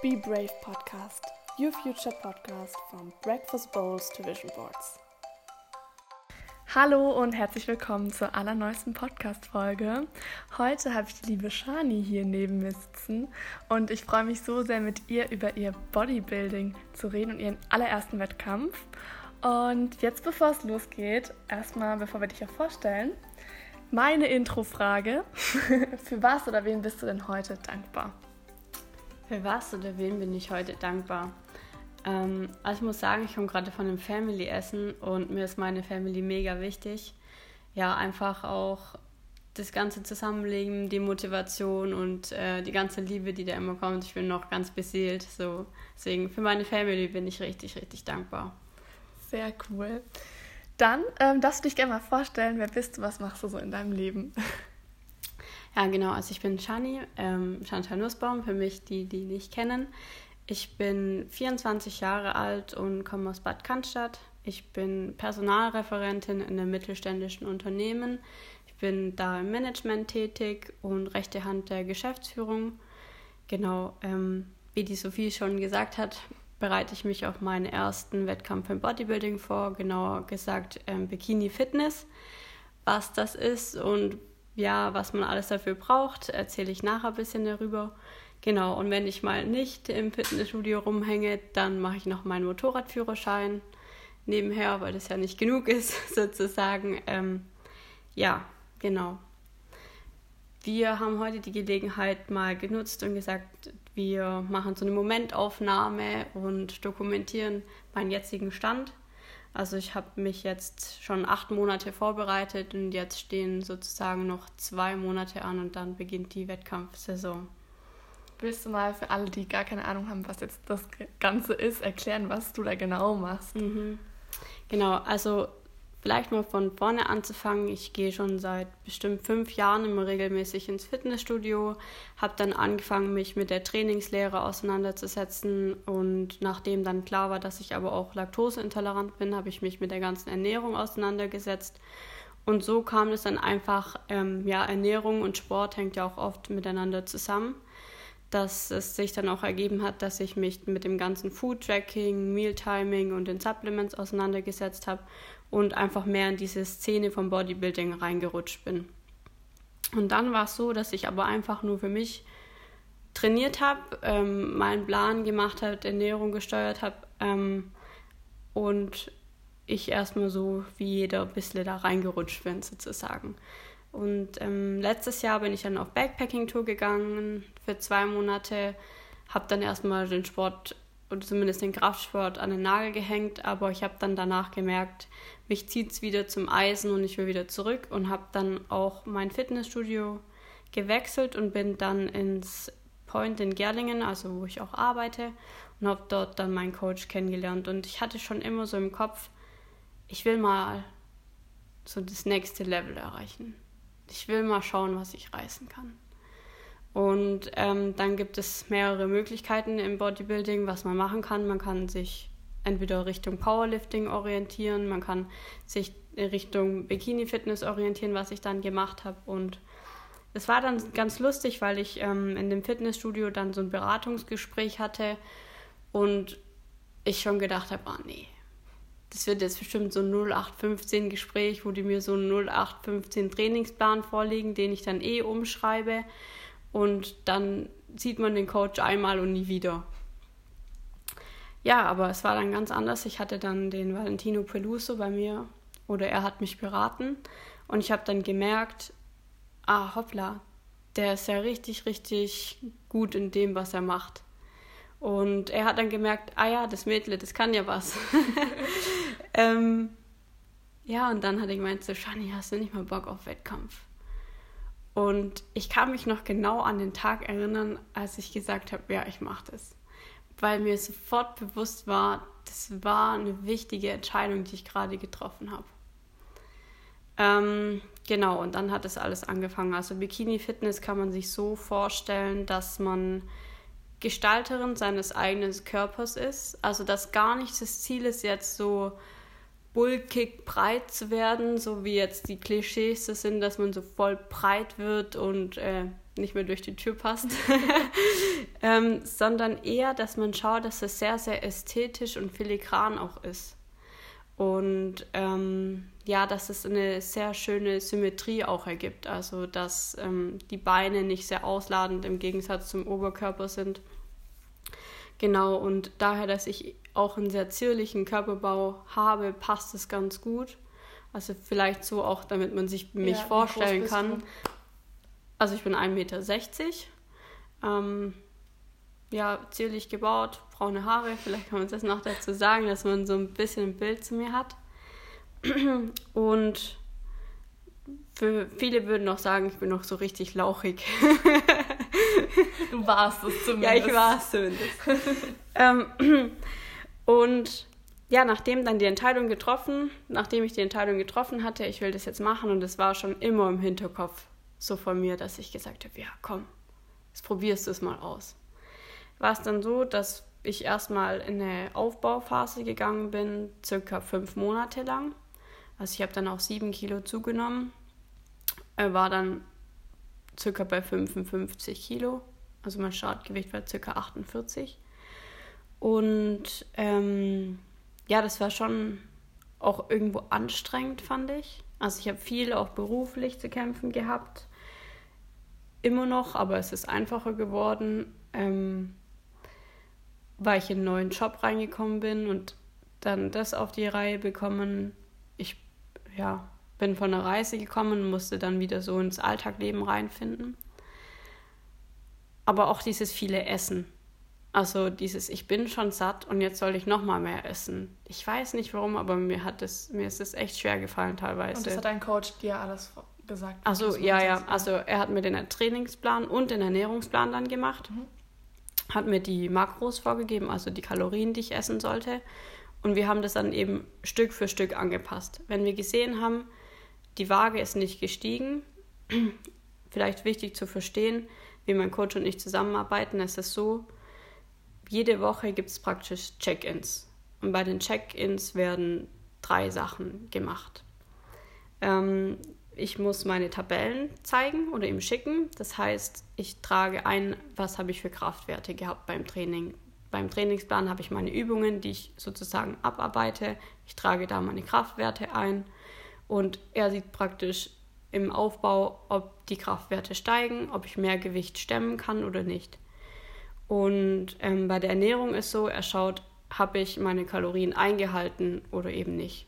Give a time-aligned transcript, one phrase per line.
[0.00, 1.22] Be Brave Podcast,
[1.58, 5.00] your future podcast from breakfast bowls to vision boards.
[6.72, 10.06] Hallo und herzlich willkommen zur allerneuesten Podcast-Folge.
[10.56, 13.26] Heute habe ich die liebe Shani hier neben mir sitzen
[13.68, 17.58] und ich freue mich so sehr, mit ihr über ihr Bodybuilding zu reden und ihren
[17.68, 18.78] allerersten Wettkampf.
[19.42, 23.14] Und jetzt, bevor es losgeht, erstmal, bevor wir dich auch vorstellen,
[23.90, 25.24] meine Intro-Frage.
[25.34, 28.12] Für was oder wen bist du denn heute dankbar?
[29.28, 31.32] Für was oder wen bin ich heute dankbar?
[32.06, 35.82] Ähm, also ich muss sagen, ich komme gerade von einem Family-Essen und mir ist meine
[35.82, 37.12] Family mega wichtig.
[37.74, 38.98] Ja, einfach auch
[39.52, 44.04] das ganze Zusammenlegen, die Motivation und äh, die ganze Liebe, die da immer kommt.
[44.04, 45.22] Ich bin noch ganz beseelt.
[45.22, 45.66] So.
[45.94, 48.56] Deswegen für meine Family bin ich richtig, richtig dankbar.
[49.28, 50.00] Sehr cool.
[50.78, 53.58] Dann ähm, darfst du dich gerne mal vorstellen, wer bist du, was machst du so
[53.58, 54.32] in deinem Leben?
[55.76, 56.10] Ja, genau.
[56.12, 59.86] Also ich bin Shani, ähm, Chantal Nussbaum, für mich, die, die nicht kennen.
[60.46, 64.18] Ich bin 24 Jahre alt und komme aus Bad Cannstatt.
[64.44, 68.18] Ich bin Personalreferentin in einem mittelständischen Unternehmen.
[68.66, 72.78] Ich bin da im Management tätig und rechte Hand der Geschäftsführung.
[73.46, 76.18] Genau, ähm, wie die Sophie schon gesagt hat,
[76.60, 82.06] bereite ich mich auf meinen ersten Wettkampf im Bodybuilding vor, genauer gesagt ähm, Bikini Fitness.
[82.84, 84.16] Was das ist und
[84.58, 87.94] ja, was man alles dafür braucht, erzähle ich nachher ein bisschen darüber.
[88.40, 93.60] Genau, und wenn ich mal nicht im Fitnessstudio rumhänge, dann mache ich noch meinen Motorradführerschein
[94.26, 97.00] nebenher, weil das ja nicht genug ist, sozusagen.
[97.06, 97.44] Ähm,
[98.16, 98.44] ja,
[98.80, 99.18] genau.
[100.64, 106.84] Wir haben heute die Gelegenheit mal genutzt und gesagt, wir machen so eine Momentaufnahme und
[106.84, 107.62] dokumentieren
[107.94, 108.92] meinen jetzigen Stand.
[109.54, 114.94] Also ich habe mich jetzt schon acht Monate vorbereitet und jetzt stehen sozusagen noch zwei
[114.94, 117.48] Monate an und dann beginnt die Wettkampfsaison.
[118.40, 120.82] Willst du mal für alle, die gar keine Ahnung haben, was jetzt das
[121.18, 123.56] Ganze ist, erklären, was du da genau machst?
[123.56, 123.98] Mhm.
[124.68, 125.48] Genau, also
[126.00, 127.68] vielleicht mal von vorne anzufangen.
[127.68, 131.76] Ich gehe schon seit bestimmt fünf Jahren immer regelmäßig ins Fitnessstudio,
[132.16, 137.74] habe dann angefangen, mich mit der Trainingslehre auseinanderzusetzen und nachdem dann klar war, dass ich
[137.74, 141.80] aber auch laktoseintolerant bin, habe ich mich mit der ganzen Ernährung auseinandergesetzt.
[142.46, 146.48] Und so kam es dann einfach, ähm, ja, Ernährung und Sport hängt ja auch oft
[146.48, 147.54] miteinander zusammen
[148.30, 152.34] dass es sich dann auch ergeben hat, dass ich mich mit dem ganzen Food Tracking,
[152.34, 155.02] Meal Timing und den Supplements auseinandergesetzt habe
[155.50, 158.88] und einfach mehr in diese Szene vom Bodybuilding reingerutscht bin.
[159.96, 162.24] Und dann war es so, dass ich aber einfach nur für mich
[163.14, 167.72] trainiert habe, ähm, meinen Plan gemacht habe, Ernährung gesteuert habe ähm,
[168.52, 169.10] und
[169.66, 173.36] ich erstmal so wie jeder ein bisschen da reingerutscht bin sozusagen.
[173.92, 178.74] Und ähm, letztes Jahr bin ich dann auf Backpacking-Tour gegangen für zwei Monate,
[179.28, 180.76] habe dann erstmal den Sport
[181.10, 185.08] oder zumindest den Kraftsport an den Nagel gehängt, aber ich habe dann danach gemerkt,
[185.48, 189.06] mich zieht es wieder zum Eisen und ich will wieder zurück und habe dann auch
[189.06, 190.20] mein Fitnessstudio
[190.72, 192.72] gewechselt und bin dann ins
[193.06, 195.32] Point in Gerlingen, also wo ich auch arbeite,
[195.80, 197.68] und habe dort dann meinen Coach kennengelernt.
[197.68, 199.30] Und ich hatte schon immer so im Kopf,
[200.08, 200.84] ich will mal
[201.84, 203.54] so das nächste Level erreichen
[204.10, 205.96] ich will mal schauen, was ich reißen kann.
[206.92, 211.46] Und ähm, dann gibt es mehrere Möglichkeiten im Bodybuilding, was man machen kann.
[211.46, 212.27] Man kann sich
[212.68, 215.26] entweder Richtung Powerlifting orientieren, man kann
[215.66, 219.18] sich Richtung Bikini-Fitness orientieren, was ich dann gemacht habe.
[219.26, 219.58] Und
[220.34, 224.78] es war dann ganz lustig, weil ich ähm, in dem Fitnessstudio dann so ein Beratungsgespräch
[224.78, 225.16] hatte
[225.92, 226.38] und
[227.04, 228.26] ich schon gedacht habe, ah nee,
[229.10, 234.02] das wird jetzt bestimmt so ein 0815 Gespräch, wo die mir so einen 0815 Trainingsplan
[234.02, 236.04] vorlegen, den ich dann eh umschreibe.
[236.72, 239.86] Und dann sieht man den Coach einmal und nie wieder.
[241.68, 243.04] Ja, aber es war dann ganz anders.
[243.04, 245.46] Ich hatte dann den Valentino Peluso bei mir
[245.86, 247.18] oder er hat mich beraten
[247.66, 248.94] und ich habe dann gemerkt,
[249.66, 250.40] ah hoppla,
[250.96, 252.58] der ist ja richtig, richtig
[252.88, 254.22] gut in dem, was er macht.
[254.98, 257.98] Und er hat dann gemerkt, ah ja, das Mädle, das kann ja was.
[259.34, 259.90] ähm,
[260.86, 263.82] ja, und dann hat er gemeint, so, Shani, hast du nicht mal Bock auf Wettkampf?
[264.94, 269.06] Und ich kann mich noch genau an den Tag erinnern, als ich gesagt habe, ja,
[269.06, 269.77] ich mache das.
[270.40, 275.64] Weil mir sofort bewusst war, das war eine wichtige Entscheidung, die ich gerade getroffen habe.
[277.18, 279.74] Ähm, genau, und dann hat es alles angefangen.
[279.74, 283.22] Also Bikini Fitness kann man sich so vorstellen, dass man
[284.00, 286.58] Gestalterin seines eigenen Körpers ist.
[286.62, 288.92] Also dass gar nicht das Ziel ist, jetzt so
[289.74, 294.16] bulkig breit zu werden, so wie jetzt die Klischees das sind, dass man so voll
[294.28, 295.86] breit wird und äh,
[296.18, 297.28] nicht mehr durch die Tür passt,
[298.62, 303.56] ähm, sondern eher, dass man schaut, dass es sehr, sehr ästhetisch und filigran auch ist.
[304.36, 309.06] Und ähm, ja, dass es eine sehr schöne Symmetrie auch ergibt.
[309.06, 313.80] Also, dass ähm, die Beine nicht sehr ausladend im Gegensatz zum Oberkörper sind.
[315.18, 320.56] Genau, und daher, dass ich auch einen sehr zierlichen Körperbau habe, passt es ganz gut.
[321.12, 324.22] Also vielleicht so auch, damit man sich mich ja, vorstellen kann.
[325.38, 326.20] Also ich bin 1,60 Meter.
[327.62, 328.14] Ähm,
[329.10, 331.16] ja, zierlich gebaut, braune Haare.
[331.22, 334.14] Vielleicht kann man das noch dazu sagen, dass man so ein bisschen ein Bild zu
[334.14, 334.56] mir hat.
[336.12, 336.78] Und
[338.14, 340.84] für viele würden noch sagen, ich bin noch so richtig lauchig.
[342.70, 343.74] du warst es zumindest.
[343.78, 344.80] Ja, ich war es zumindest.
[345.54, 346.32] ähm,
[347.06, 347.66] und
[348.10, 352.06] ja, nachdem dann die Entscheidung getroffen, nachdem ich die Entscheidung getroffen hatte, ich will das
[352.06, 354.26] jetzt machen und es war schon immer im Hinterkopf
[354.58, 356.46] so von mir, dass ich gesagt habe, ja, komm,
[357.12, 358.34] jetzt probierst du es mal aus.
[359.18, 364.82] War es dann so, dass ich erstmal in eine Aufbauphase gegangen bin, circa fünf Monate
[364.82, 365.14] lang.
[365.78, 367.72] Also ich habe dann auch sieben Kilo zugenommen,
[368.76, 369.44] war dann
[370.38, 372.22] circa bei 55 Kilo,
[372.62, 374.78] also mein Startgewicht war circa 48.
[375.80, 377.58] Und ähm,
[378.08, 378.98] ja, das war schon
[379.60, 381.62] auch irgendwo anstrengend, fand ich.
[381.78, 384.47] Also ich habe viel auch beruflich zu kämpfen gehabt.
[385.82, 388.94] Immer noch, aber es ist einfacher geworden, ähm,
[390.38, 392.56] weil ich in einen neuen Job reingekommen bin und
[393.00, 394.92] dann das auf die Reihe bekommen.
[395.36, 395.56] Ich
[396.16, 396.48] ja,
[396.78, 400.56] bin von der Reise gekommen und musste dann wieder so ins Alltagleben reinfinden.
[402.44, 403.86] Aber auch dieses viele Essen.
[404.52, 407.96] Also dieses, ich bin schon satt und jetzt soll ich noch mal mehr essen.
[408.06, 411.58] Ich weiß nicht warum, aber mir hat das, mir ist es echt schwer gefallen teilweise.
[411.58, 412.92] Und das hat dein Coach dir alles
[413.28, 413.64] gesagt?
[413.64, 414.44] Also ja, ja.
[414.46, 417.90] Also er hat mir den Trainingsplan und den Ernährungsplan dann gemacht.
[417.90, 418.06] Mhm.
[418.92, 422.20] Hat mir die Makros vorgegeben, also die Kalorien, die ich essen sollte.
[422.82, 425.40] Und wir haben das dann eben Stück für Stück angepasst.
[425.46, 426.44] Wenn wir gesehen haben,
[427.18, 428.62] die Waage ist nicht gestiegen,
[429.90, 431.28] vielleicht wichtig zu verstehen,
[431.66, 433.84] wie mein Coach und ich zusammenarbeiten, ist es so,
[434.88, 437.08] jede Woche gibt es praktisch Check-ins.
[437.42, 439.08] Und bei den Check-ins werden
[439.42, 440.82] drei Sachen gemacht.
[441.80, 442.38] Ähm,
[442.78, 445.50] ich muss meine Tabellen zeigen oder ihm schicken.
[445.56, 449.74] Das heißt, ich trage ein, was habe ich für Kraftwerte gehabt beim Training.
[450.10, 453.56] Beim Trainingsplan habe ich meine Übungen, die ich sozusagen abarbeite.
[453.86, 455.64] Ich trage da meine Kraftwerte ein
[456.28, 457.70] und er sieht praktisch
[458.10, 462.78] im Aufbau, ob die Kraftwerte steigen, ob ich mehr Gewicht stemmen kann oder nicht.
[463.66, 468.90] Und ähm, bei der Ernährung ist so, er schaut, habe ich meine Kalorien eingehalten oder
[468.90, 469.46] eben nicht.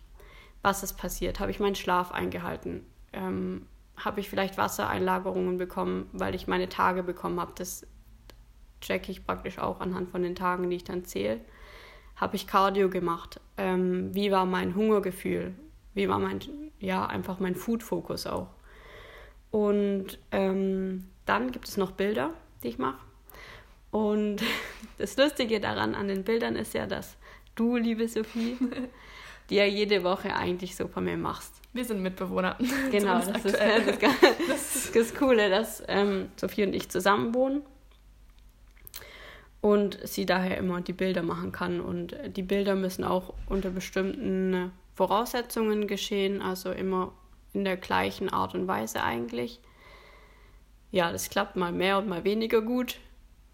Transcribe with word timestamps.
Was 0.63 0.83
ist 0.83 0.99
passiert? 0.99 1.41
Habe 1.41 1.51
ich 1.51 1.61
meinen 1.61 1.75
Schlaf 1.75 2.13
eingehalten? 2.13 2.85
Ähm, 3.13 3.67
habe 3.97 4.21
ich 4.21 4.31
vielleicht 4.31 4.57
Wassereinlagerungen 4.57 5.59
bekommen, 5.59 6.09
weil 6.13 6.35
ich 6.35 6.47
meine 6.47 6.69
Tage 6.69 7.03
bekommen 7.03 7.41
habe? 7.41 7.53
Das 7.55 7.87
checke 8.81 9.13
ich 9.13 9.27
praktisch 9.27 9.59
auch 9.59 9.81
anhand 9.81 10.11
von 10.11 10.23
den 10.23 10.35
Tagen, 10.35 10.71
die 10.71 10.77
ich 10.77 10.85
dann 10.85 11.05
zähle. 11.05 11.41
Habe 12.17 12.37
ich 12.37 12.47
Cardio 12.47 12.89
gemacht? 12.89 13.41
Ähm, 13.57 14.15
wie 14.15 14.31
war 14.31 14.47
mein 14.47 14.75
Hungergefühl? 14.75 15.55
Wie 15.95 16.09
war 16.09 16.19
mein, 16.19 16.41
ja, 16.79 17.07
einfach 17.07 17.41
mein 17.41 17.55
Food-Fokus 17.55 18.27
auch? 18.27 18.49
Und 19.51 20.19
ähm, 20.31 21.09
dann 21.27 21.51
gibt 21.51 21.69
es 21.69 21.77
noch 21.77 21.93
Bilder, 21.93 22.31
die 22.63 22.69
ich 22.69 22.79
mache. 22.79 23.01
Und 23.91 24.43
das 24.99 25.17
Lustige 25.17 25.61
daran 25.61 25.95
an 25.95 26.09
den 26.09 26.25
Bildern 26.25 26.57
ist 26.57 26.75
ja, 26.75 26.87
dass 26.87 27.17
du, 27.55 27.77
liebe 27.77 28.09
Sophie, 28.09 28.57
die 29.51 29.57
ja 29.57 29.65
jede 29.65 30.05
Woche 30.05 30.35
eigentlich 30.35 30.77
so 30.77 30.89
von 30.89 31.05
mir 31.05 31.17
machst. 31.17 31.61
Wir 31.73 31.85
sind 31.85 32.03
Mitbewohner. 32.03 32.57
Genau, 32.91 33.19
das 33.27 33.45
ist, 33.45 33.59
das, 33.59 33.99
das, 34.49 34.77
ist 34.77 34.97
das 34.97 35.15
Coole, 35.15 35.51
dass 35.51 35.83
ähm, 35.89 36.31
Sophie 36.37 36.65
und 36.65 36.75
ich 36.75 36.89
zusammen 36.89 37.35
wohnen 37.35 37.63
und 39.61 39.99
sie 40.05 40.27
daher 40.27 40.57
immer 40.57 40.81
die 40.81 40.93
Bilder 40.93 41.23
machen 41.23 41.53
kann. 41.53 41.81
Und 41.81 42.17
die 42.37 42.43
Bilder 42.43 42.75
müssen 42.75 43.05
auch 43.05 43.35
unter 43.47 43.71
bestimmten 43.71 44.73
Voraussetzungen 44.95 45.87
geschehen, 45.87 46.41
also 46.41 46.73
immer 46.73 47.13
in 47.53 47.65
der 47.65 47.77
gleichen 47.77 48.29
Art 48.29 48.55
und 48.55 48.67
Weise 48.67 49.03
eigentlich. 49.03 49.61
Ja, 50.91 51.13
das 51.13 51.31
klappt 51.31 51.57
mal 51.57 51.73
mehr 51.73 51.99
und 51.99 52.09
mal 52.09 52.25
weniger 52.25 52.63
gut. 52.63 52.99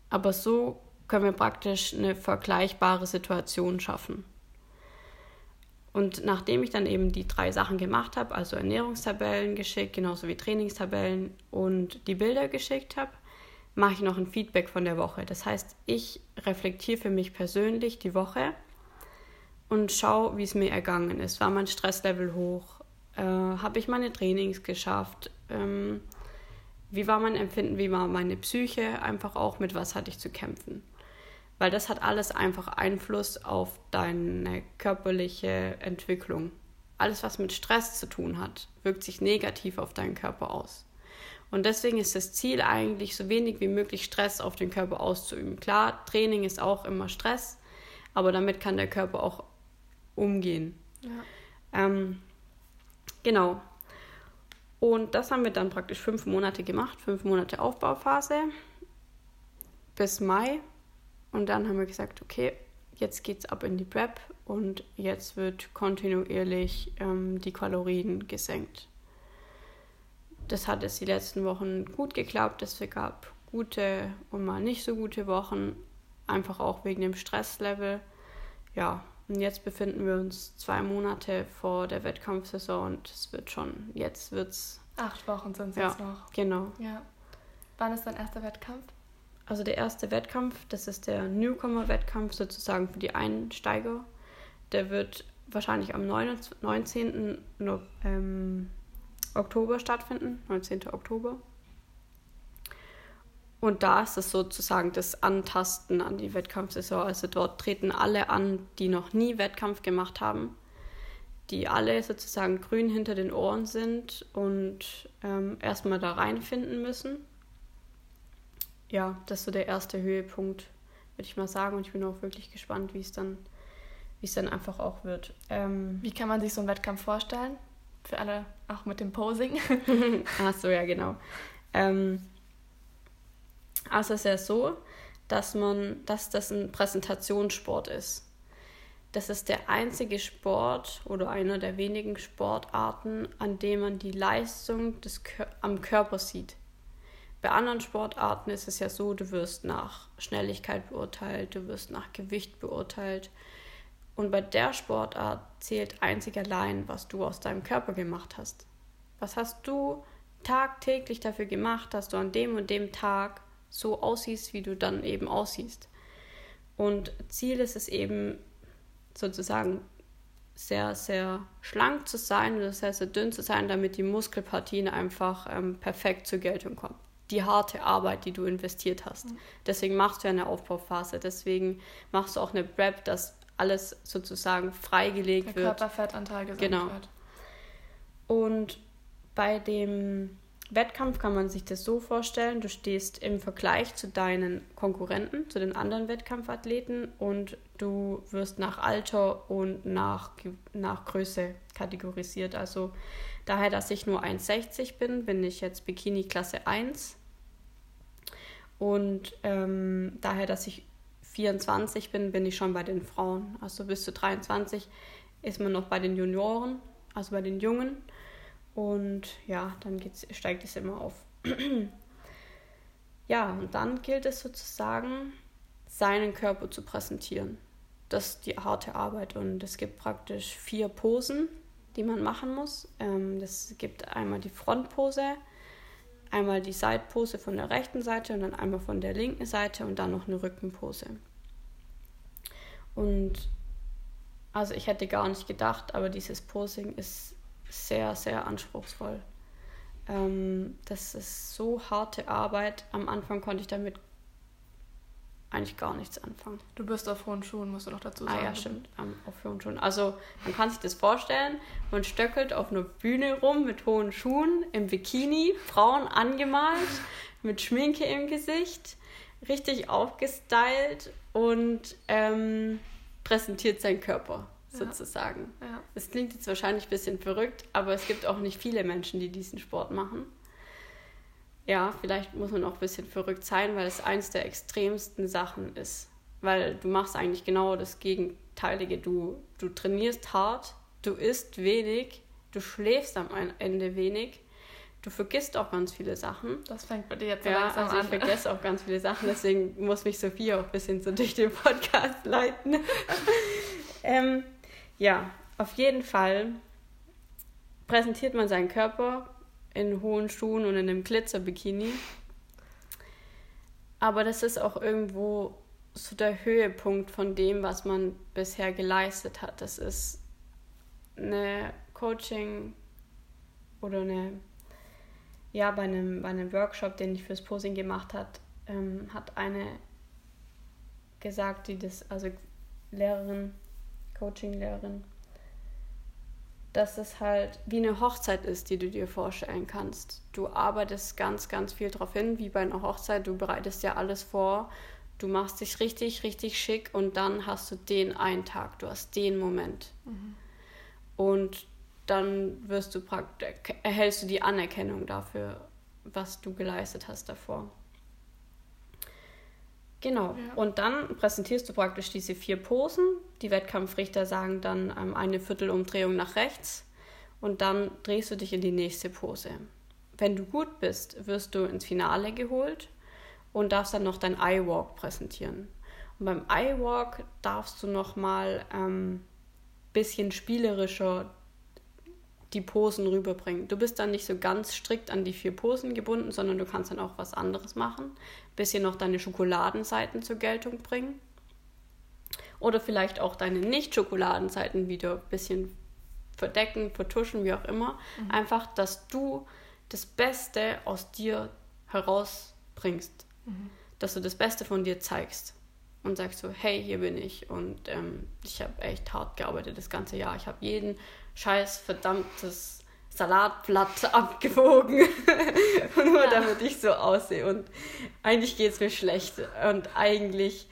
Aber 0.09 0.33
so 0.33 0.81
können 1.09 1.25
wir 1.25 1.33
praktisch 1.33 1.95
eine 1.95 2.15
vergleichbare 2.15 3.07
Situation 3.07 3.81
schaffen. 3.81 4.25
Und 5.97 6.27
nachdem 6.27 6.63
ich 6.63 6.69
dann 6.69 6.85
eben 6.85 7.11
die 7.11 7.27
drei 7.27 7.51
Sachen 7.53 7.79
gemacht 7.79 8.19
habe, 8.19 8.35
also 8.35 8.55
Ernährungstabellen 8.55 9.55
geschickt, 9.55 9.95
genauso 9.95 10.29
wie 10.29 10.37
Trainingstabellen 10.37 11.33
und 11.51 12.07
die 12.07 12.15
Bilder 12.15 12.49
geschickt 12.49 12.99
habe, 12.99 13.13
mache 13.75 13.95
ich 13.95 14.01
noch 14.03 14.19
ein 14.19 14.27
Feedback 14.27 14.69
von 14.69 14.85
der 14.85 14.99
Woche. 14.99 15.25
Das 15.25 15.47
heißt, 15.47 15.75
ich 15.87 16.21
reflektiere 16.37 16.99
für 16.99 17.09
mich 17.09 17.33
persönlich 17.33 17.99
die 17.99 18.15
Woche 18.15 18.53
und 19.71 19.91
schaue, 19.91 20.37
wie 20.37 20.43
es 20.43 20.55
mir 20.55 20.71
ergangen 20.71 21.19
ist. 21.19 21.41
War 21.41 21.49
mein 21.49 21.67
Stresslevel 21.67 22.35
hoch? 22.35 22.83
Äh, 23.17 23.23
habe 23.23 23.79
ich 23.79 23.89
meine 23.89 24.13
Trainings 24.13 24.63
geschafft? 24.63 25.31
Ähm, 25.49 26.03
wie 26.91 27.07
war 27.07 27.21
mein 27.21 27.37
Empfinden, 27.37 27.79
wie 27.79 27.91
war 27.91 28.07
meine 28.07 28.37
Psyche, 28.37 29.01
einfach 29.01 29.35
auch 29.35 29.61
mit 29.61 29.75
was 29.75 29.95
hatte 29.95 30.11
ich 30.11 30.19
zu 30.19 30.29
kämpfen. 30.29 30.83
Weil 31.59 31.71
das 31.71 31.89
hat 31.89 32.03
alles 32.03 32.31
einfach 32.31 32.69
Einfluss 32.69 33.45
auf 33.45 33.79
deine 33.91 34.63
körperliche 34.79 35.77
Entwicklung. 35.81 36.53
Alles, 36.99 37.23
was 37.23 37.39
mit 37.39 37.53
Stress 37.53 37.99
zu 37.99 38.07
tun 38.07 38.39
hat, 38.39 38.69
wirkt 38.83 39.05
sich 39.05 39.21
negativ 39.21 39.79
auf 39.79 39.95
deinen 39.95 40.15
Körper 40.15 40.51
aus. 40.51 40.87
Und 41.51 41.65
deswegen 41.65 41.99
ist 41.99 42.15
das 42.15 42.33
Ziel 42.33 42.61
eigentlich, 42.61 43.17
so 43.17 43.29
wenig 43.29 43.61
wie 43.61 43.69
möglich 43.69 44.05
Stress 44.05 44.41
auf 44.41 44.57
den 44.57 44.71
Körper 44.71 45.01
auszuüben. 45.01 45.59
Klar, 45.61 46.05
Training 46.07 46.45
ist 46.45 46.61
auch 46.61 46.85
immer 46.85 47.09
Stress, 47.09 47.59
aber 48.15 48.33
damit 48.33 48.61
kann 48.61 48.77
der 48.77 48.91
Körper 48.91 49.23
auch 49.23 49.45
umgehen. 50.17 50.79
Ja. 51.01 51.11
Ähm, 51.73 52.21
genau. 53.23 53.61
Und 54.81 55.15
das 55.15 55.31
haben 55.31 55.45
wir 55.45 55.53
dann 55.53 55.71
praktisch 55.71 55.99
fünf 55.99 56.27
Monate 56.27 56.63
gemacht, 56.63 57.01
fünf 57.01 57.25
Monate 57.25 57.61
Aufbauphase 57.61 58.41
bis 59.95 60.21
Mai. 60.21 60.61
Und 61.33 61.47
dann 61.47 61.69
haben 61.69 61.79
wir 61.79 61.87
gesagt, 61.87 62.23
okay, 62.23 62.53
jetzt 62.95 63.25
geht's 63.25 63.47
ab 63.47 63.63
in 63.63 63.77
die 63.77 63.85
Prep 63.85 64.21
und 64.45 64.85
jetzt 64.97 65.37
wird 65.37 65.73
kontinuierlich 65.75 66.93
ähm, 66.99 67.41
die 67.41 67.53
Kalorien 67.53 68.27
gesenkt. 68.27 68.89
das 70.49 70.69
hat 70.69 70.83
jetzt 70.83 71.01
die 71.01 71.07
letzten 71.07 71.45
Wochen 71.45 71.85
gut 71.87 72.15
geklappt. 72.15 72.63
Es 72.63 72.81
gab 72.91 73.33
gute 73.51 74.13
und 74.31 74.45
mal 74.45 74.61
nicht 74.61 74.85
so 74.85 74.95
gute 74.95 75.27
Wochen, 75.27 75.77
einfach 76.27 76.61
auch 76.61 76.85
wegen 76.85 77.03
dem 77.03 77.15
Stresslevel. 77.15 78.01
Ja, 78.75 79.03
und 79.29 79.41
jetzt 79.41 79.65
befinden 79.65 80.07
wir 80.07 80.15
uns 80.15 80.57
zwei 80.57 80.83
Monate 80.83 81.47
vor 81.61 81.89
der 81.89 82.05
Wettkampfsaison 82.05 82.87
und 82.95 83.11
es 83.11 83.33
wird 83.33 83.51
schon, 83.51 83.91
jetzt 83.95 84.31
wird 84.33 84.51
es. 84.51 84.81
Acht 84.97 85.27
Wochen 85.27 85.55
sind 85.55 85.71
es 85.71 85.77
ja, 85.77 85.89
jetzt 85.89 86.01
noch. 86.01 86.31
Genau. 86.33 86.73
Ja. 86.79 87.03
Wann 87.79 87.93
ist 87.93 88.05
dein 88.05 88.17
erster 88.17 88.43
Wettkampf? 88.43 88.85
Also 89.47 89.63
der 89.63 89.77
erste 89.77 90.11
Wettkampf, 90.11 90.57
das 90.69 90.89
ist 90.89 91.07
der 91.07 91.23
Newcomer-Wettkampf 91.23 92.33
sozusagen 92.33 92.89
für 92.89 92.99
die 92.99 93.15
Einsteiger. 93.15 94.05
Der 94.73 94.91
wird 94.91 95.25
wahrscheinlich 95.47 95.95
am 95.95 96.07
19. 96.07 97.39
Ähm, 98.05 98.71
Oktober 99.35 99.79
stattfinden, 99.79 100.43
19. 100.49 100.89
Oktober. 100.93 101.37
Und 103.61 103.83
da 103.83 104.03
ist 104.03 104.17
es 104.17 104.31
sozusagen 104.31 104.93
das 104.93 105.23
Antasten 105.23 106.01
an 106.01 106.19
die 106.19 106.35
Wettkampfsaison. 106.35 107.03
Also 107.03 107.27
dort 107.27 107.61
treten 107.61 107.91
alle 107.91 108.29
an, 108.29 108.59
die 108.79 108.89
noch 108.89 109.13
nie 109.13 109.39
Wettkampf 109.39 109.83
gemacht 109.83 110.21
haben, 110.21 110.57
die 111.51 111.69
alle 111.69 112.03
sozusagen 112.03 112.61
grün 112.61 112.89
hinter 112.89 113.15
den 113.15 113.33
Ohren 113.33 113.65
sind 113.67 114.27
und 114.33 115.09
ähm, 115.23 115.57
erstmal 115.61 115.99
da 115.99 116.13
reinfinden 116.13 116.83
müssen. 116.83 117.25
Ja, 118.91 119.21
das 119.27 119.41
ist 119.41 119.45
so 119.47 119.51
der 119.51 119.67
erste 119.67 120.01
Höhepunkt, 120.01 120.67
würde 121.17 121.29
ich 121.29 121.37
mal 121.37 121.49
sagen. 121.49 121.77
Und 121.77 121.87
ich 121.87 121.93
bin 121.93 122.05
auch 122.05 122.23
wirklich 122.23 122.53
gespannt, 122.53 122.95
wie 122.95 123.01
es 123.01 123.13
dann, 123.13 123.37
wie 124.21 124.27
es 124.27 124.35
dann 124.35 124.49
einfach 124.49 124.79
auch 124.79 125.05
wird. 125.05 125.35
Ähm, 125.51 125.99
wie 126.03 126.13
kann 126.13 126.29
man 126.29 126.41
sich 126.41 126.55
so 126.55 126.61
einen 126.61 126.69
Wettkampf 126.69 127.03
vorstellen? 127.03 127.57
Für 128.05 128.19
alle 128.19 128.45
auch 128.69 128.85
mit 128.85 129.01
dem 129.01 129.13
Posing. 129.13 129.59
Ach 130.41 130.55
so, 130.55 130.69
ja, 130.69 130.85
genau. 130.85 131.17
Ähm, 131.75 132.23
also 133.91 134.15
es 134.15 134.21
ist 134.21 134.25
ja 134.25 134.39
so, 134.39 134.77
dass 135.29 135.55
man, 135.55 136.05
dass 136.07 136.31
das 136.31 136.51
ein 136.51 136.71
Präsentationssport 136.71 137.89
ist. 137.89 138.25
Das 139.13 139.31
ist 139.31 139.49
der 139.49 139.69
einzige 139.69 140.19
Sport 140.19 141.01
oder 141.05 141.31
einer 141.31 141.59
der 141.59 141.77
wenigen 141.77 142.19
Sportarten, 142.19 143.29
an 143.39 143.59
dem 143.59 143.81
man 143.81 143.99
die 143.99 144.11
Leistung 144.11 145.01
des 145.01 145.25
Kör 145.25 145.47
am 145.63 145.81
Körper 145.81 146.19
sieht. 146.19 146.57
Bei 147.47 147.53
anderen 147.53 147.81
Sportarten 147.81 148.51
ist 148.51 148.67
es 148.67 148.81
ja 148.81 148.89
so, 148.89 149.15
du 149.15 149.31
wirst 149.31 149.63
nach 149.63 150.09
Schnelligkeit 150.19 150.89
beurteilt, 150.89 151.55
du 151.55 151.69
wirst 151.69 151.93
nach 151.93 152.13
Gewicht 152.13 152.59
beurteilt. 152.59 153.31
Und 154.17 154.33
bei 154.33 154.41
der 154.41 154.73
Sportart 154.73 155.47
zählt 155.61 156.03
einzig 156.03 156.37
allein, 156.39 156.89
was 156.89 157.07
du 157.07 157.25
aus 157.25 157.39
deinem 157.39 157.63
Körper 157.63 157.93
gemacht 157.93 158.37
hast. 158.37 158.67
Was 159.21 159.37
hast 159.37 159.65
du 159.65 160.03
tagtäglich 160.43 161.21
dafür 161.21 161.45
gemacht, 161.45 161.95
dass 161.95 162.09
du 162.09 162.17
an 162.17 162.33
dem 162.33 162.57
und 162.57 162.69
dem 162.69 162.91
Tag 162.91 163.41
so 163.71 164.03
aussiehst, 164.03 164.53
wie 164.53 164.63
du 164.63 164.75
dann 164.75 165.05
eben 165.05 165.29
aussiehst. 165.29 165.89
Und 166.77 167.13
Ziel 167.29 167.61
ist 167.61 167.77
es 167.77 167.87
eben 167.87 168.39
sozusagen 169.17 169.83
sehr, 170.57 170.97
sehr 170.97 171.47
schlank 171.61 172.09
zu 172.09 172.19
sein 172.19 172.57
oder 172.57 172.73
sehr, 172.73 172.93
sehr 172.93 173.07
dünn 173.07 173.31
zu 173.31 173.41
sein, 173.41 173.69
damit 173.69 173.99
die 173.99 174.03
Muskelpartien 174.03 174.89
einfach 174.89 175.47
ähm, 175.49 175.79
perfekt 175.79 176.27
zur 176.27 176.41
Geltung 176.41 176.75
kommen. 176.75 177.06
Die 177.31 177.43
harte 177.43 177.83
Arbeit, 177.83 178.25
die 178.25 178.33
du 178.33 178.45
investiert 178.45 179.05
hast. 179.05 179.27
Mhm. 179.27 179.39
Deswegen 179.67 179.97
machst 179.97 180.23
du 180.23 180.29
ja 180.29 180.33
eine 180.33 180.47
Aufbauphase. 180.47 181.19
Deswegen 181.19 181.81
machst 182.13 182.37
du 182.37 182.41
auch 182.41 182.53
eine 182.53 182.65
Prep, 182.65 183.05
dass 183.05 183.35
alles 183.57 183.97
sozusagen 184.05 184.73
freigelegt 184.73 185.49
Der 185.49 185.57
wird. 185.57 185.79
Körperfettanteil 185.79 186.47
gesenkt 186.47 186.61
genau. 186.61 186.93
wird. 186.93 187.09
Und 188.27 188.79
bei 189.35 189.59
dem 189.59 190.37
Wettkampf 190.71 191.19
kann 191.19 191.35
man 191.35 191.49
sich 191.49 191.65
das 191.65 191.85
so 191.85 192.01
vorstellen, 192.01 192.61
du 192.61 192.69
stehst 192.69 193.23
im 193.23 193.39
Vergleich 193.39 193.95
zu 193.95 194.09
deinen 194.09 194.63
Konkurrenten, 194.75 195.49
zu 195.49 195.61
den 195.61 195.77
anderen 195.77 196.09
Wettkampfathleten 196.09 197.13
und 197.19 197.57
du 197.79 198.25
wirst 198.33 198.59
nach 198.59 198.79
Alter 198.79 199.49
und 199.49 199.87
nach, 199.87 200.33
nach 200.73 201.05
Größe 201.05 201.55
kategorisiert. 201.75 202.57
Also 202.57 202.93
daher, 203.47 203.71
dass 203.71 203.91
ich 203.91 204.07
nur 204.07 204.23
1,60 204.23 204.99
bin, 204.99 205.25
bin 205.25 205.43
ich 205.43 205.63
jetzt 205.63 205.87
Bikini 205.87 206.25
Klasse 206.25 206.67
1 206.67 207.17
und 208.79 209.35
ähm, 209.43 210.19
daher, 210.21 210.47
dass 210.47 210.67
ich 210.67 210.85
24 211.23 212.11
bin, 212.11 212.33
bin 212.33 212.47
ich 212.47 212.57
schon 212.57 212.73
bei 212.73 212.83
den 212.83 213.03
Frauen. 213.03 213.57
Also 213.61 213.85
bis 213.85 214.05
zu 214.05 214.13
23 214.13 214.89
ist 215.43 215.61
man 215.61 215.73
noch 215.73 215.87
bei 215.87 215.99
den 215.99 216.17
Junioren, 216.17 216.81
also 217.15 217.33
bei 217.33 217.41
den 217.41 217.61
Jungen. 217.61 217.97
Und 218.75 219.29
ja, 219.47 219.75
dann 219.81 219.99
geht's, 219.99 220.27
steigt 220.31 220.65
es 220.65 220.77
immer 220.77 221.01
auf. 221.01 221.15
ja, 223.29 223.53
und 223.53 223.75
dann 223.75 224.03
gilt 224.03 224.27
es 224.27 224.41
sozusagen, 224.41 225.33
seinen 225.87 226.35
Körper 226.35 226.71
zu 226.71 226.83
präsentieren. 226.83 227.59
Das 228.09 228.29
ist 228.29 228.47
die 228.47 228.57
harte 228.57 228.95
Arbeit. 228.95 229.37
Und 229.37 229.63
es 229.63 229.79
gibt 229.79 229.99
praktisch 229.99 230.57
vier 230.57 230.89
Posen, 230.89 231.49
die 231.97 232.05
man 232.05 232.23
machen 232.23 232.55
muss. 232.55 232.89
Ähm, 233.01 233.41
das 233.41 233.75
gibt 233.79 234.09
einmal 234.09 234.41
die 234.41 234.51
Frontpose, 234.51 235.35
einmal 236.31 236.61
die 236.61 236.73
Seitpose 236.73 237.39
von 237.39 237.57
der 237.57 237.71
rechten 237.71 238.03
Seite 238.03 238.35
und 238.35 238.41
dann 238.41 238.55
einmal 238.55 238.81
von 238.81 239.01
der 239.01 239.15
linken 239.15 239.47
Seite 239.47 239.87
und 239.87 239.99
dann 239.99 240.11
noch 240.11 240.29
eine 240.29 240.43
Rückenpose. 240.43 241.07
Und 242.95 243.49
also 244.53 244.75
ich 244.75 244.87
hätte 244.87 245.07
gar 245.07 245.29
nicht 245.29 245.47
gedacht, 245.47 245.95
aber 245.95 246.09
dieses 246.09 246.41
Posing 246.41 246.95
ist 246.95 247.35
sehr, 247.69 248.17
sehr 248.17 248.47
anspruchsvoll. 248.47 249.21
Ähm, 250.09 250.79
das 250.87 251.15
ist 251.15 251.55
so 251.55 251.81
harte 251.91 252.29
Arbeit. 252.29 252.85
Am 252.93 253.09
Anfang 253.09 253.41
konnte 253.41 253.61
ich 253.61 253.67
damit 253.67 253.99
eigentlich 255.57 255.77
gar 255.77 255.97
nichts 255.97 256.19
anfangen. 256.19 256.61
Du 256.75 256.85
bist 256.85 257.09
auf 257.09 257.27
hohen 257.27 257.43
Schuhen, 257.43 257.71
musst 257.71 257.87
du 257.87 257.91
noch 257.91 258.01
dazu 258.01 258.25
sagen. 258.25 258.39
Ah 258.41 258.45
ja, 258.45 258.55
stimmt, 258.55 258.89
um, 258.99 259.15
auf 259.27 259.35
hohen 259.43 259.61
Schuhen. 259.61 259.79
Also 259.79 260.15
man 260.45 260.55
kann 260.55 260.71
sich 260.71 260.79
das 260.79 260.95
vorstellen, 260.95 261.59
man 261.91 262.05
stöckelt 262.05 262.53
auf 262.53 262.71
einer 262.71 262.83
Bühne 262.83 263.41
rum 263.41 263.65
mit 263.65 263.87
hohen 263.87 264.13
Schuhen, 264.13 264.65
im 264.73 264.89
Bikini, 264.89 265.55
Frauen 265.67 266.07
angemalt, 266.07 266.89
mit 267.43 267.61
Schminke 267.61 268.05
im 268.05 268.29
Gesicht, 268.29 268.97
richtig 269.49 269.89
aufgestylt 269.89 271.11
und 271.33 271.97
ähm, 272.09 272.79
präsentiert 273.25 273.81
seinen 273.81 274.01
Körper 274.01 274.47
sozusagen. 274.71 275.53
Ja. 275.61 275.83
Das 275.95 276.11
klingt 276.11 276.35
jetzt 276.35 276.47
wahrscheinlich 276.47 276.85
ein 276.85 276.91
bisschen 276.91 277.19
verrückt, 277.19 277.65
aber 277.73 277.95
es 277.95 278.07
gibt 278.07 278.27
auch 278.27 278.39
nicht 278.39 278.61
viele 278.61 278.85
Menschen, 278.85 279.21
die 279.21 279.31
diesen 279.31 279.59
Sport 279.59 279.91
machen. 279.91 280.27
Ja, 281.67 281.93
vielleicht 282.01 282.35
muss 282.35 282.53
man 282.53 282.65
auch 282.65 282.75
ein 282.75 282.79
bisschen 282.79 283.07
verrückt 283.07 283.45
sein, 283.45 283.75
weil 283.75 283.87
es 283.87 284.01
eines 284.01 284.31
der 284.31 284.47
extremsten 284.47 285.27
Sachen 285.27 285.75
ist. 285.77 286.09
Weil 286.41 286.77
du 286.77 286.89
machst 286.89 287.17
eigentlich 287.17 287.45
genau 287.45 287.75
das 287.75 287.99
Gegenteilige. 287.99 288.99
Du, 288.99 289.43
du 289.59 289.69
trainierst 289.69 290.33
hart, 290.33 290.75
du 291.03 291.15
isst 291.15 291.59
wenig, 291.59 292.23
du 292.53 292.61
schläfst 292.61 293.17
am 293.17 293.29
Ende 293.59 293.97
wenig, 293.97 294.41
du 295.03 295.11
vergisst 295.11 295.57
auch 295.57 295.73
ganz 295.73 295.93
viele 295.93 296.17
Sachen. 296.17 296.59
Das 296.69 296.85
fängt 296.85 297.09
bei 297.09 297.17
dir 297.17 297.29
jetzt 297.29 297.47
ja, 297.47 297.61
langsam 297.61 297.85
also 297.85 297.97
an. 297.97 298.03
Ich 298.03 298.09
vergesse 298.09 298.53
auch 298.53 298.61
ganz 298.61 298.83
viele 298.83 299.01
Sachen, 299.01 299.29
deswegen 299.29 299.85
muss 299.85 300.05
mich 300.05 300.19
Sophia 300.19 300.61
auch 300.61 300.65
ein 300.65 300.71
bisschen 300.71 301.03
so 301.03 301.11
durch 301.11 301.35
den 301.35 301.51
Podcast 301.51 302.25
leiten. 302.25 302.77
ähm, 304.05 304.45
ja, 304.99 305.31
auf 305.59 305.73
jeden 305.75 306.03
Fall 306.03 306.53
präsentiert 307.89 308.35
man 308.35 308.49
seinen 308.49 308.69
Körper 308.69 309.36
in 309.77 310.01
hohen 310.03 310.29
Schuhen 310.29 310.65
und 310.65 310.77
in 310.77 310.89
einem 310.89 311.05
Glitzerbikini. 311.05 311.91
Aber 314.01 314.25
das 314.25 314.43
ist 314.43 314.59
auch 314.59 314.81
irgendwo 314.81 315.55
so 315.95 316.15
der 316.17 316.45
Höhepunkt 316.45 317.11
von 317.11 317.35
dem, 317.35 317.63
was 317.63 317.85
man 317.85 318.15
bisher 318.35 318.73
geleistet 318.73 319.43
hat. 319.43 319.61
Das 319.61 319.79
ist 319.79 320.21
eine 321.17 321.73
Coaching 321.95 322.75
oder 323.81 324.01
eine, 324.01 324.33
ja, 325.53 325.71
bei 325.71 325.83
einem, 325.83 326.23
bei 326.23 326.29
einem 326.29 326.53
Workshop, 326.53 326.97
den 326.97 327.15
ich 327.15 327.23
fürs 327.23 327.43
Posing 327.43 327.75
gemacht 327.75 328.13
hat, 328.13 328.41
ähm, 328.67 329.09
hat 329.15 329.37
eine 329.37 329.67
gesagt, 331.21 331.69
die 331.69 331.79
das, 331.79 332.09
also 332.11 332.31
Lehrerin, 332.91 333.55
Coaching-Lehrerin, 334.19 335.05
dass 336.77 336.99
es 336.99 337.21
halt 337.21 337.59
wie 337.65 337.79
eine 337.79 338.01
Hochzeit 338.01 338.45
ist, 338.45 338.69
die 338.69 338.77
du 338.77 338.91
dir 338.91 339.09
vorstellen 339.09 339.67
kannst. 339.67 340.21
Du 340.33 340.49
arbeitest 340.49 341.17
ganz, 341.17 341.49
ganz 341.49 341.73
viel 341.73 341.91
darauf 341.91 342.13
hin, 342.13 342.39
wie 342.39 342.51
bei 342.51 342.61
einer 342.61 342.83
Hochzeit. 342.83 343.27
Du 343.27 343.35
bereitest 343.35 343.83
ja 343.83 343.95
alles 343.95 344.23
vor. 344.23 344.71
Du 345.17 345.27
machst 345.27 345.63
dich 345.63 345.81
richtig, 345.81 346.23
richtig 346.23 346.59
schick 346.59 346.91
und 346.93 347.17
dann 347.17 347.47
hast 347.47 347.71
du 347.71 347.77
den 347.77 348.15
einen 348.15 348.45
Tag, 348.45 348.79
du 348.79 348.89
hast 348.89 349.17
den 349.17 349.39
Moment. 349.39 349.93
Mhm. 350.05 350.35
Und 351.17 351.67
dann 352.05 352.69
wirst 352.69 352.95
du 352.95 353.01
praktisch, 353.01 353.75
erhältst 353.83 354.25
du 354.25 354.27
die 354.27 354.43
Anerkennung 354.43 355.07
dafür, 355.07 355.67
was 356.05 356.43
du 356.43 356.53
geleistet 356.53 357.09
hast 357.09 357.31
davor. 357.31 357.71
Genau. 360.01 360.37
Ja. 360.37 360.55
Und 360.55 360.79
dann 360.79 361.17
präsentierst 361.17 361.69
du 361.69 361.73
praktisch 361.73 362.11
diese 362.11 362.35
vier 362.35 362.57
Posen. 362.57 363.05
Die 363.43 363.51
Wettkampfrichter 363.51 364.27
sagen 364.27 364.61
dann 364.61 364.95
ähm, 364.97 365.15
eine 365.15 365.41
Viertelumdrehung 365.41 366.17
nach 366.17 366.37
rechts 366.37 366.85
und 367.41 367.61
dann 367.61 367.91
drehst 368.03 368.31
du 368.31 368.37
dich 368.37 368.53
in 368.53 368.61
die 368.61 368.73
nächste 368.73 369.11
Pose. 369.11 369.51
wenn 370.19 370.35
du 370.37 370.45
gut 370.45 370.81
bist, 370.81 371.27
wirst 371.27 371.55
du 371.55 371.65
ins 371.65 371.85
Finale 371.85 372.33
geholt 372.33 372.89
und 373.53 373.73
darfst 373.73 373.95
dann 373.95 374.03
noch 374.03 374.17
dein 374.17 374.37
iWalk 374.41 374.97
präsentieren. 374.97 375.69
Und 376.19 376.27
beim 376.27 376.47
iWalk 376.51 377.25
darfst 377.43 377.83
du 377.83 377.87
noch 377.87 378.17
mal 378.17 378.65
ähm, 378.73 379.23
bisschen 379.93 380.33
spielerischer 380.33 381.35
die 382.53 382.61
Posen 382.61 383.07
rüberbringen. 383.07 383.69
Du 383.69 383.77
bist 383.77 383.99
dann 383.99 384.11
nicht 384.11 384.25
so 384.25 384.39
ganz 384.39 384.75
strikt 384.75 385.11
an 385.11 385.25
die 385.25 385.33
vier 385.33 385.55
Posen 385.55 385.95
gebunden, 385.95 386.31
sondern 386.31 386.59
du 386.59 386.65
kannst 386.65 386.91
dann 386.91 387.01
auch 387.01 387.19
was 387.19 387.35
anderes 387.35 387.75
machen. 387.75 388.13
Bisschen 388.55 388.83
noch 388.83 388.97
deine 388.97 389.19
Schokoladenseiten 389.19 390.23
zur 390.23 390.37
Geltung 390.37 390.79
bringen. 390.79 391.21
Oder 392.59 392.81
vielleicht 392.81 393.21
auch 393.21 393.37
deine 393.37 393.59
Nicht-Schokoladenseiten 393.59 394.89
wieder 394.89 395.15
ein 395.15 395.29
bisschen 395.29 395.77
verdecken, 396.37 396.91
vertuschen, 396.91 397.45
wie 397.45 397.53
auch 397.53 397.65
immer. 397.65 397.99
Mhm. 398.19 398.31
Einfach, 398.31 398.67
dass 398.75 399.09
du 399.09 399.47
das 399.89 400.07
Beste 400.07 400.79
aus 400.85 401.11
dir 401.11 401.51
herausbringst. 401.89 403.27
Mhm. 403.45 403.71
Dass 403.99 404.15
du 404.15 404.21
das 404.21 404.35
Beste 404.35 404.65
von 404.65 404.85
dir 404.85 405.01
zeigst. 405.01 405.55
Und 406.03 406.17
sagst 406.17 406.39
so, 406.39 406.51
hey, 406.51 406.81
hier 406.83 406.99
bin 406.99 407.19
ich. 407.19 407.51
Und 407.51 407.89
ähm, 407.89 408.29
ich 408.45 408.63
habe 408.63 408.81
echt 408.81 409.13
hart 409.13 409.37
gearbeitet 409.37 409.77
das 409.77 409.91
ganze 409.91 410.17
Jahr. 410.17 410.37
Ich 410.37 410.47
habe 410.47 410.59
jeden 410.61 410.97
scheiß 411.37 411.79
verdammtes 411.79 412.81
Salatblatt 413.11 414.05
abgewogen. 414.13 414.99
Nur 415.97 416.25
ja. 416.25 416.31
damit 416.31 416.61
ich 416.61 416.81
so 416.81 416.91
aussehe. 416.91 417.47
Und 417.47 417.69
eigentlich 418.25 418.57
geht 418.57 418.73
es 418.73 418.81
mir 418.81 418.91
schlecht. 418.91 419.35
Und 419.71 419.89
eigentlich, 419.95 420.69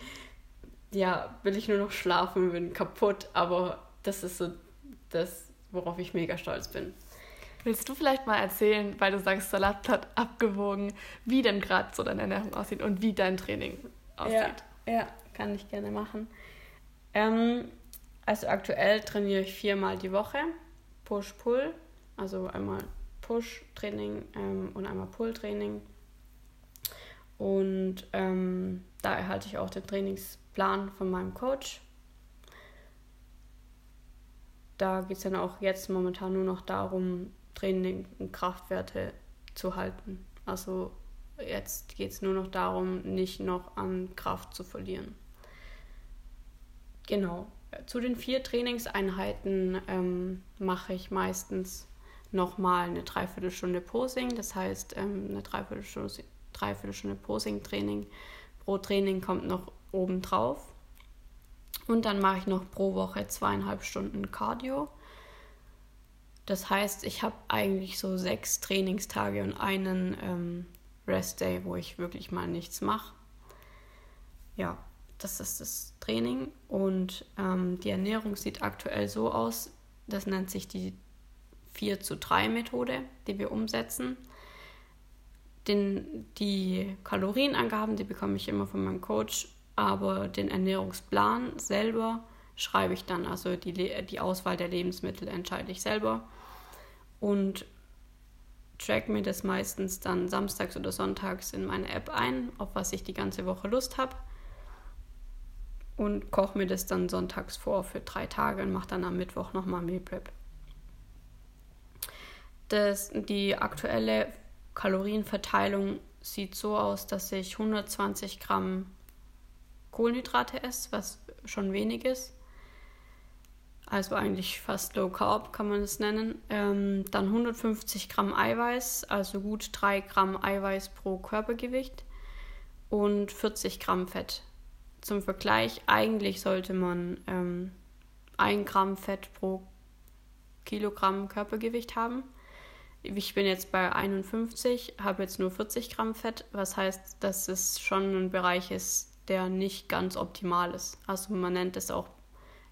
ja, 0.91 1.39
will 1.43 1.57
ich 1.57 1.69
nur 1.69 1.79
noch 1.79 1.93
schlafen, 1.93 2.53
bin 2.53 2.73
kaputt. 2.73 3.29
Aber 3.33 3.79
das 4.03 4.25
ist 4.25 4.39
so 4.39 4.51
das, 5.11 5.45
worauf 5.71 5.99
ich 5.99 6.13
mega 6.13 6.37
stolz 6.37 6.69
bin. 6.69 6.93
Willst 7.63 7.89
du 7.89 7.95
vielleicht 7.95 8.27
mal 8.27 8.39
erzählen, 8.39 8.95
weil 8.99 9.13
du 9.13 9.19
sagst, 9.19 9.51
Salatblatt 9.51 10.07
abgewogen, 10.17 10.93
wie 11.25 11.41
denn 11.41 11.61
gerade 11.61 11.89
so 11.95 12.03
deine 12.03 12.23
Ernährung 12.23 12.53
aussieht 12.53 12.83
und 12.83 13.01
wie 13.01 13.15
dein 13.15 13.39
Training 13.39 13.79
aussieht? 14.17 14.65
Ja, 14.87 14.93
ja 14.93 15.09
kann 15.33 15.55
ich 15.55 15.69
gerne 15.69 15.91
machen. 15.91 16.29
Ähm, 17.15 17.71
also 18.27 18.49
aktuell 18.49 19.01
trainiere 19.01 19.43
ich 19.43 19.55
viermal 19.55 19.99
die 19.99 20.13
Woche, 20.13 20.39
Push-Pull, 21.05 21.75
also 22.17 22.47
einmal 22.47 22.83
Push-Training 23.21 24.25
ähm, 24.35 24.71
und 24.75 24.87
einmal 24.87 25.09
Pull-Training. 25.09 25.83
Und 27.39 28.07
ähm, 28.13 28.85
da 29.03 29.15
erhalte 29.15 29.49
ich 29.49 29.59
auch 29.59 29.71
den 29.71 29.87
Trainingsplan 29.87 30.91
von 30.93 31.11
meinem 31.11 31.35
Coach. 31.35 31.81
Da 34.79 35.03
geht 35.03 35.19
es 35.19 35.23
dann 35.23 35.37
auch 35.37 35.61
jetzt 35.61 35.91
momentan 35.91 36.33
nur 36.33 36.45
noch 36.45 36.63
darum, 36.63 37.33
Training 37.55 38.07
und 38.19 38.33
Kraftwerte 38.33 39.13
zu 39.55 39.77
halten. 39.77 40.25
Also 40.47 40.93
jetzt 41.39 41.97
geht 41.97 42.11
es 42.11 42.23
nur 42.23 42.35
noch 42.35 42.49
darum, 42.49 43.03
nicht 43.03 43.41
noch 43.41 43.77
an 43.77 44.15
Kraft 44.17 44.55
zu 44.55 44.65
verlieren. 44.65 45.15
Genau, 47.07 47.47
zu 47.87 48.01
den 48.01 48.17
vier 48.17 48.43
Trainingseinheiten 48.43 49.81
ähm, 49.89 50.43
mache 50.59 50.93
ich 50.93 51.11
meistens 51.11 51.87
nochmal 52.33 52.89
eine 52.89 53.03
Dreiviertelstunde 53.03 53.81
Posing. 53.81 54.35
Das 54.35 54.55
heißt, 54.55 54.97
ähm, 54.97 55.29
eine 55.31 55.43
Dreiviertelstunde, 55.43 56.25
Dreiviertelstunde 56.53 57.17
Posing-Training 57.17 58.07
pro 58.65 58.79
Training 58.79 59.21
kommt 59.21 59.47
noch 59.47 59.73
oben 59.93 60.23
drauf. 60.23 60.73
Und 61.87 62.05
dann 62.05 62.21
mache 62.21 62.39
ich 62.39 62.47
noch 62.47 62.71
pro 62.71 62.95
Woche 62.95 63.27
zweieinhalb 63.27 63.83
Stunden 63.83 64.31
Cardio. 64.31 64.89
Das 66.47 66.71
heißt, 66.71 67.05
ich 67.05 67.23
habe 67.23 67.37
eigentlich 67.49 67.99
so 67.99 68.17
sechs 68.17 68.61
Trainingstage 68.61 69.43
und 69.43 69.55
einen 69.55 70.17
ähm, 70.23 70.67
Rest-Day, 71.07 71.65
wo 71.65 71.77
ich 71.77 71.99
wirklich 71.99 72.33
mal 72.33 72.49
nichts 72.49 72.81
mache. 72.81 73.15
Ja, 74.57 74.79
das 75.19 75.41
ist 75.41 75.61
das 75.61 75.95
Training 76.01 76.49
und 76.69 77.25
ähm, 77.39 77.81
die 77.81 77.91
Ernährung 77.91 78.37
sieht 78.37 78.63
aktuell 78.63 79.09
so 79.09 79.33
aus, 79.33 79.73
das 80.07 80.27
nennt 80.27 80.51
sich 80.51 80.69
die 80.69 80.93
4 81.73 82.01
zu 82.01 82.17
3 82.17 82.49
Methode, 82.49 83.01
die 83.27 83.39
wir 83.39 83.51
umsetzen. 83.51 84.17
Den, 85.67 86.27
die 86.39 86.97
Kalorienangaben, 87.05 87.97
die 87.97 88.05
bekomme 88.05 88.37
ich 88.37 88.49
immer 88.49 88.67
von 88.67 88.85
meinem 88.85 89.01
Coach, 89.01 89.49
aber 89.77 90.29
den 90.29 90.51
Ernährungsplan 90.51 91.59
selber 91.59 92.23
schreibe 92.55 92.95
ich 92.95 93.05
dann, 93.05 93.27
also 93.27 93.57
die, 93.57 93.73
die 93.73 94.21
Auswahl 94.21 94.57
der 94.57 94.69
Lebensmittel 94.69 95.27
entscheide 95.27 95.73
ich 95.73 95.81
selber 95.81 96.29
und 97.19 97.65
track 98.79 99.09
mir 99.09 99.23
das 99.23 99.43
meistens 99.43 100.01
dann 100.01 100.29
samstags 100.29 100.77
oder 100.77 100.93
sonntags 100.93 101.53
in 101.53 101.65
meine 101.65 101.89
App 101.89 102.11
ein, 102.11 102.53
auf 102.59 102.69
was 102.75 102.93
ich 102.93 103.03
die 103.03 103.15
ganze 103.15 103.47
Woche 103.47 103.69
Lust 103.69 103.97
habe 103.97 104.15
und 105.97 106.31
koche 106.31 106.59
mir 106.59 106.67
das 106.67 106.87
dann 106.87 107.09
sonntags 107.09 107.57
vor 107.57 107.85
für 107.85 108.01
drei 108.01 108.27
Tage 108.27 108.63
und 108.63 108.73
mache 108.73 108.89
dann 108.89 109.05
am 109.05 109.17
Mittwoch 109.17 109.53
nochmal 109.53 109.83
Meal 109.83 110.01
Prep. 110.01 110.31
Das, 112.69 113.11
die 113.15 113.57
aktuelle 113.57 114.33
Kalorienverteilung 114.75 116.01
sieht 116.21 116.55
so 116.55 116.77
aus, 116.77 117.07
dass 117.07 117.31
ich 117.31 117.59
120 117.59 118.41
Gramm 118.41 118.87
Kohlenhydrate 119.91 120.63
esse, 120.63 120.91
was 120.91 121.21
schon 121.45 121.73
wenig 121.73 122.05
ist. 122.05 122.35
Also 123.87 124.15
eigentlich 124.15 124.61
fast 124.61 124.97
Low 124.97 125.11
Carb 125.11 125.53
kann 125.53 125.69
man 125.69 125.83
es 125.83 126.01
nennen. 126.01 126.43
Ähm, 126.49 127.05
dann 127.11 127.27
150 127.27 128.09
Gramm 128.09 128.35
Eiweiß, 128.35 129.05
also 129.05 129.41
gut 129.41 129.69
3 129.73 130.01
Gramm 130.01 130.43
Eiweiß 130.43 130.89
pro 130.89 131.19
Körpergewicht 131.19 132.05
und 132.89 133.31
40 133.31 133.79
Gramm 133.79 134.09
Fett 134.09 134.43
zum 135.05 135.23
Vergleich, 135.23 135.83
eigentlich 135.87 136.41
sollte 136.41 136.73
man 136.73 137.21
ähm, 137.27 137.73
1 138.39 138.69
Gramm 138.69 138.97
Fett 138.97 139.33
pro 139.35 139.63
Kilogramm 140.65 141.29
Körpergewicht 141.29 141.95
haben. 141.95 142.23
Ich 143.03 143.35
bin 143.35 143.45
jetzt 143.45 143.71
bei 143.71 143.93
51, 143.93 144.95
habe 145.03 145.23
jetzt 145.23 145.39
nur 145.39 145.51
40 145.51 145.91
Gramm 145.91 146.15
Fett, 146.15 146.47
was 146.53 146.79
heißt, 146.79 147.19
dass 147.21 147.49
es 147.49 147.79
schon 147.81 148.17
ein 148.17 148.31
Bereich 148.31 148.71
ist, 148.71 149.13
der 149.29 149.51
nicht 149.51 149.91
ganz 149.91 150.17
optimal 150.17 150.73
ist. 150.73 150.99
Also 151.07 151.35
man 151.35 151.53
nennt 151.53 151.77
es 151.77 151.91
auch, 151.91 152.09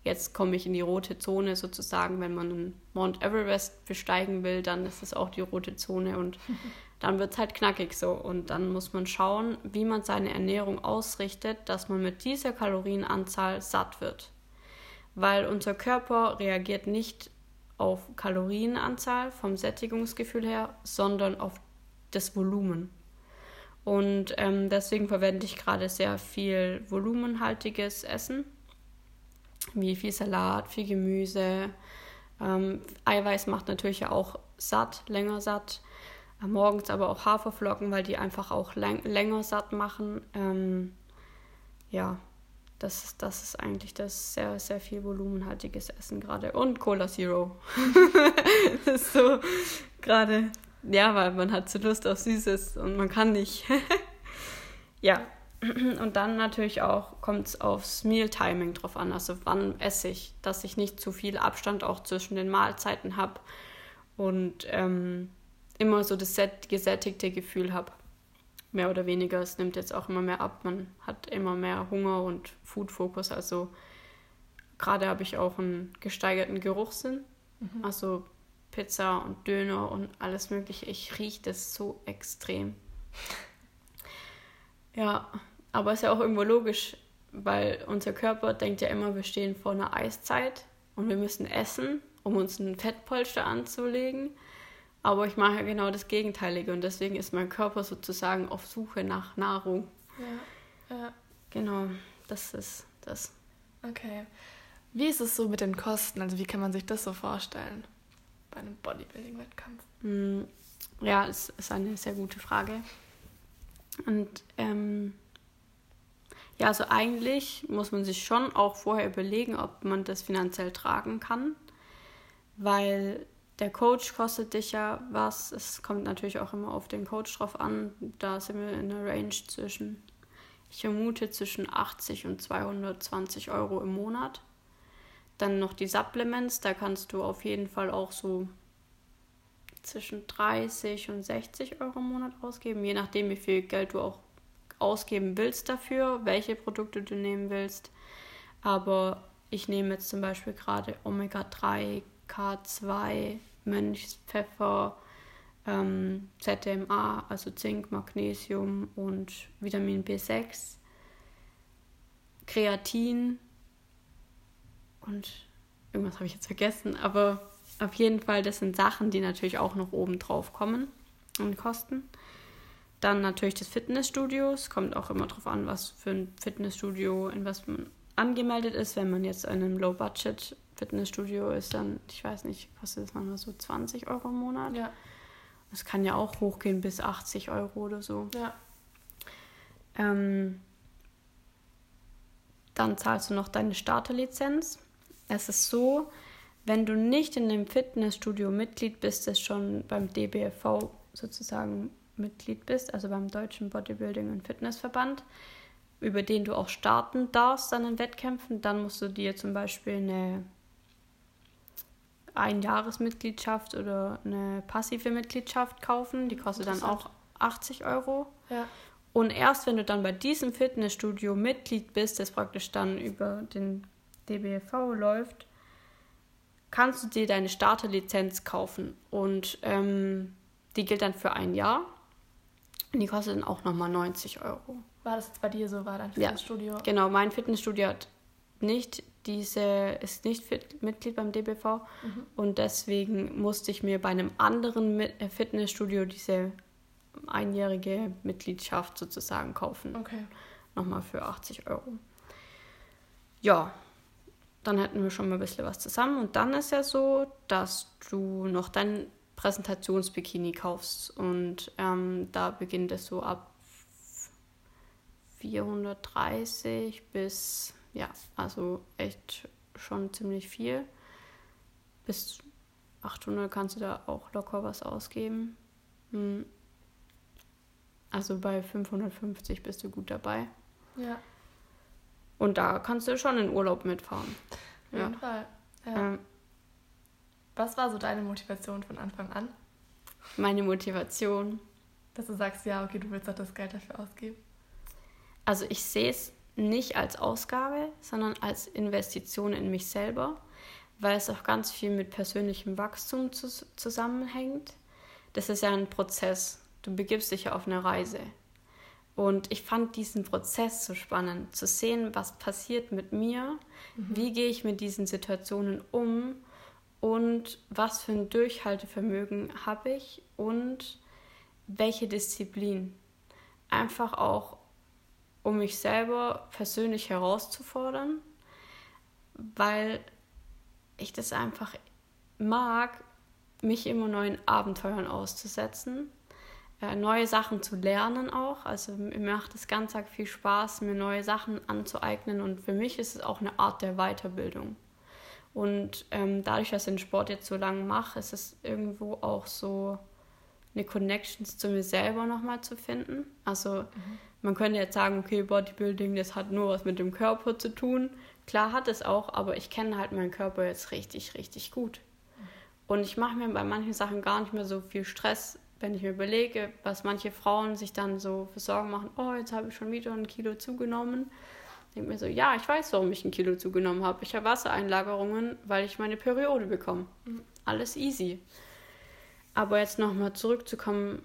jetzt 0.03 0.33
komme 0.33 0.57
ich 0.57 0.64
in 0.64 0.73
die 0.73 0.81
rote 0.81 1.18
Zone 1.18 1.55
sozusagen, 1.55 2.18
wenn 2.21 2.35
man 2.35 2.51
einen 2.51 2.81
Mount 2.95 3.23
Everest 3.23 3.85
besteigen 3.85 4.42
will, 4.42 4.62
dann 4.62 4.87
ist 4.87 5.03
es 5.03 5.12
auch 5.12 5.29
die 5.29 5.42
rote 5.42 5.77
Zone 5.77 6.16
und 6.16 6.38
dann 7.03 7.19
wird 7.19 7.33
es 7.33 7.38
halt 7.38 7.53
knackig 7.53 7.95
so. 7.95 8.12
Und 8.12 8.51
dann 8.51 8.73
muss 8.73 8.93
man 8.93 9.07
schauen, 9.07 9.59
wie 9.65 9.85
man 9.85 10.05
seine 10.05 10.33
Ernährung 10.33 10.85
ausrichtet, 10.85 11.59
dass 11.69 11.88
man 11.88 12.01
mit 12.01 12.25
dieser 12.25 12.53
Kalorienanzahl 12.53 13.61
satt 13.61 14.01
wird. 14.01 14.31
Weil 15.17 15.47
unser 15.47 15.75
Körper 15.75 16.38
reagiert 16.38 16.87
nicht 16.87 17.33
auf 17.77 18.15
Kalorienanzahl 18.15 19.33
vom 19.33 19.57
Sättigungsgefühl 19.57 20.47
her, 20.47 20.77
sondern 20.85 21.41
auf 21.41 21.61
das 22.12 22.37
Volumen. 22.37 22.91
Und 23.83 24.35
ähm, 24.38 24.69
deswegen 24.69 25.09
verwende 25.09 25.45
ich 25.45 25.57
gerade 25.57 25.88
sehr 25.88 26.19
viel 26.19 26.85
volumenhaltiges 26.88 28.05
Essen, 28.05 28.45
wie 29.75 29.97
viel 29.97 30.12
Salat, 30.12 30.69
viel 30.69 30.87
Gemüse. 30.87 31.71
Ähm, 32.41 32.83
Eiweiß 33.05 33.49
macht 33.49 33.67
natürlich 33.67 34.07
auch 34.07 34.38
satt, 34.57 35.03
länger 35.09 35.41
satt 35.41 35.81
morgens 36.46 36.90
aber 36.90 37.09
auch 37.09 37.24
Haferflocken, 37.24 37.90
weil 37.90 38.02
die 38.02 38.16
einfach 38.16 38.50
auch 38.50 38.74
länger 38.74 39.42
satt 39.42 39.72
machen. 39.72 40.22
Ähm, 40.35 40.94
ja, 41.90 42.18
das, 42.78 43.16
das 43.16 43.42
ist 43.42 43.61
eigentlich 43.61 43.94
das 43.94 44.35
sehr, 44.35 44.59
sehr 44.59 44.81
viel 44.81 45.05
volumenhaltiges 45.05 45.90
Essen 45.90 46.20
gerade. 46.20 46.52
Und 46.52 46.81
Cola 46.81 47.07
Zero. 47.07 47.57
das 48.85 49.02
ist 49.02 49.12
so 49.12 49.38
gerade, 50.00 50.50
ja, 50.83 51.14
weil 51.14 51.33
man 51.33 51.52
hat 51.52 51.68
so 51.70 51.78
Lust 51.78 52.07
auf 52.07 52.18
Süßes 52.18 52.76
und 52.76 52.96
man 52.96 53.09
kann 53.09 53.33
nicht. 53.33 53.64
ja, 55.00 55.20
und 55.62 56.16
dann 56.16 56.37
natürlich 56.37 56.83
auch 56.83 57.20
kommt 57.20 57.46
es 57.46 57.61
aufs 57.61 58.02
Meal-Timing 58.02 58.74
drauf 58.74 58.96
an, 58.96 59.12
also 59.12 59.37
wann 59.44 59.78
esse 59.81 60.09
ich, 60.09 60.35
dass 60.42 60.64
ich 60.64 60.76
nicht 60.76 61.00
zu 61.00 61.12
viel 61.12 61.38
Abstand 61.38 61.85
auch 61.85 62.02
zwischen 62.02 62.35
den 62.35 62.48
Mahlzeiten 62.48 63.16
habe. 63.16 63.40
Und 64.16 64.66
ähm, 64.70 65.31
immer 65.83 66.05
so 66.05 66.16
das 66.16 66.40
gesättigte 66.68 67.31
Gefühl 67.31 67.73
habe. 67.73 67.92
Mehr 68.71 68.88
oder 68.88 69.05
weniger. 69.05 69.40
Es 69.40 69.59
nimmt 69.59 69.77
jetzt 69.77 69.95
auch 69.95 70.09
immer 70.09 70.23
mehr 70.23 70.40
ab. 70.40 70.64
Man 70.64 70.87
hat 71.01 71.27
immer 71.27 71.55
mehr 71.55 71.88
Hunger 71.90 72.23
und 72.23 72.55
Food-Fokus. 72.64 73.31
Also 73.33 73.68
gerade 74.79 75.07
habe 75.07 75.23
ich 75.23 75.37
auch 75.37 75.59
einen 75.59 75.92
gesteigerten 76.01 76.61
Geruchssinn. 76.61 77.25
Mhm. 77.61 77.85
Also 77.85 78.25
Pizza 78.71 79.18
und 79.18 79.47
Döner 79.47 79.92
und 79.92 80.09
alles 80.18 80.51
Mögliche. 80.51 80.87
Ich 80.87 81.18
rieche 81.18 81.42
das 81.42 81.75
so 81.75 82.01
extrem. 82.07 82.75
Ja, 84.95 85.27
aber 85.73 85.95
ist 85.95 86.03
ja 86.03 86.12
auch 86.12 86.21
irgendwo 86.21 86.42
logisch, 86.42 86.99
weil 87.33 87.83
unser 87.87 88.12
Körper 88.12 88.53
denkt 88.53 88.83
ja 88.83 88.88
immer, 88.88 89.14
wir 89.14 89.23
stehen 89.23 89.57
vor 89.57 89.73
einer 89.73 89.97
Eiszeit 89.97 90.66
und 90.97 91.09
wir 91.09 91.16
müssen 91.16 91.47
essen, 91.47 92.03
um 92.23 92.37
uns 92.37 92.61
einen 92.61 92.77
Fettpolster 92.77 93.47
anzulegen. 93.47 94.33
Aber 95.03 95.27
ich 95.27 95.37
mache 95.37 95.57
ja 95.57 95.62
genau 95.62 95.91
das 95.91 96.07
Gegenteilige 96.07 96.73
und 96.73 96.83
deswegen 96.83 97.17
ist 97.17 97.33
mein 97.33 97.49
Körper 97.49 97.83
sozusagen 97.83 98.49
auf 98.49 98.67
Suche 98.67 99.03
nach 99.03 99.37
Nahrung. 99.37 99.88
Ja, 100.19 100.97
ja. 100.97 101.12
Genau, 101.51 101.88
das 102.29 102.55
ist 102.55 102.87
das. 103.01 103.33
Okay. 103.83 104.27
Wie 104.93 105.07
ist 105.07 105.21
es 105.21 105.35
so 105.35 105.49
mit 105.49 105.61
den 105.61 105.77
Kosten? 105.77 106.23
Also 106.23 106.38
wie 106.38 106.45
kann 106.45 106.61
man 106.61 106.73
sich 106.73 106.87
das 106.87 107.05
so 107.05 107.12
vorstellen 107.12 107.85
bei 108.51 108.61
einem 108.61 108.77
Bodybuilding-Wettkampf? 108.77 109.83
Hm, 110.03 110.47
ja, 111.01 111.27
es 111.27 111.49
ist 111.51 111.73
eine 111.73 111.97
sehr 111.97 112.12
gute 112.12 112.38
Frage. 112.38 112.81
Und 114.07 114.45
ähm, 114.57 115.15
ja, 116.59 116.69
also 116.69 116.85
eigentlich 116.88 117.67
muss 117.69 117.91
man 117.91 118.05
sich 118.05 118.25
schon 118.25 118.55
auch 118.55 118.77
vorher 118.77 119.09
überlegen, 119.09 119.57
ob 119.57 119.85
man 119.85 120.05
das 120.05 120.23
finanziell 120.23 120.73
tragen 120.73 121.19
kann, 121.19 121.57
weil 122.57 123.27
der 123.62 123.70
Coach 123.70 124.14
kostet 124.14 124.55
dich 124.55 124.72
ja 124.72 125.01
was. 125.12 125.53
Es 125.53 125.83
kommt 125.83 126.03
natürlich 126.03 126.40
auch 126.40 126.53
immer 126.53 126.75
auf 126.75 126.88
den 126.88 127.05
Coach 127.05 127.38
drauf 127.38 127.61
an. 127.61 127.92
Da 128.18 128.40
sind 128.40 128.59
wir 128.59 128.72
in 128.72 128.90
einer 128.90 129.07
Range 129.07 129.31
zwischen, 129.31 130.03
ich 130.68 130.81
vermute, 130.81 131.31
zwischen 131.31 131.72
80 131.72 132.27
und 132.27 132.42
220 132.42 133.53
Euro 133.53 133.81
im 133.81 133.94
Monat. 133.94 134.40
Dann 135.38 135.61
noch 135.61 135.75
die 135.75 135.87
Supplements, 135.87 136.59
da 136.59 136.75
kannst 136.75 137.12
du 137.12 137.22
auf 137.22 137.44
jeden 137.44 137.68
Fall 137.68 137.92
auch 137.92 138.11
so 138.11 138.48
zwischen 139.85 140.27
30 140.27 141.11
und 141.11 141.22
60 141.22 141.81
Euro 141.81 142.01
im 142.01 142.09
Monat 142.09 142.33
ausgeben, 142.42 142.85
je 142.85 142.94
nachdem, 142.94 143.31
wie 143.31 143.37
viel 143.37 143.62
Geld 143.62 143.94
du 143.94 144.01
auch 144.01 144.18
ausgeben 144.81 145.38
willst 145.38 145.68
dafür, 145.68 146.22
welche 146.25 146.57
Produkte 146.57 147.03
du 147.03 147.14
nehmen 147.14 147.48
willst. 147.48 147.92
Aber 148.61 149.22
ich 149.51 149.68
nehme 149.68 149.90
jetzt 149.90 150.09
zum 150.09 150.20
Beispiel 150.20 150.53
gerade 150.53 150.96
Omega-3, 151.05 152.03
K2, 152.29 153.38
Mönchspfeffer, 153.64 154.96
ähm, 155.66 156.29
ZMA, 156.40 157.27
also 157.29 157.51
Zink, 157.51 157.92
Magnesium 157.92 158.90
und 158.96 159.33
Vitamin 159.61 160.05
B6, 160.05 160.77
Kreatin 162.46 163.38
und 165.01 165.31
irgendwas 165.92 166.16
habe 166.16 166.27
ich 166.27 166.35
jetzt 166.35 166.46
vergessen, 166.46 166.96
aber 166.96 167.51
auf 167.79 167.94
jeden 167.94 168.20
Fall, 168.20 168.42
das 168.42 168.59
sind 168.59 168.77
Sachen, 168.77 169.11
die 169.11 169.20
natürlich 169.20 169.59
auch 169.59 169.75
noch 169.75 169.92
oben 169.92 170.18
drauf 170.18 170.53
kommen 170.53 170.88
und 171.38 171.57
kosten. 171.57 172.09
Dann 173.01 173.20
natürlich 173.20 173.55
das 173.55 173.68
Fitnessstudio. 173.68 174.53
Es 174.53 174.70
kommt 174.70 174.94
auch 174.94 175.11
immer 175.11 175.27
darauf 175.27 175.46
an, 175.46 175.66
was 175.66 175.90
für 175.90 176.11
ein 176.11 176.33
Fitnessstudio, 176.40 177.29
in 177.29 177.44
was 177.44 177.66
man 177.66 177.87
angemeldet 178.14 178.75
ist. 178.75 178.94
Wenn 178.94 179.11
man 179.11 179.25
jetzt 179.25 179.44
in 179.44 179.51
einem 179.51 179.79
Low-Budget 179.79 180.57
Fitnessstudio 180.77 181.51
ist, 181.51 181.75
dann, 181.75 182.01
ich 182.09 182.23
weiß 182.25 182.45
nicht, 182.45 182.69
kostet 182.81 183.05
das 183.05 183.15
manchmal 183.15 183.39
so 183.39 183.53
20 183.53 184.09
Euro 184.09 184.29
im 184.29 184.37
Monat. 184.37 184.77
Ja. 184.77 184.93
Das 185.71 185.85
kann 185.85 186.05
ja 186.05 186.15
auch 186.15 186.41
hochgehen 186.41 186.81
bis 186.81 187.01
80 187.01 187.51
Euro 187.51 187.81
oder 187.81 188.03
so. 188.03 188.29
Ja. 188.35 188.55
Ähm, 189.97 190.61
dann 192.75 192.97
zahlst 192.97 193.31
du 193.31 193.35
noch 193.35 193.49
deine 193.49 193.75
Starterlizenz. 193.75 194.79
Es 195.29 195.49
ist 195.49 195.69
so, 195.69 196.11
wenn 196.65 196.87
du 196.87 196.95
nicht 196.95 197.37
in 197.37 197.49
dem 197.49 197.67
Fitnessstudio 197.67 198.51
Mitglied 198.51 199.01
bist, 199.01 199.27
das 199.27 199.41
schon 199.41 199.85
beim 199.89 200.13
DBFV 200.13 200.91
sozusagen 201.13 201.91
Mitglied 202.17 202.67
bist, 202.67 202.95
also 202.95 203.09
beim 203.09 203.29
Deutschen 203.29 203.71
Bodybuilding 203.71 204.31
und 204.31 204.47
Fitnessverband, 204.47 205.25
über 206.01 206.23
den 206.23 206.45
du 206.45 206.55
auch 206.55 206.69
starten 206.69 207.31
darfst 207.33 207.73
an 207.73 207.85
den 207.85 207.99
Wettkämpfen, 207.99 208.61
dann 208.61 208.83
musst 208.83 209.03
du 209.03 209.09
dir 209.09 209.37
zum 209.37 209.55
Beispiel 209.55 209.95
eine 209.95 210.45
Einjahresmitgliedschaft 212.35 213.75
oder 213.75 214.18
eine 214.25 214.62
passive 214.66 215.11
Mitgliedschaft 215.11 215.83
kaufen. 215.83 216.29
Die 216.29 216.37
kostet 216.37 216.66
dann 216.66 216.83
auch 216.83 217.11
80 217.38 217.85
Euro. 217.85 218.27
Ja. 218.49 218.66
Und 219.12 219.31
erst 219.31 219.66
wenn 219.66 219.77
du 219.77 219.85
dann 219.85 220.03
bei 220.03 220.12
diesem 220.12 220.53
Fitnessstudio 220.53 221.35
Mitglied 221.35 221.92
bist, 221.92 222.18
das 222.18 222.31
praktisch 222.31 222.71
dann 222.73 222.99
über 222.99 223.42
den 223.55 223.87
DBFV 224.29 224.95
läuft, 224.95 225.47
kannst 226.71 227.05
du 227.05 227.09
dir 227.09 227.27
deine 227.27 227.49
Starterlizenz 227.49 228.45
kaufen. 228.45 228.97
Und 229.11 229.59
ähm, 229.62 230.35
die 230.77 230.85
gilt 230.87 231.03
dann 231.03 231.14
für 231.14 231.35
ein 231.35 231.55
Jahr. 231.55 231.85
Und 232.95 233.01
die 233.01 233.07
kostet 233.07 233.37
dann 233.37 233.45
auch 233.45 233.64
nochmal 233.64 233.90
90 233.90 234.42
Euro. 234.42 234.79
War 235.03 235.16
das 235.16 235.29
jetzt 235.29 235.42
bei 235.42 235.49
dir 235.49 235.68
so? 235.68 235.85
War 235.85 235.99
dein 235.99 236.11
Ja. 236.12 236.29
Fitnessstudio? 236.29 236.79
Genau, 236.85 237.11
mein 237.11 237.31
Fitnessstudio 237.31 237.88
hat 237.88 238.09
nicht 238.61 239.03
diese, 239.27 239.99
ist 240.01 240.25
nicht 240.25 240.45
Mitglied 240.83 241.17
beim 241.17 241.33
DBV 241.33 241.65
Mhm. 242.03 242.27
und 242.37 242.59
deswegen 242.59 243.41
musste 243.41 243.71
ich 243.71 243.83
mir 243.83 244.01
bei 244.01 244.09
einem 244.09 244.31
anderen 244.39 245.01
äh, 245.01 245.29
Fitnessstudio 245.29 246.05
diese 246.05 246.53
einjährige 247.27 248.13
Mitgliedschaft 248.23 248.99
sozusagen 248.99 249.55
kaufen. 249.55 249.97
Okay. 249.97 250.27
Nochmal 250.75 251.03
für 251.03 251.23
80 251.23 251.67
Euro. 251.69 251.93
Ja, 253.41 253.73
dann 254.63 254.79
hätten 254.79 255.03
wir 255.03 255.11
schon 255.11 255.29
mal 255.29 255.37
ein 255.37 255.41
bisschen 255.41 255.65
was 255.65 255.79
zusammen. 255.79 256.19
Und 256.21 256.37
dann 256.37 256.55
ist 256.55 256.71
ja 256.73 256.83
so, 256.83 257.27
dass 257.49 257.97
du 258.11 258.47
noch 258.47 258.69
dein 258.69 259.07
Präsentationsbikini 259.37 260.53
kaufst. 260.53 261.17
Und 261.17 261.73
ähm, 261.79 262.29
da 262.33 262.51
beginnt 262.51 262.93
es 262.93 263.07
so 263.07 263.23
ab 263.23 263.51
430 265.39 267.03
bis, 267.13 267.75
ja, 267.92 268.09
also 268.37 268.85
echt 268.96 269.48
schon 269.76 270.12
ziemlich 270.12 270.48
viel. 270.48 270.85
Bis 272.07 272.38
800 273.02 273.50
kannst 273.50 273.76
du 273.76 273.81
da 273.81 274.02
auch 274.07 274.33
locker 274.33 274.62
was 274.62 274.83
ausgeben. 274.83 275.57
Hm. 276.11 276.44
Also 278.11 278.38
bei 278.38 278.62
550 278.62 279.62
bist 279.62 279.83
du 279.83 279.90
gut 279.90 280.11
dabei. 280.11 280.46
Ja, 280.96 281.18
Und 282.38 282.59
da 282.59 282.78
kannst 282.78 283.09
du 283.09 283.16
schon 283.16 283.38
in 283.38 283.48
Urlaub 283.50 283.85
mitfahren. 283.87 284.37
auf 284.50 284.98
jeden 284.98 285.14
Fall. 285.14 285.46
Ja. 285.87 285.96
Ähm, 286.12 286.18
Was 287.57 287.76
war 287.78 287.90
so 287.90 287.96
deine 287.98 288.20
Motivation 288.22 288.83
von 288.83 288.98
Anfang 288.98 289.31
an? 289.33 289.48
meine 290.37 290.62
Motivation. 290.62 291.59
Dass 292.14 292.26
du 292.26 292.35
sagst, 292.35 292.64
ja, 292.66 292.85
okay, 292.85 292.98
du 292.98 293.11
willst 293.11 293.28
auch 293.28 293.35
das 293.35 293.55
Geld 293.55 293.72
dafür 293.74 293.98
ausgeben. 294.00 294.37
Also 295.46 295.64
ich 295.68 295.83
sehe 295.83 296.11
es 296.11 296.33
nicht 296.57 296.97
als 296.97 297.17
Ausgabe, 297.17 297.88
sondern 298.01 298.35
als 298.41 298.67
Investition 298.67 299.53
in 299.53 299.71
mich 299.71 299.87
selber, 299.87 300.41
weil 300.99 301.17
es 301.17 301.31
auch 301.31 301.43
ganz 301.43 301.71
viel 301.71 301.91
mit 301.91 302.11
persönlichem 302.11 302.79
Wachstum 302.79 303.33
zu, 303.33 303.49
zusammenhängt. 303.77 304.75
Das 305.33 305.49
ist 305.49 305.62
ja 305.62 305.73
ein 305.73 305.88
Prozess. 305.88 306.61
Du 306.83 306.95
begibst 306.95 307.33
dich 307.33 307.45
ja 307.45 307.55
auf 307.55 307.67
eine 307.67 307.83
Reise. 307.83 308.21
Und 309.15 309.53
ich 309.53 309.62
fand 309.62 309.97
diesen 309.97 310.25
Prozess 310.25 310.87
so 310.87 310.95
spannend, 310.95 311.55
zu 311.55 311.67
sehen, 311.67 312.15
was 312.15 312.38
passiert 312.38 312.93
mit 312.93 313.12
mir, 313.12 313.59
wie 313.97 314.33
gehe 314.33 314.49
ich 314.49 314.65
mit 314.65 314.81
diesen 314.81 315.07
Situationen 315.07 315.83
um 315.91 316.37
und 317.01 317.59
was 317.69 318.03
für 318.03 318.12
ein 318.12 318.31
Durchhaltevermögen 318.31 319.53
habe 319.67 319.91
ich 319.91 320.23
und 320.37 320.99
welche 321.67 322.09
Disziplin. 322.09 322.95
Einfach 323.69 324.15
auch, 324.15 324.57
um 325.42 325.59
mich 325.59 325.78
selber 325.78 326.48
persönlich 326.52 327.11
herauszufordern, 327.11 328.18
weil 329.35 330.00
ich 330.96 331.12
das 331.12 331.33
einfach 331.33 331.74
mag, 332.38 333.02
mich 333.62 333.87
immer 333.87 334.09
neuen 334.09 334.38
Abenteuern 334.46 335.07
auszusetzen, 335.07 336.11
äh, 336.81 336.96
neue 336.96 337.26
Sachen 337.26 337.62
zu 337.62 337.76
lernen 337.76 338.31
auch. 338.31 338.64
Also 338.64 338.92
mir 338.92 339.18
macht 339.18 339.55
es 339.55 339.68
ganz 339.68 339.94
arg 339.94 340.09
viel 340.09 340.26
Spaß, 340.26 340.81
mir 340.83 340.94
neue 340.94 341.24
Sachen 341.24 341.61
anzueignen 341.68 342.40
und 342.40 342.61
für 342.61 342.72
mich 342.72 342.98
ist 342.98 343.16
es 343.16 343.20
auch 343.20 343.40
eine 343.40 343.59
Art 343.59 343.83
der 343.83 343.94
Weiterbildung. 343.94 344.76
Und 345.55 346.07
ähm, 346.11 346.42
dadurch, 346.42 346.70
dass 346.70 346.87
ich 346.87 346.94
den 346.94 346.98
Sport 346.98 347.28
jetzt 347.28 347.46
so 347.46 347.57
lange 347.57 347.85
mache, 347.85 348.18
ist 348.18 348.33
es 348.33 348.57
irgendwo 348.62 349.14
auch 349.20 349.46
so 349.46 349.98
eine 350.75 350.85
Connection 350.85 351.45
zu 351.45 351.69
mir 351.69 351.83
selber 351.83 352.27
nochmal 352.27 352.61
zu 352.63 352.77
finden. 352.77 353.27
Also 353.45 353.85
man 354.43 354.55
könnte 354.55 354.79
jetzt 354.79 354.95
sagen, 354.95 355.19
okay, 355.19 355.43
Bodybuilding, 355.43 356.17
das 356.17 356.35
hat 356.35 356.51
nur 356.51 356.69
was 356.69 356.85
mit 356.85 356.99
dem 356.99 357.13
Körper 357.13 357.59
zu 357.59 357.69
tun. 357.69 358.11
Klar 358.47 358.73
hat 358.73 358.89
es 358.89 359.03
auch, 359.03 359.33
aber 359.35 359.57
ich 359.57 359.71
kenne 359.71 359.99
halt 359.99 360.13
meinen 360.13 360.31
Körper 360.31 360.67
jetzt 360.67 360.91
richtig, 360.91 361.35
richtig 361.35 361.71
gut. 361.71 362.01
Und 362.87 363.01
ich 363.01 363.17
mache 363.17 363.37
mir 363.37 363.49
bei 363.49 363.65
manchen 363.65 363.93
Sachen 363.93 364.21
gar 364.23 364.41
nicht 364.41 364.53
mehr 364.53 364.65
so 364.65 364.81
viel 364.81 365.05
Stress, 365.05 365.59
wenn 365.81 365.95
ich 365.95 366.03
mir 366.03 366.11
überlege, 366.11 366.73
was 366.83 367.05
manche 367.05 367.31
Frauen 367.31 367.77
sich 367.77 367.93
dann 367.93 368.19
so 368.19 368.49
für 368.53 368.61
Sorgen 368.61 368.91
machen, 368.91 369.11
oh, 369.17 369.35
jetzt 369.35 369.53
habe 369.53 369.69
ich 369.69 369.75
schon 369.75 369.93
wieder 369.93 370.13
ein 370.13 370.27
Kilo 370.27 370.55
zugenommen. 370.55 371.31
Ich 371.89 371.95
denke 371.95 372.11
mir 372.11 372.19
so, 372.19 372.27
ja, 372.27 372.55
ich 372.55 372.67
weiß, 372.67 372.93
warum 372.95 373.13
ich 373.13 373.25
ein 373.25 373.31
Kilo 373.31 373.57
zugenommen 373.57 374.05
habe. 374.05 374.23
Ich 374.23 374.35
habe 374.35 374.47
Wassereinlagerungen, 374.47 375.59
weil 375.65 375.85
ich 375.85 375.99
meine 375.99 376.17
Periode 376.17 376.67
bekomme. 376.67 377.07
Alles 377.65 377.97
easy. 377.97 378.41
Aber 379.55 379.79
jetzt 379.79 379.99
nochmal 379.99 380.33
zurückzukommen 380.33 381.23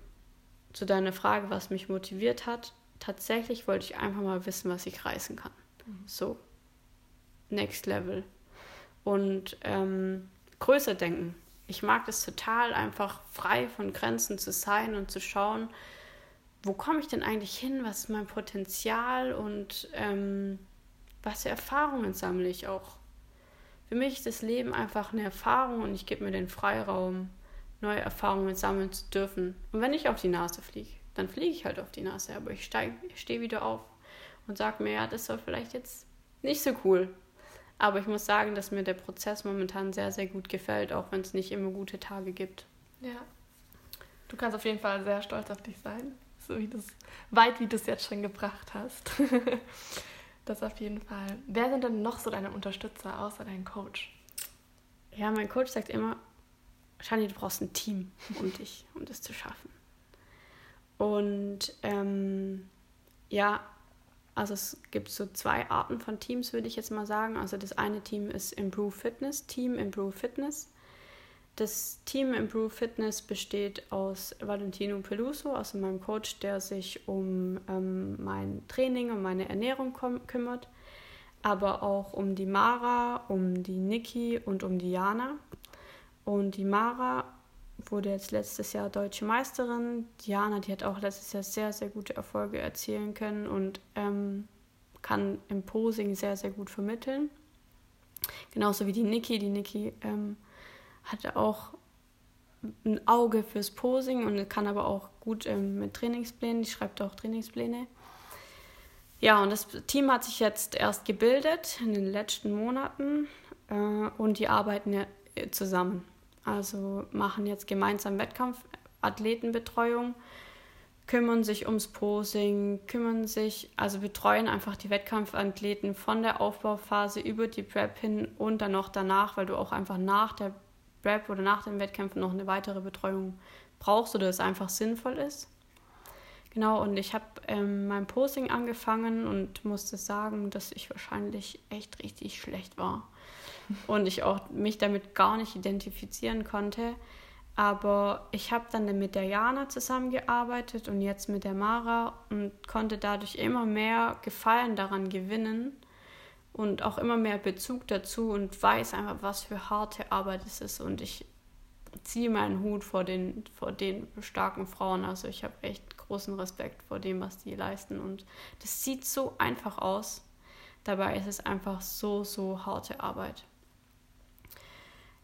zu 0.74 0.86
deiner 0.86 1.13
Frage, 1.13 1.50
was 1.50 1.70
mich 1.70 1.90
motiviert 1.90 2.46
hat. 2.46 2.74
Tatsächlich 3.00 3.68
wollte 3.68 3.86
ich 3.86 3.98
einfach 3.98 4.22
mal 4.22 4.46
wissen, 4.46 4.70
was 4.70 4.86
ich 4.86 5.06
reißen 5.06 5.36
kann. 5.36 5.52
So, 6.06 6.38
next 7.50 7.86
level. 7.86 8.24
Und 9.04 9.58
ähm, 9.63 10.30
größer 10.60 10.96
denken. 10.96 11.36
ich 11.68 11.84
mag 11.84 12.08
es 12.08 12.24
total, 12.26 12.74
einfach 12.74 13.22
frei 13.32 13.68
von 13.68 13.94
Grenzen 13.94 14.38
zu 14.38 14.52
sein 14.52 14.96
und 14.96 15.12
zu 15.12 15.20
schauen, 15.20 15.70
wo 16.63 16.74
komme 16.74 17.00
ich 17.00 17.08
denn 17.08 17.24
eigentlich 17.24 17.58
hin, 17.58 17.84
was 17.84 18.00
ist 18.00 18.10
mein 18.10 18.26
Potenzial 18.28 19.34
und 19.34 19.88
ähm, 19.94 20.60
was 21.24 21.44
für 21.44 21.50
Erfahrungen 21.50 22.13
sammle 22.13 22.48
ich 22.48 22.68
auch. 22.68 22.98
Für 23.90 23.96
mich 23.96 24.16
ist 24.16 24.26
das 24.26 24.42
Leben 24.42 24.74
einfach 24.74 25.13
eine 25.13 25.24
Erfahrung 25.24 25.82
und 25.82 25.94
ich 25.94 26.06
gebe 26.06 26.24
mir 26.24 26.32
den 26.32 26.50
Freiraum, 26.50 27.30
neue 27.82 28.00
Erfahrungen 28.00 28.56
sammeln 28.56 28.92
zu 28.92 29.10
dürfen. 29.10 29.56
Und 29.72 29.82
wenn 29.82 29.94
ich 29.94 30.10
auf 30.10 30.20
die 30.20 30.28
Nase 30.28 30.62
fliege, 30.62 30.90
dann 31.13 31.30
fliege 31.30 31.52
ich 31.52 31.66
halt 31.66 31.80
auf 31.80 31.92
die 31.92 32.02
Nase, 32.02 32.36
aber 32.36 32.52
ich, 32.52 32.70
ich 33.10 33.20
stehe 33.20 33.42
wieder 33.42 33.63
auf 33.63 33.82
und 34.48 34.58
sage 34.58 34.84
mir, 34.84 34.94
ja, 34.94 35.08
das 35.08 35.30
war 35.30 35.38
vielleicht 35.38 35.74
jetzt 35.74 36.06
nicht 36.42 36.62
so 36.62 36.72
cool. 36.84 37.13
Aber 37.80 38.00
ich 38.00 38.08
muss 38.08 38.26
sagen, 38.26 38.56
dass 38.56 38.72
mir 38.72 38.84
der 38.84 38.96
Prozess 38.96 39.44
momentan 39.44 39.94
sehr, 39.94 40.12
sehr 40.12 40.28
gut 40.28 40.50
gefällt, 40.50 40.92
auch 40.94 41.12
wenn 41.12 41.22
es 41.22 41.34
nicht 41.34 41.52
immer 41.52 41.70
gute 41.70 42.00
Tage 42.00 42.32
gibt. 42.32 42.66
Ja. 43.02 43.22
Du 44.28 44.36
kannst 44.36 44.56
auf 44.56 44.66
jeden 44.66 44.80
Fall 44.80 45.04
sehr 45.04 45.22
stolz 45.22 45.52
auf 45.52 45.62
dich 45.62 45.78
sein, 45.78 46.13
so 46.40 46.58
wie 46.58 46.68
das, 46.68 46.88
weit 47.30 47.60
wie 47.60 47.68
du 47.68 47.76
es 47.76 47.86
jetzt 47.86 48.06
schon 48.06 48.22
gebracht 48.22 48.74
hast. 48.74 49.12
das 50.46 50.63
auf 50.63 50.80
jeden 50.80 51.02
Fall. 51.02 51.38
Wer 51.46 51.70
sind 51.70 51.84
denn 51.84 52.02
noch 52.02 52.20
so 52.20 52.30
deine 52.30 52.52
Unterstützer 52.52 53.20
außer 53.20 53.46
dein 53.46 53.63
Coach? 53.63 54.13
Ja, 55.16 55.32
mein 55.32 55.50
Coach 55.50 55.72
sagt 55.72 55.90
immer, 55.90 56.18
Shani, 57.00 57.28
du 57.28 57.34
brauchst 57.34 57.62
ein 57.62 57.74
Team 57.74 58.12
um 58.40 58.52
dich, 58.54 58.86
um 58.96 59.06
das 59.06 59.22
zu 59.22 59.34
schaffen. 59.34 59.70
Und 60.98 61.76
ähm, 61.84 62.68
ja, 63.30 63.62
also 64.36 64.54
es 64.54 64.78
gibt 64.92 65.10
so 65.10 65.26
zwei 65.28 65.70
Arten 65.70 66.00
von 66.00 66.20
Teams, 66.20 66.54
würde 66.54 66.68
ich 66.68 66.76
jetzt 66.76 66.92
mal 66.92 67.06
sagen. 67.06 67.38
Also 67.38 67.58
das 67.58 67.78
eine 67.78 68.02
Team 68.02 68.30
ist 68.30 68.54
Improve 68.54 68.92
Fitness, 68.92 69.46
Team 69.46 69.76
Improve 69.76 70.12
Fitness. 70.12 70.70
Das 71.56 72.00
Team 72.06 72.36
Improve 72.36 72.70
Fitness 72.70 73.24
besteht 73.24 73.92
aus 73.92 74.36
Valentino 74.40 75.00
Peluso, 75.00 75.54
also 75.54 75.80
meinem 75.80 76.00
Coach, 76.00 76.38
der 76.40 76.62
sich 76.62 77.08
um 77.08 77.60
ähm, 77.68 78.24
mein 78.24 78.62
Training 78.68 79.10
und 79.10 79.24
meine 79.24 79.50
Ernährung 79.50 79.92
kümmert, 80.28 80.68
aber 81.42 81.82
auch 81.82 82.14
um 82.14 82.36
die 82.36 82.46
Mara, 82.46 83.24
um 83.28 83.64
die 83.64 83.80
Niki 83.80 84.40
und 84.46 84.62
um 84.62 84.78
die 84.78 84.92
Jana. 84.92 85.40
Und 86.28 86.58
die 86.58 86.66
Mara 86.66 87.24
wurde 87.86 88.10
jetzt 88.10 88.32
letztes 88.32 88.74
Jahr 88.74 88.90
deutsche 88.90 89.24
Meisterin. 89.24 90.10
Diana, 90.26 90.60
die 90.60 90.74
hat 90.74 90.84
auch 90.84 91.00
letztes 91.00 91.32
Jahr 91.32 91.42
sehr, 91.42 91.72
sehr 91.72 91.88
gute 91.88 92.18
Erfolge 92.18 92.60
erzielen 92.60 93.13
können 93.13 93.48
und 93.48 93.80
ähm, 93.96 94.50
kann 95.02 95.40
im 95.48 95.63
Posing 95.63 96.16
sehr, 96.16 96.36
sehr 96.36 96.50
gut 96.50 96.70
vermitteln. 96.70 97.30
Genauso 98.52 98.86
wie 98.88 98.92
die 98.92 99.04
Niki. 99.04 99.40
Die 99.40 99.48
Niki 99.48 99.94
ähm, 100.02 100.36
hatte 101.06 101.38
auch 101.38 101.70
ein 102.84 103.08
Auge 103.08 103.42
fürs 103.42 103.72
Posing 103.72 104.26
und 104.26 104.50
kann 104.50 104.68
aber 104.68 104.86
auch 104.86 105.08
gut 105.22 105.46
ähm, 105.46 105.80
mit 105.80 105.94
Trainingsplänen. 105.94 106.62
Die 106.62 106.70
schreibt 106.70 107.02
auch 107.02 107.16
Trainingspläne. 107.16 107.88
Ja, 109.22 109.42
und 109.42 109.50
das 109.50 109.66
Team 109.88 110.12
hat 110.12 110.26
sich 110.26 110.42
jetzt 110.42 110.76
erst 110.76 111.06
gebildet 111.06 111.80
in 111.80 111.94
den 111.94 112.12
letzten 112.12 112.52
Monaten 112.52 113.30
äh, 113.70 114.10
und 114.18 114.40
die 114.40 114.50
arbeiten 114.50 114.92
ja 114.92 115.06
äh, 115.36 115.50
zusammen. 115.52 116.04
Also 116.48 117.06
machen 117.12 117.46
jetzt 117.46 117.68
gemeinsam 117.68 118.18
Wettkampfathletenbetreuung, 118.18 120.16
kümmern 121.06 121.44
sich 121.44 121.68
ums 121.68 121.90
Posing, 121.90 122.80
kümmern 122.88 123.28
sich, 123.28 123.70
also 123.76 124.00
betreuen 124.00 124.48
einfach 124.48 124.78
die 124.78 124.90
Wettkampfathleten 124.90 125.94
von 125.94 126.24
der 126.24 126.40
Aufbauphase 126.40 127.20
über 127.20 127.48
die 127.48 127.64
Prep 127.64 128.00
hin 128.00 128.30
und 128.38 128.60
dann 128.60 128.72
noch 128.72 128.88
danach, 128.88 129.36
weil 129.36 129.46
du 129.46 129.58
auch 129.58 129.74
einfach 129.74 129.98
nach 129.98 130.32
der 130.32 130.56
Prep 131.04 131.30
oder 131.30 131.42
nach 131.42 131.66
den 131.66 131.82
Wettkämpfen 131.82 132.22
noch 132.22 132.32
eine 132.32 132.48
weitere 132.48 132.80
Betreuung 132.80 133.38
brauchst 133.80 134.16
oder 134.16 134.30
es 134.30 134.40
einfach 134.40 134.70
sinnvoll 134.70 135.18
ist. 135.18 135.50
Genau, 136.52 136.82
und 136.82 136.96
ich 136.96 137.14
habe 137.14 137.26
ähm, 137.50 137.90
mein 137.90 138.08
Posing 138.08 138.52
angefangen 138.52 139.28
und 139.28 139.66
musste 139.66 139.98
sagen, 139.98 140.50
dass 140.50 140.72
ich 140.72 140.90
wahrscheinlich 140.90 141.60
echt 141.70 142.02
richtig 142.02 142.40
schlecht 142.40 142.78
war 142.78 143.10
und 143.88 144.08
ich 144.08 144.23
auch 144.23 144.49
mich 144.49 144.77
damit 144.77 145.15
gar 145.15 145.38
nicht 145.38 145.56
identifizieren 145.56 146.43
konnte. 146.43 146.95
Aber 147.56 148.27
ich 148.32 148.51
habe 148.51 148.65
dann 148.71 148.86
mit 148.99 149.15
der 149.15 149.23
Jana 149.23 149.67
zusammengearbeitet 149.67 150.88
und 150.88 151.01
jetzt 151.01 151.27
mit 151.27 151.43
der 151.43 151.56
Mara 151.56 152.13
und 152.30 152.51
konnte 152.67 152.99
dadurch 152.99 153.36
immer 153.36 153.65
mehr 153.65 154.17
Gefallen 154.21 154.75
daran 154.75 155.10
gewinnen 155.10 155.75
und 156.53 156.84
auch 156.84 156.99
immer 156.99 157.17
mehr 157.17 157.39
Bezug 157.39 157.88
dazu 157.88 158.30
und 158.30 158.62
weiß 158.62 158.93
einfach, 158.93 159.17
was 159.21 159.43
für 159.43 159.71
harte 159.71 160.12
Arbeit 160.12 160.45
es 160.45 160.62
ist. 160.62 160.82
Und 160.82 161.01
ich 161.01 161.25
ziehe 162.03 162.30
meinen 162.30 162.62
Hut 162.62 162.84
vor 162.84 163.03
den, 163.03 163.43
vor 163.56 163.71
den 163.71 164.08
starken 164.21 164.67
Frauen. 164.67 165.03
Also 165.03 165.27
ich 165.27 165.43
habe 165.43 165.53
echt 165.62 165.97
großen 165.97 166.39
Respekt 166.39 166.84
vor 166.84 166.99
dem, 166.99 167.21
was 167.21 167.39
die 167.39 167.56
leisten. 167.56 167.99
Und 167.99 168.25
das 168.62 168.84
sieht 168.84 169.06
so 169.06 169.34
einfach 169.39 169.80
aus. 169.80 170.23
Dabei 170.84 171.17
ist 171.17 171.27
es 171.27 171.45
einfach 171.45 171.82
so, 171.82 172.23
so 172.23 172.65
harte 172.65 172.99
Arbeit. 172.99 173.43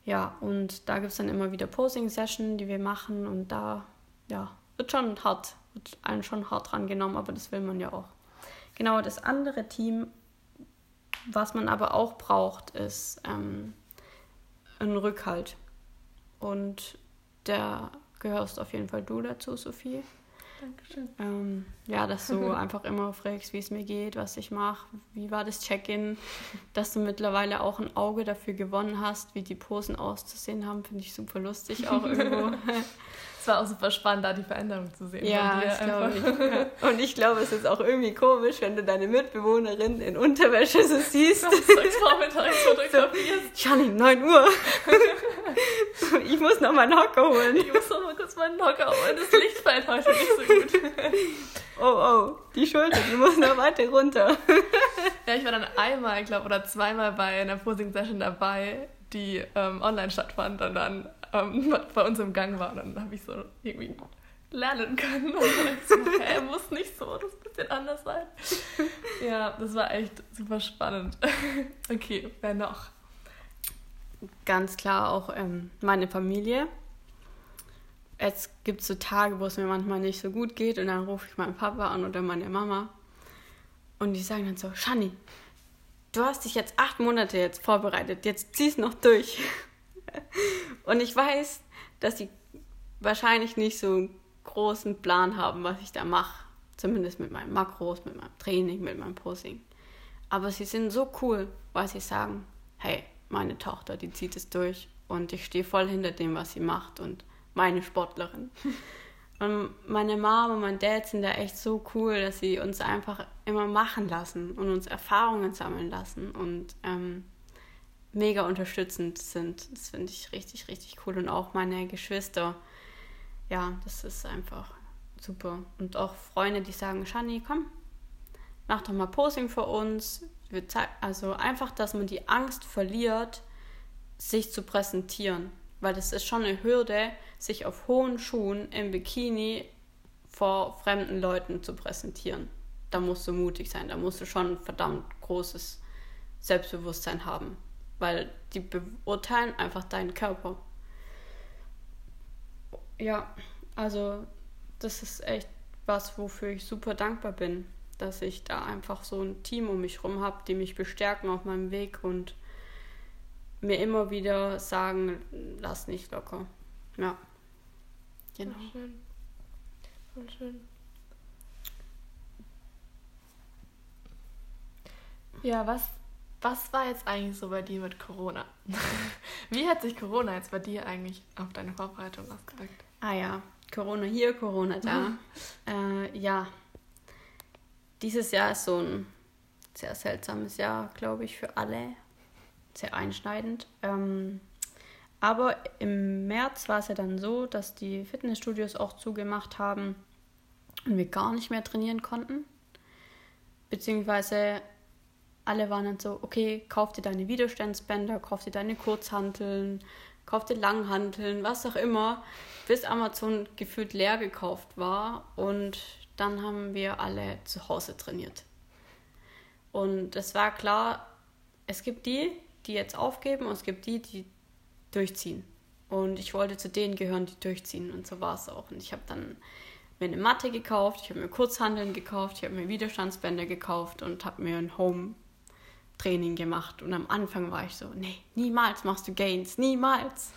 Ja, 0.05 0.35
und 0.41 0.89
da 0.89 0.99
gibt 0.99 1.11
es 1.11 1.17
dann 1.17 1.29
immer 1.29 1.51
wieder 1.51 1.67
Posing-Session, 1.67 2.57
die 2.57 2.67
wir 2.67 2.79
machen 2.79 3.25
und 3.25 3.47
da 3.47 3.85
ja, 4.27 4.51
wird 4.77 4.91
schon 4.91 5.21
hart, 5.23 5.55
wird 5.73 5.97
einen 6.01 6.23
schon 6.23 6.49
hart 6.49 6.71
dran 6.71 6.87
genommen, 6.87 7.15
aber 7.15 7.31
das 7.31 7.51
will 7.51 7.61
man 7.61 7.79
ja 7.79 7.93
auch. 7.93 8.09
Genau, 8.75 9.01
das 9.01 9.23
andere 9.23 9.69
Team, 9.69 10.07
was 11.31 11.53
man 11.53 11.69
aber 11.69 11.93
auch 11.93 12.17
braucht, 12.17 12.71
ist 12.71 13.21
ähm, 13.23 13.73
ein 14.79 14.97
Rückhalt. 14.97 15.55
Und 16.39 16.97
da 17.45 17.91
gehörst 18.19 18.59
auf 18.59 18.73
jeden 18.73 18.89
Fall 18.89 19.03
du 19.03 19.21
dazu, 19.21 19.55
Sophie. 19.55 20.03
Dankeschön. 20.63 21.09
Ähm, 21.19 21.65
ja, 21.87 22.07
dass 22.07 22.27
du 22.27 22.51
einfach 22.51 22.85
immer 22.85 23.11
fragst, 23.11 23.51
wie 23.51 23.57
es 23.57 23.69
mir 23.69 23.83
geht, 23.83 24.15
was 24.15 24.37
ich 24.37 24.49
mache, 24.49 24.87
wie 25.13 25.29
war 25.29 25.43
das 25.43 25.59
Check-in, 25.59 26.17
dass 26.73 26.93
du 26.93 26.99
mittlerweile 26.99 27.59
auch 27.59 27.79
ein 27.79 27.95
Auge 27.97 28.23
dafür 28.23 28.53
gewonnen 28.53 29.01
hast, 29.01 29.35
wie 29.35 29.41
die 29.41 29.55
Posen 29.55 29.97
auszusehen 29.97 30.65
haben, 30.65 30.85
finde 30.85 31.03
ich 31.03 31.13
super 31.13 31.39
lustig 31.39 31.89
auch 31.89 32.05
irgendwo. 32.05 32.55
es 33.43 33.47
war 33.49 33.61
auch 33.61 33.67
super 33.67 33.91
spannend, 33.91 34.23
da 34.23 34.31
die 34.31 34.43
Veränderung 34.43 34.89
zu 34.97 35.05
sehen. 35.05 35.25
Ja, 35.25 35.61
das 35.61 35.79
glaube 35.79 36.13
ich. 36.15 36.89
Und 36.89 36.99
ich 37.01 37.13
glaube, 37.13 37.41
es 37.41 37.51
ist 37.51 37.67
auch 37.67 37.81
irgendwie 37.81 38.13
komisch, 38.13 38.61
wenn 38.61 38.77
du 38.77 38.83
deine 38.83 39.05
Mitbewohnerin 39.05 39.99
in 39.99 40.15
Unterwäsche 40.15 40.81
so 40.81 40.97
siehst. 40.97 41.43
Vormittags 41.43 42.57
fotografierst. 42.59 43.53
Charlie, 43.53 43.89
9 43.89 44.23
Uhr. 44.23 44.47
ich 46.23 46.39
muss 46.39 46.61
noch 46.61 46.71
meinen 46.71 46.97
Hocker 46.97 47.27
holen. 47.27 47.57
Ich 47.57 47.73
muss 47.73 47.89
noch 47.89 48.01
mal 48.01 48.15
kurz 48.15 48.33
meinen 48.37 48.61
Hocker 48.61 48.87
holen. 48.87 49.17
Das 49.17 49.29
Licht 49.33 49.57
fällt 49.57 49.87
heute 49.89 50.09
nicht 50.09 50.37
so 50.37 50.53
gut. 50.53 50.93
Oh, 51.81 51.85
oh, 51.85 52.37
die 52.55 52.67
Schulter, 52.67 52.99
die 53.11 53.15
muss 53.15 53.35
noch 53.35 53.57
weiter 53.57 53.89
runter. 53.89 54.37
ja, 55.27 55.33
ich 55.33 55.43
war 55.43 55.51
dann 55.51 55.65
einmal, 55.75 56.21
ich 56.21 56.27
glaube, 56.27 56.45
oder 56.45 56.63
zweimal 56.63 57.13
bei 57.13 57.41
einer 57.41 57.57
Posing-Session 57.57 58.19
dabei, 58.19 58.87
die 59.11 59.43
ähm, 59.55 59.81
online 59.81 60.11
stattfand 60.11 60.61
und 60.61 60.75
dann 60.75 61.09
ähm, 61.33 61.75
bei 61.93 62.05
uns 62.05 62.19
im 62.19 62.31
Gang 62.31 62.57
war. 62.59 62.73
Dann 62.75 62.99
habe 62.99 63.15
ich 63.15 63.23
so 63.23 63.43
irgendwie 63.63 63.95
lernen 64.53 64.95
können. 64.95 65.33
Und 65.33 65.43
so, 65.87 65.95
hä, 66.21 66.41
muss 66.41 66.71
nicht 66.71 66.97
so, 66.97 67.17
das 67.17 67.33
ein 67.33 67.39
bisschen 67.43 67.71
anders 67.71 68.03
sein. 68.03 68.25
Ja, 69.25 69.51
das 69.51 69.73
war 69.73 69.89
echt 69.93 70.21
super 70.33 70.59
spannend. 70.59 71.17
Okay, 71.89 72.29
wer 72.41 72.53
noch? 72.53 72.87
Ganz 74.43 74.75
klar 74.75 75.11
auch 75.11 75.33
ähm, 75.33 75.71
meine 75.81 76.09
Familie. 76.09 76.67
Es 78.17 78.49
gibt 78.65 78.81
so 78.81 78.95
Tage, 78.95 79.39
wo 79.39 79.45
es 79.45 79.55
mir 79.55 79.65
manchmal 79.65 80.01
nicht 80.01 80.19
so 80.19 80.29
gut 80.29 80.57
geht 80.57 80.77
und 80.77 80.87
dann 80.87 81.05
rufe 81.05 81.27
ich 81.29 81.37
meinen 81.37 81.55
Papa 81.55 81.87
an 81.87 82.03
oder 82.03 82.21
meine 82.21 82.49
Mama. 82.49 82.89
Und 83.99 84.13
die 84.13 84.21
sagen 84.21 84.45
dann 84.45 84.57
so, 84.57 84.73
Shani, 84.73 85.11
du 86.11 86.23
hast 86.23 86.43
dich 86.43 86.55
jetzt 86.55 86.73
acht 86.75 86.99
Monate 86.99 87.37
jetzt 87.37 87.63
vorbereitet, 87.63 88.25
jetzt 88.25 88.55
zieh's 88.55 88.77
noch 88.77 88.93
durch. 88.93 89.39
Und 90.83 91.01
ich 91.01 91.15
weiß, 91.15 91.61
dass 91.99 92.17
sie 92.17 92.29
wahrscheinlich 92.99 93.57
nicht 93.57 93.79
so 93.79 93.87
einen 93.87 94.19
großen 94.43 95.01
Plan 95.01 95.37
haben, 95.37 95.63
was 95.63 95.81
ich 95.81 95.91
da 95.91 96.03
mache. 96.03 96.43
Zumindest 96.77 97.19
mit 97.19 97.31
meinen 97.31 97.53
Makros, 97.53 98.03
mit 98.05 98.15
meinem 98.15 98.37
Training, 98.39 98.81
mit 98.81 98.97
meinem 98.97 99.15
Posing. 99.15 99.61
Aber 100.29 100.51
sie 100.51 100.65
sind 100.65 100.89
so 100.89 101.11
cool, 101.21 101.47
weil 101.73 101.87
sie 101.87 101.99
sagen, 101.99 102.45
hey, 102.77 103.03
meine 103.29 103.57
Tochter, 103.57 103.97
die 103.97 104.11
zieht 104.11 104.35
es 104.35 104.49
durch 104.49 104.89
und 105.07 105.31
ich 105.33 105.45
stehe 105.45 105.63
voll 105.63 105.87
hinter 105.87 106.11
dem, 106.11 106.35
was 106.35 106.53
sie 106.53 106.59
macht 106.59 106.99
und 106.99 107.23
meine 107.53 107.81
Sportlerin. 107.83 108.51
Und 109.39 109.71
meine 109.89 110.15
Mom 110.15 110.51
und 110.51 110.61
mein 110.61 110.79
Dad 110.79 111.07
sind 111.07 111.23
da 111.23 111.31
echt 111.31 111.57
so 111.57 111.83
cool, 111.95 112.21
dass 112.21 112.39
sie 112.39 112.59
uns 112.59 112.79
einfach 112.79 113.25
immer 113.45 113.67
machen 113.67 114.07
lassen 114.07 114.51
und 114.51 114.69
uns 114.69 114.87
Erfahrungen 114.87 115.53
sammeln 115.53 115.89
lassen 115.89 116.31
und 116.31 116.75
ähm, 116.83 117.25
mega 118.13 118.47
unterstützend 118.47 119.17
sind. 119.17 119.71
Das 119.73 119.89
finde 119.89 120.11
ich 120.11 120.31
richtig, 120.31 120.67
richtig 120.67 120.97
cool. 121.05 121.17
Und 121.17 121.29
auch 121.29 121.53
meine 121.53 121.87
Geschwister. 121.87 122.55
Ja, 123.49 123.77
das 123.83 124.03
ist 124.03 124.25
einfach 124.25 124.73
super. 125.19 125.59
Und 125.79 125.97
auch 125.97 126.15
Freunde, 126.15 126.61
die 126.61 126.71
sagen, 126.71 127.05
Shani, 127.05 127.41
komm, 127.45 127.65
mach 128.67 128.81
doch 128.81 128.93
mal 128.93 129.07
Posing 129.07 129.49
für 129.49 129.65
uns. 129.65 130.25
Also 131.01 131.33
einfach, 131.33 131.71
dass 131.71 131.93
man 131.93 132.05
die 132.05 132.27
Angst 132.27 132.63
verliert, 132.63 133.41
sich 134.17 134.51
zu 134.51 134.61
präsentieren. 134.61 135.51
Weil 135.81 135.93
das 135.93 136.13
ist 136.13 136.25
schon 136.25 136.43
eine 136.43 136.63
Hürde, 136.63 137.11
sich 137.39 137.65
auf 137.65 137.87
hohen 137.87 138.19
Schuhen 138.19 138.71
im 138.71 138.91
Bikini 138.91 139.67
vor 140.29 140.77
fremden 140.83 141.19
Leuten 141.19 141.61
zu 141.63 141.75
präsentieren. 141.75 142.49
Da 142.89 142.99
musst 142.99 143.27
du 143.27 143.33
mutig 143.33 143.69
sein, 143.69 143.87
da 143.87 143.97
musst 143.97 144.21
du 144.21 144.25
schon 144.25 144.59
verdammt 144.59 145.03
großes 145.21 145.81
Selbstbewusstsein 146.39 147.25
haben, 147.25 147.57
weil 148.03 148.29
die 148.51 148.59
beurteilen 148.59 149.55
einfach 149.57 149.85
deinen 149.85 150.13
Körper. 150.13 150.57
Ja, 152.99 153.33
also 153.77 154.27
das 154.79 155.03
ist 155.03 155.25
echt 155.25 155.47
was, 155.85 156.17
wofür 156.17 156.49
ich 156.49 156.65
super 156.65 156.95
dankbar 156.95 157.31
bin, 157.31 157.65
dass 157.99 158.21
ich 158.21 158.43
da 158.43 158.65
einfach 158.65 159.05
so 159.05 159.21
ein 159.21 159.41
Team 159.43 159.69
um 159.69 159.79
mich 159.79 160.03
herum 160.03 160.19
habe, 160.19 160.43
die 160.45 160.53
mich 160.53 160.75
bestärken 160.75 161.29
auf 161.29 161.45
meinem 161.45 161.71
Weg 161.71 162.03
und 162.03 162.35
mir 163.61 163.79
immer 163.79 164.09
wieder 164.09 164.59
sagen, 164.59 165.21
lass 165.61 165.87
nicht 165.87 166.11
locker. 166.11 166.45
Ja. 166.97 167.17
Genau. 168.37 168.53
Voll 168.53 168.69
schön. 168.73 168.93
Voll 170.13 170.29
schön. 170.29 170.67
Ja, 175.41 175.65
was, 175.65 175.83
was 176.43 176.71
war 176.73 176.87
jetzt 176.87 177.07
eigentlich 177.07 177.37
so 177.37 177.49
bei 177.49 177.61
dir 177.61 177.81
mit 177.81 177.99
Corona? 177.99 178.45
Wie 179.49 179.67
hat 179.67 179.81
sich 179.81 179.95
Corona 179.95 180.35
jetzt 180.35 180.51
bei 180.51 180.59
dir 180.59 180.85
eigentlich 180.85 181.23
auf 181.37 181.51
deine 181.53 181.73
Vorbereitung 181.73 182.29
ausgewirkt? 182.29 182.83
Ah 182.99 183.13
ja, 183.13 183.41
Corona 183.73 184.03
hier, 184.03 184.33
Corona 184.33 184.79
da. 184.79 185.11
äh, 185.67 186.17
ja, 186.17 186.47
dieses 188.01 188.31
Jahr 188.31 188.51
ist 188.51 188.65
so 188.65 188.79
ein 188.79 189.07
sehr 189.73 189.95
seltsames 189.95 190.57
Jahr, 190.57 190.89
glaube 190.93 191.23
ich, 191.23 191.37
für 191.37 191.57
alle. 191.57 191.93
Sehr 192.75 192.93
einschneidend. 192.93 193.67
Ähm, 193.81 194.41
aber 195.19 195.57
im 195.79 196.27
März 196.27 196.67
war 196.67 196.79
es 196.79 196.89
ja 196.89 196.95
dann 196.95 197.17
so, 197.17 197.45
dass 197.45 197.75
die 197.75 198.03
Fitnessstudios 198.03 198.75
auch 198.75 198.93
zugemacht 198.93 199.57
haben 199.57 199.95
und 200.85 200.97
wir 200.97 201.05
gar 201.05 201.31
nicht 201.33 201.49
mehr 201.49 201.63
trainieren 201.63 202.01
konnten. 202.01 202.45
Beziehungsweise 203.69 204.61
alle 205.45 205.69
waren 205.69 205.85
dann 205.85 205.99
so, 205.99 206.19
okay, 206.21 206.63
kauf 206.69 206.93
dir 206.93 207.01
deine 207.01 207.27
Widerstandsbänder, 207.27 208.19
kauf 208.19 208.43
dir 208.43 208.51
deine 208.51 208.75
Kurzhanteln, 208.75 209.83
kauf 210.25 210.45
dir 210.45 210.55
Langhanteln, 210.55 211.43
was 211.43 211.65
auch 211.65 211.75
immer, 211.75 212.23
bis 212.67 212.85
Amazon 212.85 213.47
gefühlt 213.55 213.93
leer 213.93 214.17
gekauft 214.17 214.67
war 214.75 215.25
und 215.35 215.79
dann 216.15 216.41
haben 216.41 216.73
wir 216.73 216.99
alle 216.99 217.39
zu 217.43 217.67
Hause 217.67 217.97
trainiert. 217.97 218.43
Und 219.71 220.15
es 220.15 220.35
war 220.35 220.53
klar, 220.53 221.07
es 221.67 221.83
gibt 221.83 222.05
die, 222.05 222.31
die 222.65 222.73
jetzt 222.73 222.97
aufgeben 222.97 223.47
und 223.47 223.53
es 223.53 223.63
gibt 223.63 223.85
die, 223.85 224.01
die 224.01 224.25
durchziehen. 224.91 225.43
Und 225.89 226.19
ich 226.19 226.33
wollte 226.33 226.57
zu 226.57 226.69
denen 226.69 226.95
gehören, 226.95 227.25
die 227.25 227.39
durchziehen. 227.39 227.91
Und 227.91 228.07
so 228.07 228.19
war 228.19 228.35
es 228.35 228.49
auch. 228.49 228.71
Und 228.71 228.77
ich 228.77 228.93
habe 228.93 229.03
dann 229.07 229.37
mir 229.99 230.05
eine 230.05 230.17
Matte 230.17 230.51
gekauft, 230.51 231.01
ich 231.03 231.09
habe 231.09 231.19
mir 231.19 231.27
Kurzhandeln 231.27 231.93
gekauft, 231.93 232.37
ich 232.37 232.43
habe 232.43 232.55
mir 232.55 232.67
Widerstandsbänder 232.67 233.45
gekauft 233.45 234.01
und 234.01 234.25
habe 234.25 234.41
mir 234.41 234.57
ein 234.57 234.77
Home-Training 236.03 236.35
gemacht. 236.35 236.81
Und 236.81 236.93
am 236.93 237.07
Anfang 237.07 237.51
war 237.51 237.65
ich 237.65 237.75
so, 237.75 237.87
nee, 237.95 238.17
niemals 238.35 238.83
machst 238.83 239.07
du 239.07 239.13
Gains, 239.13 239.57
niemals. 239.57 240.31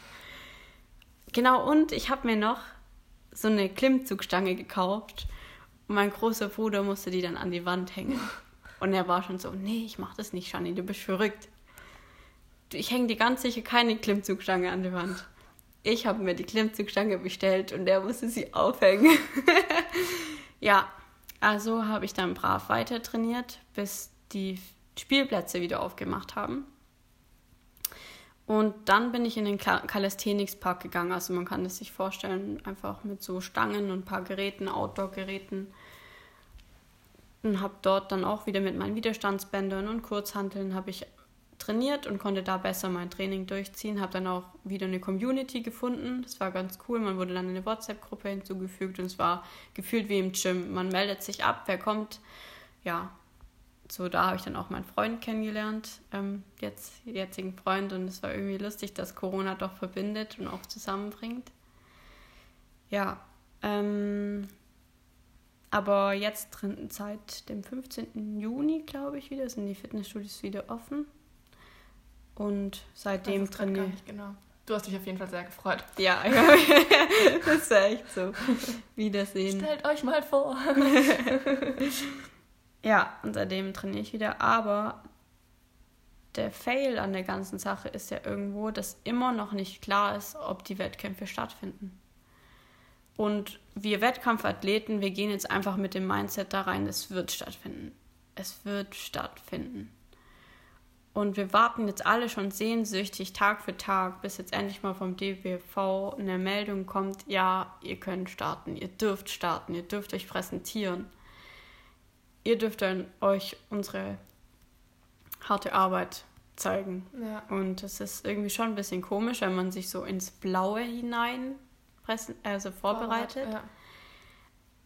Genau, 1.32 1.68
und 1.68 1.92
ich 1.92 2.10
habe 2.10 2.26
mir 2.26 2.36
noch 2.36 2.60
so 3.32 3.48
eine 3.48 3.68
Klimmzugstange 3.68 4.54
gekauft. 4.54 5.26
Und 5.88 5.94
mein 5.94 6.10
großer 6.10 6.48
Bruder 6.48 6.82
musste 6.82 7.10
die 7.10 7.22
dann 7.22 7.36
an 7.36 7.50
die 7.50 7.64
Wand 7.64 7.96
hängen. 7.96 8.20
Und 8.78 8.92
er 8.92 9.08
war 9.08 9.22
schon 9.22 9.38
so, 9.38 9.52
nee, 9.52 9.84
ich 9.86 9.98
mach 9.98 10.14
das 10.16 10.34
nicht, 10.34 10.50
Shani, 10.50 10.74
du 10.74 10.82
bist 10.82 11.00
verrückt 11.00 11.48
ich 12.72 12.90
hänge 12.90 13.06
dir 13.06 13.16
ganz 13.16 13.42
sicher 13.42 13.62
keine 13.62 13.96
Klimmzugstange 13.96 14.70
an 14.70 14.82
die 14.82 14.92
Wand. 14.92 15.24
Ich 15.82 16.06
habe 16.06 16.22
mir 16.22 16.34
die 16.34 16.44
Klimmzugstange 16.44 17.18
bestellt 17.18 17.72
und 17.72 17.86
der 17.86 18.00
musste 18.00 18.28
sie 18.28 18.52
aufhängen. 18.52 19.16
ja, 20.60 20.88
also 21.40 21.86
habe 21.86 22.04
ich 22.04 22.12
dann 22.12 22.34
brav 22.34 22.68
weiter 22.68 23.02
trainiert, 23.02 23.60
bis 23.74 24.10
die 24.32 24.58
Spielplätze 24.98 25.60
wieder 25.60 25.82
aufgemacht 25.82 26.36
haben. 26.36 26.64
Und 28.46 28.74
dann 28.84 29.10
bin 29.10 29.24
ich 29.24 29.36
in 29.36 29.44
den 29.44 29.58
Calisthenics-Park 29.58 30.80
gegangen. 30.80 31.12
Also 31.12 31.32
man 31.32 31.44
kann 31.44 31.66
es 31.66 31.78
sich 31.78 31.90
vorstellen, 31.90 32.64
einfach 32.64 33.02
mit 33.02 33.22
so 33.22 33.40
Stangen 33.40 33.90
und 33.90 34.00
ein 34.00 34.04
paar 34.04 34.22
Geräten, 34.22 34.68
Outdoor-Geräten. 34.68 35.66
Und 37.42 37.60
habe 37.60 37.74
dort 37.82 38.12
dann 38.12 38.24
auch 38.24 38.46
wieder 38.46 38.60
mit 38.60 38.76
meinen 38.76 38.94
Widerstandsbändern 38.94 39.88
und 39.88 40.02
Kurzhanteln 40.02 40.74
habe 40.74 40.90
ich 40.90 41.06
trainiert 41.58 42.06
und 42.06 42.18
konnte 42.18 42.42
da 42.42 42.58
besser 42.58 42.88
mein 42.88 43.10
Training 43.10 43.46
durchziehen. 43.46 44.00
Habe 44.00 44.12
dann 44.12 44.26
auch 44.28 44.44
wieder 44.62 44.86
eine 44.86 45.00
Community 45.00 45.62
gefunden. 45.62 46.22
Das 46.22 46.38
war 46.38 46.52
ganz 46.52 46.78
cool. 46.88 47.00
Man 47.00 47.16
wurde 47.16 47.34
dann 47.34 47.46
in 47.48 47.56
eine 47.56 47.66
WhatsApp-Gruppe 47.66 48.28
hinzugefügt 48.28 48.98
und 49.00 49.06
es 49.06 49.18
war 49.18 49.44
gefühlt 49.74 50.08
wie 50.08 50.18
im 50.18 50.32
Gym. 50.32 50.72
Man 50.72 50.88
meldet 50.88 51.22
sich 51.22 51.44
ab, 51.44 51.64
wer 51.66 51.78
kommt. 51.78 52.20
Ja, 52.84 53.10
so 53.90 54.08
da 54.08 54.26
habe 54.26 54.36
ich 54.36 54.42
dann 54.42 54.56
auch 54.56 54.70
meinen 54.70 54.84
Freund 54.84 55.20
kennengelernt, 55.20 56.00
ähm, 56.12 56.42
jetzt 56.60 56.92
jetzigen 57.04 57.54
Freund. 57.56 57.92
Und 57.92 58.08
es 58.08 58.22
war 58.22 58.34
irgendwie 58.34 58.58
lustig, 58.58 58.94
dass 58.94 59.14
Corona 59.14 59.54
doch 59.54 59.72
verbindet 59.74 60.38
und 60.38 60.48
auch 60.48 60.62
zusammenbringt. 60.66 61.50
Ja, 62.90 63.20
ähm, 63.62 64.48
aber 65.70 66.12
jetzt 66.12 66.50
drin, 66.50 66.88
seit 66.90 67.48
dem 67.48 67.62
15. 67.62 68.40
Juni, 68.40 68.82
glaube 68.86 69.18
ich, 69.18 69.30
wieder, 69.30 69.48
sind 69.48 69.66
die 69.66 69.74
Fitnessstudios 69.74 70.42
wieder 70.42 70.64
offen. 70.68 71.06
Und 72.34 72.82
seitdem 72.94 73.50
trainiere 73.50 73.90
ich. 73.94 74.04
Genau. 74.04 74.34
Du 74.66 74.74
hast 74.74 74.86
dich 74.86 74.96
auf 74.96 75.06
jeden 75.06 75.16
Fall 75.16 75.28
sehr 75.30 75.44
gefreut. 75.44 75.84
Ja, 75.96 76.22
das 77.44 77.70
war 77.70 77.84
echt 77.84 78.12
so. 78.12 78.32
Wiedersehen. 78.96 79.60
Stellt 79.60 79.84
euch 79.86 80.02
mal 80.02 80.22
vor. 80.22 80.56
ja, 82.86 83.12
und 83.24 83.34
seitdem 83.34 83.74
trainiere 83.74 84.02
ich 84.02 84.12
wieder. 84.12 84.40
Aber 84.40 85.02
der 86.36 86.52
Fail 86.52 87.00
an 87.00 87.12
der 87.12 87.24
ganzen 87.24 87.58
Sache 87.58 87.88
ist 87.88 88.12
ja 88.12 88.20
irgendwo, 88.24 88.70
dass 88.70 89.00
immer 89.02 89.32
noch 89.32 89.50
nicht 89.50 89.82
klar 89.82 90.16
ist, 90.16 90.36
ob 90.36 90.62
die 90.62 90.78
Wettkämpfe 90.78 91.26
stattfinden. 91.26 91.98
Und 93.16 93.58
wir 93.74 94.00
Wettkampfathleten, 94.00 95.00
wir 95.00 95.10
gehen 95.10 95.30
jetzt 95.30 95.50
einfach 95.50 95.76
mit 95.76 95.94
dem 95.94 96.06
Mindset 96.06 96.52
da 96.52 96.60
rein, 96.60 96.86
es 96.86 97.10
wird 97.10 97.32
stattfinden. 97.32 97.90
Es 98.36 98.64
wird 98.64 98.94
stattfinden. 98.94 99.90
Und 101.12 101.36
wir 101.36 101.52
warten 101.52 101.88
jetzt 101.88 102.06
alle 102.06 102.28
schon 102.28 102.52
sehnsüchtig 102.52 103.32
Tag 103.32 103.62
für 103.62 103.76
Tag, 103.76 104.22
bis 104.22 104.36
jetzt 104.36 104.52
endlich 104.52 104.84
mal 104.84 104.94
vom 104.94 105.16
DBV 105.16 106.14
eine 106.16 106.38
Meldung 106.38 106.86
kommt, 106.86 107.26
ja, 107.26 107.74
ihr 107.82 107.98
könnt 107.98 108.30
starten, 108.30 108.76
ihr 108.76 108.88
dürft 108.88 109.28
starten, 109.28 109.74
ihr 109.74 109.82
dürft 109.82 110.14
euch 110.14 110.28
präsentieren. 110.28 111.06
Ihr 112.46 112.56
dürft 112.56 112.80
dann 112.80 113.08
euch 113.20 113.56
unsere 113.70 114.18
harte 115.42 115.72
Arbeit 115.72 116.24
zeigen. 116.54 117.04
Ja. 117.20 117.42
Und 117.48 117.82
es 117.82 118.00
ist 118.00 118.24
irgendwie 118.24 118.50
schon 118.50 118.66
ein 118.66 118.74
bisschen 118.76 119.02
komisch, 119.02 119.40
wenn 119.40 119.56
man 119.56 119.72
sich 119.72 119.90
so 119.90 120.04
ins 120.04 120.30
Blaue 120.30 120.80
hinein 120.80 121.56
also 122.44 122.70
vorbereitet. 122.70 123.52
Ja. 123.52 123.64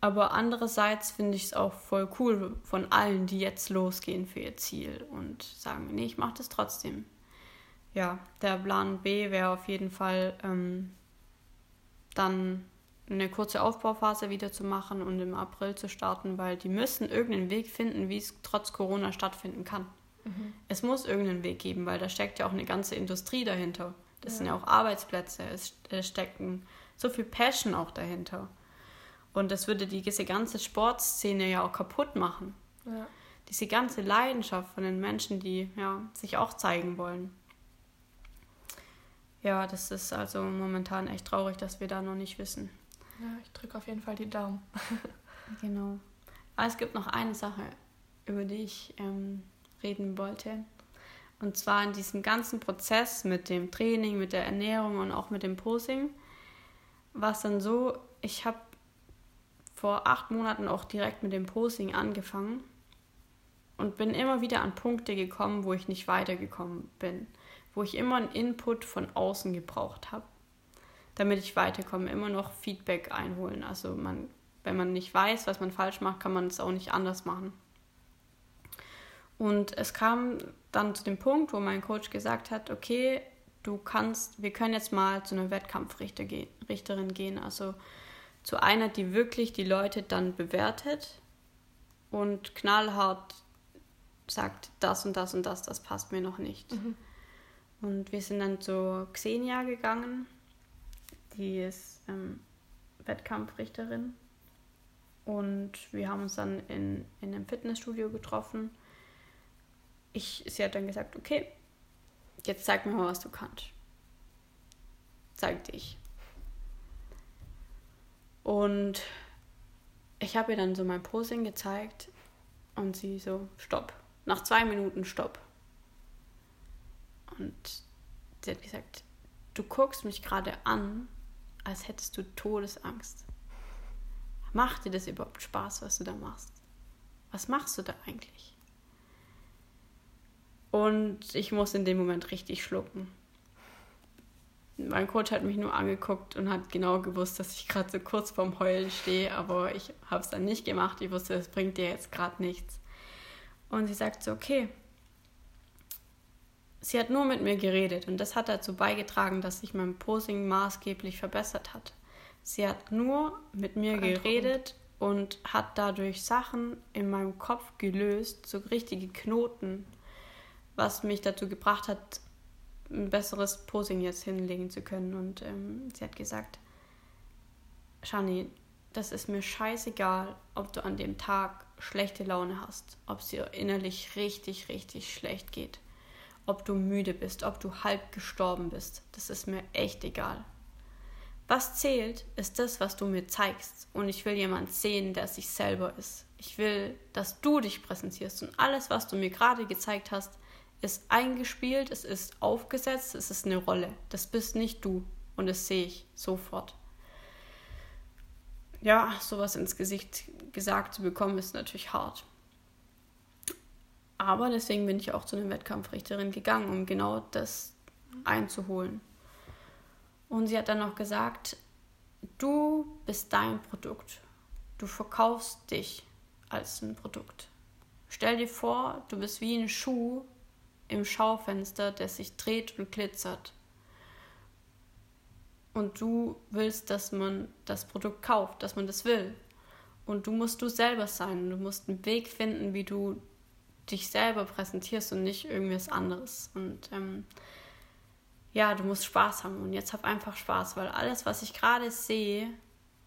Aber 0.00 0.32
andererseits 0.32 1.10
finde 1.10 1.36
ich 1.36 1.44
es 1.44 1.52
auch 1.52 1.74
voll 1.74 2.08
cool 2.18 2.56
von 2.62 2.90
allen, 2.90 3.26
die 3.26 3.38
jetzt 3.38 3.68
losgehen 3.68 4.26
für 4.26 4.40
ihr 4.40 4.56
Ziel 4.56 5.06
und 5.10 5.42
sagen, 5.42 5.88
nee, 5.94 6.06
ich 6.06 6.16
mache 6.16 6.38
das 6.38 6.48
trotzdem. 6.48 7.04
Ja, 7.92 8.18
der 8.40 8.56
Plan 8.56 9.02
B 9.02 9.30
wäre 9.30 9.50
auf 9.50 9.68
jeden 9.68 9.90
Fall 9.90 10.34
ähm, 10.42 10.94
dann 12.14 12.64
eine 13.10 13.28
kurze 13.28 13.62
Aufbauphase 13.62 14.30
wieder 14.30 14.52
zu 14.52 14.64
machen 14.64 15.02
und 15.02 15.18
im 15.20 15.34
April 15.34 15.74
zu 15.74 15.88
starten, 15.88 16.38
weil 16.38 16.56
die 16.56 16.68
müssen 16.68 17.08
irgendeinen 17.08 17.50
Weg 17.50 17.68
finden, 17.68 18.08
wie 18.08 18.18
es 18.18 18.34
trotz 18.42 18.72
Corona 18.72 19.12
stattfinden 19.12 19.64
kann. 19.64 19.86
Mhm. 20.24 20.52
Es 20.68 20.82
muss 20.82 21.06
irgendeinen 21.06 21.42
Weg 21.42 21.58
geben, 21.58 21.86
weil 21.86 21.98
da 21.98 22.08
steckt 22.08 22.38
ja 22.38 22.46
auch 22.46 22.52
eine 22.52 22.64
ganze 22.64 22.94
Industrie 22.94 23.44
dahinter. 23.44 23.94
Das 24.20 24.34
ja. 24.34 24.38
sind 24.38 24.46
ja 24.46 24.54
auch 24.54 24.66
Arbeitsplätze, 24.66 25.42
es 25.50 25.74
stecken 26.06 26.66
so 26.96 27.08
viel 27.08 27.24
Passion 27.24 27.74
auch 27.74 27.90
dahinter. 27.90 28.48
Und 29.32 29.50
das 29.50 29.68
würde 29.68 29.86
diese 29.86 30.24
ganze 30.24 30.58
Sportszene 30.58 31.48
ja 31.48 31.62
auch 31.64 31.72
kaputt 31.72 32.16
machen. 32.16 32.54
Ja. 32.84 33.06
Diese 33.48 33.66
ganze 33.66 34.02
Leidenschaft 34.02 34.74
von 34.74 34.84
den 34.84 35.00
Menschen, 35.00 35.40
die 35.40 35.70
ja, 35.76 36.02
sich 36.14 36.36
auch 36.36 36.54
zeigen 36.54 36.98
wollen. 36.98 37.34
Ja, 39.42 39.66
das 39.66 39.90
ist 39.90 40.12
also 40.12 40.42
momentan 40.42 41.08
echt 41.08 41.26
traurig, 41.26 41.56
dass 41.56 41.80
wir 41.80 41.88
da 41.88 42.02
noch 42.02 42.14
nicht 42.14 42.38
wissen. 42.38 42.70
Ja, 43.20 43.26
ich 43.42 43.52
drücke 43.52 43.76
auf 43.76 43.86
jeden 43.86 44.00
Fall 44.00 44.14
die 44.14 44.30
Daumen. 44.30 44.62
genau. 45.60 45.98
Aber 46.56 46.66
es 46.66 46.76
gibt 46.76 46.94
noch 46.94 47.06
eine 47.06 47.34
Sache, 47.34 47.62
über 48.26 48.44
die 48.44 48.62
ich 48.62 48.94
ähm, 48.96 49.42
reden 49.82 50.16
wollte. 50.16 50.64
Und 51.40 51.56
zwar 51.56 51.84
in 51.84 51.92
diesem 51.92 52.22
ganzen 52.22 52.60
Prozess 52.60 53.24
mit 53.24 53.48
dem 53.48 53.70
Training, 53.70 54.18
mit 54.18 54.32
der 54.32 54.44
Ernährung 54.44 54.98
und 54.98 55.12
auch 55.12 55.30
mit 55.30 55.42
dem 55.42 55.56
Posing 55.56 56.10
war 57.12 57.32
es 57.32 57.40
dann 57.40 57.60
so, 57.60 57.98
ich 58.20 58.44
habe 58.44 58.58
vor 59.74 60.06
acht 60.06 60.30
Monaten 60.30 60.68
auch 60.68 60.84
direkt 60.84 61.22
mit 61.22 61.32
dem 61.32 61.46
Posing 61.46 61.94
angefangen 61.94 62.62
und 63.78 63.96
bin 63.96 64.10
immer 64.10 64.42
wieder 64.42 64.60
an 64.60 64.74
Punkte 64.74 65.16
gekommen, 65.16 65.64
wo 65.64 65.72
ich 65.72 65.88
nicht 65.88 66.06
weitergekommen 66.06 66.90
bin, 66.98 67.26
wo 67.74 67.82
ich 67.82 67.96
immer 67.96 68.16
einen 68.16 68.32
Input 68.32 68.84
von 68.84 69.08
außen 69.14 69.52
gebraucht 69.52 70.12
habe. 70.12 70.24
Damit 71.14 71.38
ich 71.38 71.56
weiterkomme, 71.56 72.10
immer 72.10 72.28
noch 72.28 72.52
Feedback 72.52 73.12
einholen. 73.12 73.64
Also 73.64 73.94
man, 73.94 74.28
wenn 74.64 74.76
man 74.76 74.92
nicht 74.92 75.12
weiß, 75.12 75.46
was 75.46 75.60
man 75.60 75.72
falsch 75.72 76.00
macht, 76.00 76.20
kann 76.20 76.32
man 76.32 76.46
es 76.46 76.60
auch 76.60 76.72
nicht 76.72 76.92
anders 76.92 77.24
machen. 77.24 77.52
Und 79.38 79.76
es 79.78 79.94
kam 79.94 80.38
dann 80.70 80.94
zu 80.94 81.02
dem 81.02 81.18
Punkt, 81.18 81.52
wo 81.52 81.60
mein 81.60 81.80
Coach 81.80 82.10
gesagt 82.10 82.50
hat, 82.50 82.70
okay, 82.70 83.22
du 83.62 83.78
kannst, 83.78 84.42
wir 84.42 84.52
können 84.52 84.74
jetzt 84.74 84.92
mal 84.92 85.24
zu 85.24 85.34
einer 85.34 85.50
Wettkampfrichterin 85.50 87.14
gehen, 87.14 87.38
also 87.38 87.74
zu 88.42 88.62
einer, 88.62 88.88
die 88.88 89.12
wirklich 89.12 89.52
die 89.52 89.64
Leute 89.64 90.02
dann 90.02 90.34
bewertet 90.34 91.20
und 92.10 92.54
knallhart 92.54 93.34
sagt, 94.26 94.70
das 94.80 95.04
und 95.06 95.16
das 95.16 95.34
und 95.34 95.44
das, 95.44 95.62
das 95.62 95.80
passt 95.80 96.12
mir 96.12 96.20
noch 96.20 96.38
nicht. 96.38 96.72
Mhm. 96.72 96.96
Und 97.82 98.12
wir 98.12 98.20
sind 98.22 98.40
dann 98.40 98.60
zu 98.60 99.08
Xenia 99.12 99.62
gegangen, 99.62 100.26
die 101.36 101.60
ist 101.60 102.02
ähm, 102.08 102.40
Wettkampfrichterin. 103.04 104.14
Und 105.24 105.72
wir 105.92 106.08
haben 106.08 106.22
uns 106.22 106.36
dann 106.36 106.60
in, 106.68 107.04
in 107.20 107.34
einem 107.34 107.46
Fitnessstudio 107.46 108.10
getroffen. 108.10 108.70
Ich, 110.12 110.44
sie 110.46 110.64
hat 110.64 110.74
dann 110.74 110.86
gesagt, 110.86 111.16
okay, 111.16 111.46
jetzt 112.44 112.64
zeig 112.64 112.86
mir 112.86 112.92
mal, 112.92 113.06
was 113.06 113.20
du 113.20 113.28
kannst. 113.28 113.66
Zeig 115.34 115.64
dich. 115.64 115.96
Und 118.42 119.02
ich 120.18 120.36
habe 120.36 120.52
ihr 120.52 120.56
dann 120.56 120.74
so 120.74 120.84
mein 120.84 121.02
Posing 121.02 121.44
gezeigt 121.44 122.10
und 122.74 122.96
sie 122.96 123.18
so, 123.18 123.48
stopp. 123.56 123.92
Nach 124.26 124.42
zwei 124.42 124.64
Minuten 124.64 125.04
stopp. 125.04 125.38
Und 127.38 127.54
sie 128.44 128.50
hat 128.50 128.62
gesagt, 128.62 129.04
du 129.54 129.62
guckst 129.62 130.04
mich 130.04 130.22
gerade 130.22 130.54
an, 130.64 131.08
als 131.70 131.88
hättest 131.88 132.16
du 132.16 132.22
Todesangst. 132.34 133.24
Macht 134.52 134.84
dir 134.84 134.90
das 134.90 135.06
überhaupt 135.06 135.40
Spaß, 135.40 135.82
was 135.82 135.98
du 135.98 136.04
da 136.04 136.12
machst? 136.12 136.52
Was 137.30 137.48
machst 137.48 137.78
du 137.78 137.82
da 137.82 137.94
eigentlich? 138.06 138.56
Und 140.72 141.34
ich 141.34 141.52
muss 141.52 141.74
in 141.74 141.84
dem 141.84 141.98
Moment 141.98 142.30
richtig 142.30 142.62
schlucken. 142.62 143.08
Mein 144.76 145.06
Coach 145.06 145.30
hat 145.30 145.44
mich 145.44 145.56
nur 145.56 145.74
angeguckt 145.74 146.36
und 146.36 146.48
hat 146.48 146.70
genau 146.70 147.00
gewusst, 147.00 147.38
dass 147.38 147.54
ich 147.54 147.68
gerade 147.68 147.90
so 147.90 148.00
kurz 148.00 148.30
vorm 148.30 148.58
Heulen 148.58 148.90
stehe, 148.90 149.32
aber 149.32 149.74
ich 149.74 149.92
habe 150.10 150.22
es 150.22 150.30
dann 150.30 150.44
nicht 150.44 150.64
gemacht. 150.64 151.00
Ich 151.00 151.10
wusste, 151.10 151.34
es 151.34 151.48
bringt 151.48 151.76
dir 151.76 151.88
jetzt 151.88 152.10
gerade 152.10 152.42
nichts. 152.42 152.80
Und 153.68 153.86
sie 153.86 153.94
sagt 153.94 154.22
so, 154.22 154.32
okay. 154.32 154.68
Sie 156.80 156.98
hat 156.98 157.10
nur 157.10 157.24
mit 157.24 157.42
mir 157.42 157.56
geredet 157.56 158.08
und 158.08 158.16
das 158.16 158.36
hat 158.36 158.48
dazu 158.48 158.74
beigetragen, 158.74 159.42
dass 159.42 159.60
sich 159.60 159.74
mein 159.74 159.98
Posing 159.98 160.48
maßgeblich 160.48 161.18
verbessert 161.18 161.74
hat. 161.74 161.92
Sie 162.42 162.66
hat 162.66 162.90
nur 162.90 163.38
mit 163.52 163.76
mir 163.76 163.98
geredet 163.98 164.74
und 164.98 165.38
hat 165.44 165.76
dadurch 165.76 166.22
Sachen 166.22 166.76
in 166.92 167.10
meinem 167.10 167.38
Kopf 167.38 167.64
gelöst, 167.78 168.46
so 168.46 168.58
richtige 168.58 169.08
Knoten, 169.08 169.84
was 170.76 171.02
mich 171.02 171.20
dazu 171.20 171.48
gebracht 171.48 171.88
hat, 171.88 172.20
ein 172.90 173.10
besseres 173.10 173.66
Posing 173.66 174.00
jetzt 174.00 174.24
hinlegen 174.24 174.70
zu 174.70 174.82
können. 174.82 175.14
Und 175.14 175.42
ähm, 175.42 175.88
sie 175.94 176.04
hat 176.04 176.16
gesagt, 176.16 176.58
Shani, 178.02 178.50
das 178.92 179.12
ist 179.12 179.28
mir 179.28 179.42
scheißegal, 179.42 180.34
ob 180.54 180.72
du 180.72 180.84
an 180.84 180.96
dem 180.96 181.16
Tag 181.16 181.64
schlechte 181.78 182.24
Laune 182.24 182.60
hast, 182.66 182.98
ob 183.06 183.20
es 183.20 183.28
dir 183.28 183.52
innerlich 183.54 184.16
richtig, 184.16 184.68
richtig 184.68 185.14
schlecht 185.14 185.52
geht, 185.52 185.78
ob 186.46 186.64
du 186.64 186.74
müde 186.74 187.14
bist, 187.14 187.42
ob 187.42 187.60
du 187.60 187.74
halb 187.84 188.12
gestorben 188.12 188.70
bist. 188.70 189.02
Das 189.12 189.30
ist 189.30 189.46
mir 189.46 189.62
echt 189.72 190.04
egal. 190.04 190.44
Was 191.48 191.74
zählt, 191.74 192.24
ist 192.36 192.58
das, 192.60 192.78
was 192.78 192.96
du 192.96 193.06
mir 193.06 193.26
zeigst. 193.26 193.88
Und 193.92 194.08
ich 194.08 194.24
will 194.24 194.34
jemand 194.34 194.72
sehen, 194.72 195.14
der 195.14 195.26
sich 195.26 195.48
selber 195.48 195.92
ist. 195.98 196.24
Ich 196.38 196.58
will, 196.58 196.96
dass 197.12 197.40
du 197.40 197.60
dich 197.60 197.82
präsentierst. 197.82 198.44
Und 198.44 198.58
alles, 198.58 198.88
was 198.88 199.08
du 199.08 199.16
mir 199.16 199.30
gerade 199.30 199.66
gezeigt 199.66 200.12
hast, 200.12 200.38
ist 200.80 201.02
eingespielt, 201.08 201.90
es 201.90 202.04
ist 202.04 202.40
aufgesetzt, 202.40 203.14
es 203.14 203.30
ist 203.30 203.46
eine 203.46 203.56
Rolle. 203.56 203.92
Das 204.08 204.26
bist 204.26 204.54
nicht 204.54 204.84
du. 204.84 205.04
Und 205.36 205.46
das 205.46 205.66
sehe 205.66 205.86
ich 205.86 206.06
sofort. 206.14 206.74
Ja, 208.80 209.12
sowas 209.20 209.56
ins 209.56 209.76
Gesicht 209.76 210.24
gesagt 210.52 210.94
zu 210.94 211.02
bekommen, 211.02 211.36
ist 211.36 211.54
natürlich 211.54 211.92
hart. 211.92 212.24
Aber 214.20 214.50
deswegen 214.50 214.84
bin 214.84 214.98
ich 214.98 215.14
auch 215.14 215.24
zu 215.24 215.36
einer 215.36 215.48
Wettkampfrichterin 215.48 216.30
gegangen, 216.30 216.68
um 216.68 216.84
genau 216.84 217.20
das 217.30 217.72
einzuholen. 218.24 219.00
Und 220.28 220.46
sie 220.46 220.58
hat 220.58 220.68
dann 220.68 220.80
noch 220.80 220.94
gesagt, 220.94 221.56
du 222.36 222.98
bist 223.06 223.32
dein 223.32 223.62
Produkt. 223.62 224.20
Du 224.76 224.86
verkaufst 224.86 225.70
dich 225.70 226.06
als 226.50 226.82
ein 226.82 226.96
Produkt. 226.96 227.48
Stell 228.10 228.36
dir 228.36 228.46
vor, 228.46 229.06
du 229.08 229.18
bist 229.18 229.40
wie 229.40 229.56
ein 229.56 229.70
Schuh, 229.70 230.22
im 230.88 231.06
Schaufenster, 231.06 231.90
der 231.90 232.10
sich 232.10 232.36
dreht 232.36 232.78
und 232.78 232.92
glitzert. 232.92 233.54
Und 235.72 235.98
du 235.98 236.36
willst, 236.50 236.90
dass 236.90 237.10
man 237.10 237.48
das 237.64 237.86
Produkt 237.86 238.20
kauft, 238.20 238.62
dass 238.62 238.76
man 238.76 238.86
das 238.86 239.06
will. 239.06 239.34
Und 240.04 240.26
du 240.26 240.32
musst 240.32 240.60
du 240.60 240.68
selber 240.68 241.06
sein. 241.06 241.48
Du 241.48 241.56
musst 241.56 241.88
einen 241.88 242.04
Weg 242.04 242.28
finden, 242.28 242.74
wie 242.74 242.84
du 242.84 243.22
dich 243.90 244.08
selber 244.08 244.44
präsentierst 244.44 245.12
und 245.12 245.22
nicht 245.22 245.46
irgendwas 245.46 245.88
anderes. 245.88 246.50
Und 246.54 246.90
ähm, 246.92 247.24
ja, 248.52 248.74
du 248.74 248.84
musst 248.84 249.04
Spaß 249.04 249.44
haben. 249.44 249.62
Und 249.62 249.72
jetzt 249.72 249.92
hab 249.92 250.04
einfach 250.04 250.36
Spaß, 250.36 250.76
weil 250.76 250.88
alles, 250.88 251.26
was 251.26 251.42
ich 251.42 251.52
gerade 251.52 251.90
sehe, 251.90 252.48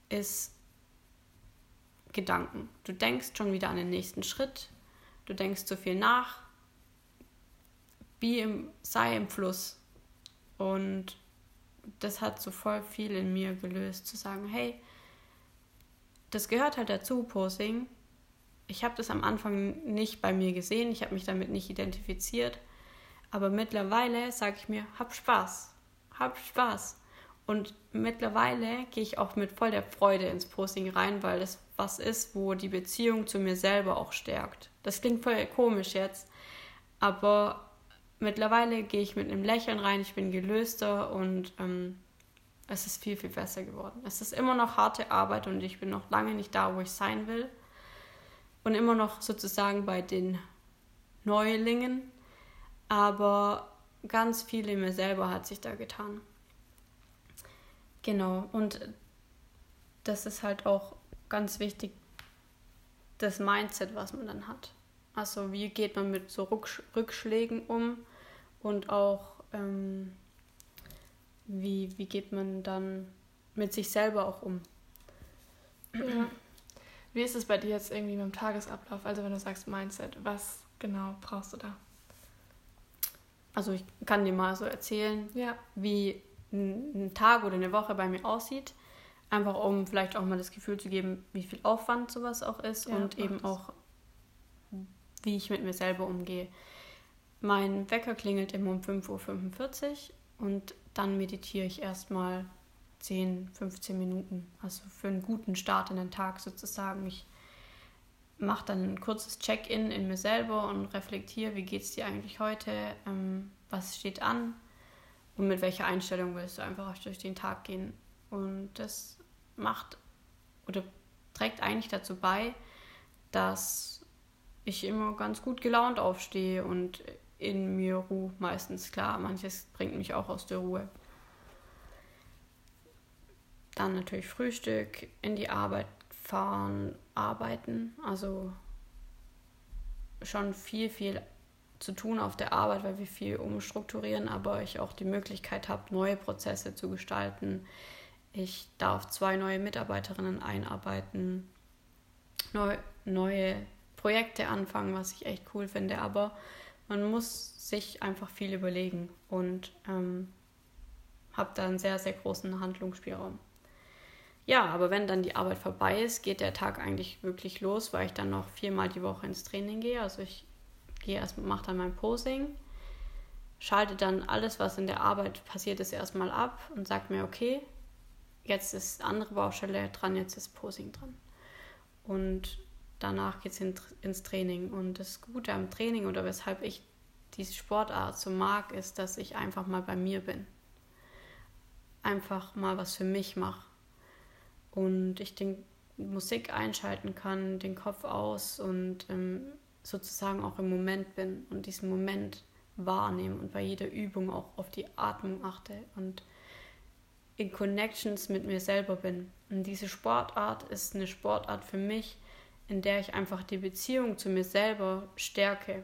ist 0.10 0.54
Gedanken. 2.12 2.70
Du 2.84 2.94
denkst 2.94 3.32
schon 3.36 3.52
wieder 3.52 3.70
an 3.70 3.76
den 3.76 3.90
nächsten 3.90 4.24
Schritt. 4.24 4.70
Du 5.26 5.34
denkst 5.34 5.66
zu 5.66 5.78
viel 5.78 5.96
nach 5.96 6.44
wie 8.24 8.40
im, 8.40 8.70
sei 8.82 9.18
im 9.18 9.28
Fluss. 9.28 9.78
Und 10.58 11.18
das 12.00 12.22
hat 12.22 12.42
so 12.42 12.52
voll 12.52 12.82
viel 12.82 13.12
in 13.12 13.34
mir 13.34 13.54
gelöst, 13.54 14.08
zu 14.08 14.16
sagen, 14.16 14.48
hey, 14.48 14.82
das 16.30 16.48
gehört 16.48 16.78
halt 16.78 16.90
dazu, 16.90 17.24
Posing. 17.24 17.88
Ich 18.74 18.84
habe 18.84 18.96
das 18.98 19.12
am 19.12 19.24
Anfang 19.24 19.84
nicht 19.86 20.20
bei 20.20 20.34
mir 20.34 20.52
gesehen, 20.52 20.92
ich 20.92 21.04
habe 21.04 21.14
mich 21.14 21.26
damit 21.26 21.50
nicht 21.50 21.70
identifiziert, 21.70 22.58
aber 23.30 23.52
mittlerweile 23.52 24.32
sage 24.32 24.56
ich 24.58 24.68
mir, 24.68 24.88
hab 24.98 25.14
Spaß, 25.14 25.76
hab 26.18 26.40
Spaß. 26.40 27.00
Und 27.46 27.76
mittlerweile 27.92 28.86
gehe 28.90 29.04
ich 29.04 29.20
auch 29.20 29.36
mit 29.36 29.52
voll 29.52 29.70
der 29.70 29.84
Freude 29.84 30.26
ins 30.26 30.48
Posting 30.48 30.90
rein, 30.90 31.22
weil 31.22 31.40
das 31.40 31.60
was 31.78 32.00
ist, 32.00 32.34
wo 32.34 32.56
die 32.56 32.70
Beziehung 32.70 33.28
zu 33.28 33.38
mir 33.38 33.56
selber 33.56 33.98
auch 33.98 34.12
stärkt. 34.12 34.72
Das 34.82 35.02
klingt 35.02 35.22
voll 35.22 35.46
komisch 35.46 35.94
jetzt, 35.94 36.28
aber 37.00 37.70
mittlerweile 38.20 38.82
gehe 38.82 39.02
ich 39.02 39.16
mit 39.16 39.30
einem 39.30 39.44
Lächeln 39.44 39.78
rein, 39.78 40.02
ich 40.02 40.16
bin 40.16 40.32
gelöster 40.32 41.14
und 41.14 41.54
ähm, 41.60 42.00
es 42.68 42.88
ist 42.88 43.04
viel, 43.04 43.18
viel 43.18 43.30
besser 43.30 43.62
geworden. 43.62 44.02
Es 44.04 44.20
ist 44.20 44.34
immer 44.34 44.56
noch 44.56 44.78
harte 44.78 45.12
Arbeit 45.12 45.46
und 45.46 45.62
ich 45.62 45.80
bin 45.80 45.92
noch 45.92 46.10
lange 46.10 46.34
nicht 46.34 46.56
da, 46.56 46.76
wo 46.76 46.82
ich 46.82 46.90
sein 46.90 47.28
will. 47.28 47.48
Und 48.64 48.76
immer 48.76 48.96
noch 48.96 49.22
sozusagen 49.22 49.86
bei 49.86 50.02
den 50.02 50.40
Neulingen. 51.24 52.02
Aber 52.90 53.70
ganz 54.08 54.44
viel 54.44 54.70
in 54.70 54.82
mir 54.82 54.94
selber 54.94 55.30
hat 55.30 55.48
sich 55.48 55.60
da 55.60 55.76
getan. 55.76 56.22
Genau, 58.02 58.50
und 58.52 58.80
das 60.04 60.26
ist 60.26 60.44
halt 60.44 60.66
auch 60.66 60.96
ganz 61.30 61.60
wichtig, 61.60 61.92
das 63.18 63.40
Mindset, 63.40 63.96
was 63.96 64.14
man 64.14 64.28
dann 64.28 64.48
hat. 64.48 64.72
Also 65.16 65.52
wie 65.52 65.70
geht 65.70 65.96
man 65.96 66.12
mit 66.12 66.30
so 66.30 66.44
Rückschlägen 66.96 67.66
um? 67.68 67.98
und 68.64 68.90
auch 68.90 69.22
ähm, 69.52 70.14
wie, 71.46 71.90
wie 71.98 72.06
geht 72.06 72.32
man 72.32 72.64
dann 72.64 73.08
mit 73.54 73.74
sich 73.74 73.92
selber 73.92 74.26
auch 74.26 74.42
um. 74.42 74.62
Ja. 75.94 76.28
Wie 77.14 77.22
ist 77.22 77.36
es 77.36 77.46
bei 77.46 77.58
dir 77.58 77.70
jetzt 77.70 77.92
irgendwie 77.92 78.16
mit 78.16 78.26
dem 78.26 78.34
Tagesablauf? 78.34 79.06
Also 79.06 79.24
wenn 79.24 79.32
du 79.32 79.40
sagst 79.40 79.68
Mindset, 79.68 80.18
was 80.24 80.64
genau 80.80 81.16
brauchst 81.22 81.54
du 81.54 81.58
da? 81.58 81.76
Also 83.54 83.72
ich 83.72 83.86
kann 84.06 84.26
dir 84.26 84.34
mal 84.34 84.56
so 84.56 84.66
erzählen, 84.66 85.30
ja. 85.36 85.56
wie 85.76 86.22
ein, 86.52 87.12
Tag 87.14 87.44
oder 87.44 87.56
eine 87.56 87.72
Woche 87.72 87.94
bei 87.96 88.08
mir 88.08 88.26
aussieht. 88.26 88.74
Einfach 89.30 89.56
um 89.56 89.88
vielleicht 89.88 90.16
auch 90.16 90.26
mal 90.26 90.38
das 90.38 90.52
Gefühl 90.52 90.80
zu 90.80 90.90
geben, 90.90 91.24
wie 91.34 91.44
viel 91.44 91.60
Aufwand 91.64 92.12
sowas 92.12 92.44
auch 92.44 92.60
ist 92.60 92.88
ja, 92.88 92.96
und 92.96 93.18
eben 93.18 93.44
auch, 93.44 93.74
wie 95.24 95.36
ich 95.36 95.50
mit 95.50 95.64
mir 95.64 95.74
selber 95.74 96.06
umgehe. 96.06 96.48
Mein 97.42 97.90
Wecker 97.90 98.16
klingelt 98.16 98.54
immer 98.54 98.72
um 98.72 98.82
5.45 98.82 99.90
Uhr 99.90 99.98
und 100.38 100.76
dann 100.94 101.18
meditiere 101.18 101.66
ich 101.66 101.82
erstmal 101.82 102.46
10, 103.04 103.50
15 103.50 104.00
Minuten. 104.00 104.50
Also 104.62 104.84
für 104.90 105.10
einen 105.10 105.22
guten 105.22 105.56
Start 105.56 105.92
in 105.92 105.98
den 105.98 106.10
Tag 106.10 106.40
sozusagen. 106.40 107.06
Ich 107.06 107.26
mache 108.38 108.66
dann 108.66 108.82
ein 108.84 109.02
kurzes 109.02 109.40
Check-in 109.40 109.92
in 109.92 110.08
mir 110.08 110.16
selber 110.18 110.68
und 110.70 110.86
reflektiere, 110.88 111.56
wie 111.56 111.64
geht 111.64 111.82
es 111.82 111.92
dir 111.92 112.06
eigentlich 112.06 112.40
heute, 112.40 112.72
ähm, 113.06 113.52
was 113.70 113.98
steht 113.98 114.22
an, 114.22 114.54
und 115.36 115.48
mit 115.48 115.62
welcher 115.62 115.86
Einstellung 115.86 116.36
willst 116.36 116.58
du 116.58 116.62
einfach 116.62 116.98
durch 117.00 117.18
den 117.18 117.36
Tag 117.36 117.64
gehen. 117.64 117.94
Und 118.30 118.70
das 118.76 119.18
macht 119.56 119.98
oder 120.68 120.84
trägt 121.34 121.62
eigentlich 121.62 121.88
dazu 121.88 122.16
bei, 122.16 122.54
dass 123.32 124.06
ich 124.64 124.86
immer 124.86 125.16
ganz 125.18 125.42
gut 125.42 125.62
gelaunt 125.62 126.00
aufstehe 126.00 126.64
und 126.64 127.04
in 127.38 127.76
mir 127.76 127.96
Ruhe 127.96 128.32
meistens. 128.40 128.92
Klar, 128.92 129.20
manches 129.20 129.68
bringt 129.74 129.96
mich 129.96 130.14
auch 130.14 130.30
aus 130.30 130.46
der 130.46 130.60
Ruhe. 130.60 130.88
Dann 133.84 133.96
natürlich 133.96 134.28
Frühstück, 134.28 135.10
in 135.22 135.36
die 135.36 135.50
Arbeit 135.50 135.88
fahren, 136.10 136.96
arbeiten. 137.16 137.94
Also 138.06 138.54
schon 140.22 140.54
viel, 140.54 140.90
viel 140.90 141.22
zu 141.80 141.92
tun 141.92 142.18
auf 142.18 142.38
der 142.38 142.54
Arbeit, 142.54 142.86
weil 142.86 142.98
wir 142.98 143.06
viel 143.06 143.36
umstrukturieren, 143.36 144.30
aber 144.30 144.62
ich 144.62 144.80
auch 144.80 144.94
die 144.94 145.04
Möglichkeit 145.04 145.68
habe, 145.68 145.94
neue 145.94 146.16
Prozesse 146.16 146.76
zu 146.76 146.90
gestalten. 146.90 147.66
Ich 148.32 148.70
darf 148.78 149.10
zwei 149.10 149.36
neue 149.36 149.60
Mitarbeiterinnen 149.60 150.42
einarbeiten, 150.42 151.50
neu, 152.54 152.78
neue 153.04 153.58
Projekte 153.98 154.48
anfangen, 154.48 154.96
was 154.96 155.12
ich 155.12 155.26
echt 155.26 155.44
cool 155.54 155.68
finde. 155.68 155.98
Aber 155.98 156.38
man 156.88 157.04
muss 157.12 157.70
sich 157.70 158.02
einfach 158.02 158.30
viel 158.30 158.54
überlegen 158.54 159.10
und 159.28 159.74
ähm, 159.90 160.32
habe 161.34 161.52
da 161.54 161.66
einen 161.66 161.80
sehr, 161.80 162.00
sehr 162.00 162.14
großen 162.14 162.62
Handlungsspielraum. 162.62 163.40
Ja, 164.46 164.66
aber 164.66 164.90
wenn 164.90 165.08
dann 165.08 165.24
die 165.24 165.36
Arbeit 165.36 165.58
vorbei 165.58 166.02
ist, 166.02 166.22
geht 166.22 166.42
der 166.42 166.54
Tag 166.54 166.80
eigentlich 166.80 167.24
wirklich 167.24 167.62
los, 167.62 167.94
weil 167.94 168.08
ich 168.08 168.14
dann 168.14 168.30
noch 168.30 168.48
viermal 168.50 168.90
die 168.90 169.02
Woche 169.02 169.26
ins 169.26 169.44
Training 169.44 169.80
gehe. 169.80 170.02
Also 170.02 170.22
ich 170.22 170.46
gehe 171.02 171.16
erst, 171.16 171.38
mache 171.38 171.68
dann 171.68 171.78
mein 171.78 171.96
Posing, 171.96 172.48
schalte 173.60 173.96
dann 173.96 174.24
alles, 174.24 174.60
was 174.60 174.78
in 174.78 174.88
der 174.88 175.00
Arbeit 175.02 175.46
passiert 175.46 175.80
ist, 175.80 175.94
erstmal 175.94 176.30
ab 176.30 176.60
und 176.76 176.88
sage 176.88 177.14
mir, 177.14 177.24
okay, 177.24 177.62
jetzt 178.44 178.74
ist 178.74 179.02
andere 179.04 179.34
Baustelle 179.34 179.88
dran, 179.90 180.18
jetzt 180.18 180.36
ist 180.36 180.54
Posing 180.56 180.92
dran. 180.92 181.14
Und 182.04 182.60
danach 183.00 183.40
geht 183.40 183.54
es 183.54 183.62
in, 183.62 183.76
ins 184.02 184.24
Training. 184.24 184.72
Und 184.72 185.00
das 185.00 185.22
Gute 185.22 185.54
am 185.54 185.70
Training 185.70 186.06
oder 186.06 186.26
weshalb 186.26 186.62
ich 186.62 186.82
diese 187.36 187.54
Sportart 187.54 188.18
so 188.18 188.30
mag, 188.30 188.74
ist, 188.74 189.00
dass 189.00 189.18
ich 189.18 189.38
einfach 189.38 189.68
mal 189.68 189.82
bei 189.82 189.96
mir 189.96 190.20
bin. 190.20 190.46
Einfach 192.04 192.56
mal 192.56 192.78
was 192.78 192.98
für 192.98 193.06
mich 193.06 193.38
mache. 193.38 193.66
Und 194.74 195.20
ich 195.20 195.36
den 195.36 195.64
Musik 195.98 196.54
einschalten 196.54 197.16
kann, 197.16 197.60
den 197.60 197.76
Kopf 197.76 198.04
aus 198.04 198.60
und 198.60 199.06
ähm, 199.10 199.42
sozusagen 199.84 200.44
auch 200.44 200.58
im 200.60 200.70
Moment 200.70 201.16
bin 201.16 201.46
und 201.50 201.66
diesen 201.66 201.90
Moment 201.90 202.44
wahrnehme 202.76 203.36
und 203.36 203.52
bei 203.52 203.62
jeder 203.62 203.92
Übung 203.92 204.32
auch 204.32 204.58
auf 204.58 204.72
die 204.72 204.86
Atmung 204.96 205.44
achte 205.44 205.74
und 205.96 206.24
in 207.36 207.52
Connections 207.52 208.30
mit 208.30 208.46
mir 208.46 208.60
selber 208.60 208.96
bin. 208.96 209.32
Und 209.50 209.64
diese 209.64 209.88
Sportart 209.88 210.64
ist 210.70 210.96
eine 210.96 211.08
Sportart 211.08 211.64
für 211.64 211.78
mich, 211.78 212.18
in 212.68 212.82
der 212.82 213.00
ich 213.00 213.14
einfach 213.14 213.44
die 213.44 213.58
Beziehung 213.58 214.18
zu 214.18 214.30
mir 214.30 214.44
selber 214.44 215.08
stärke 215.16 215.84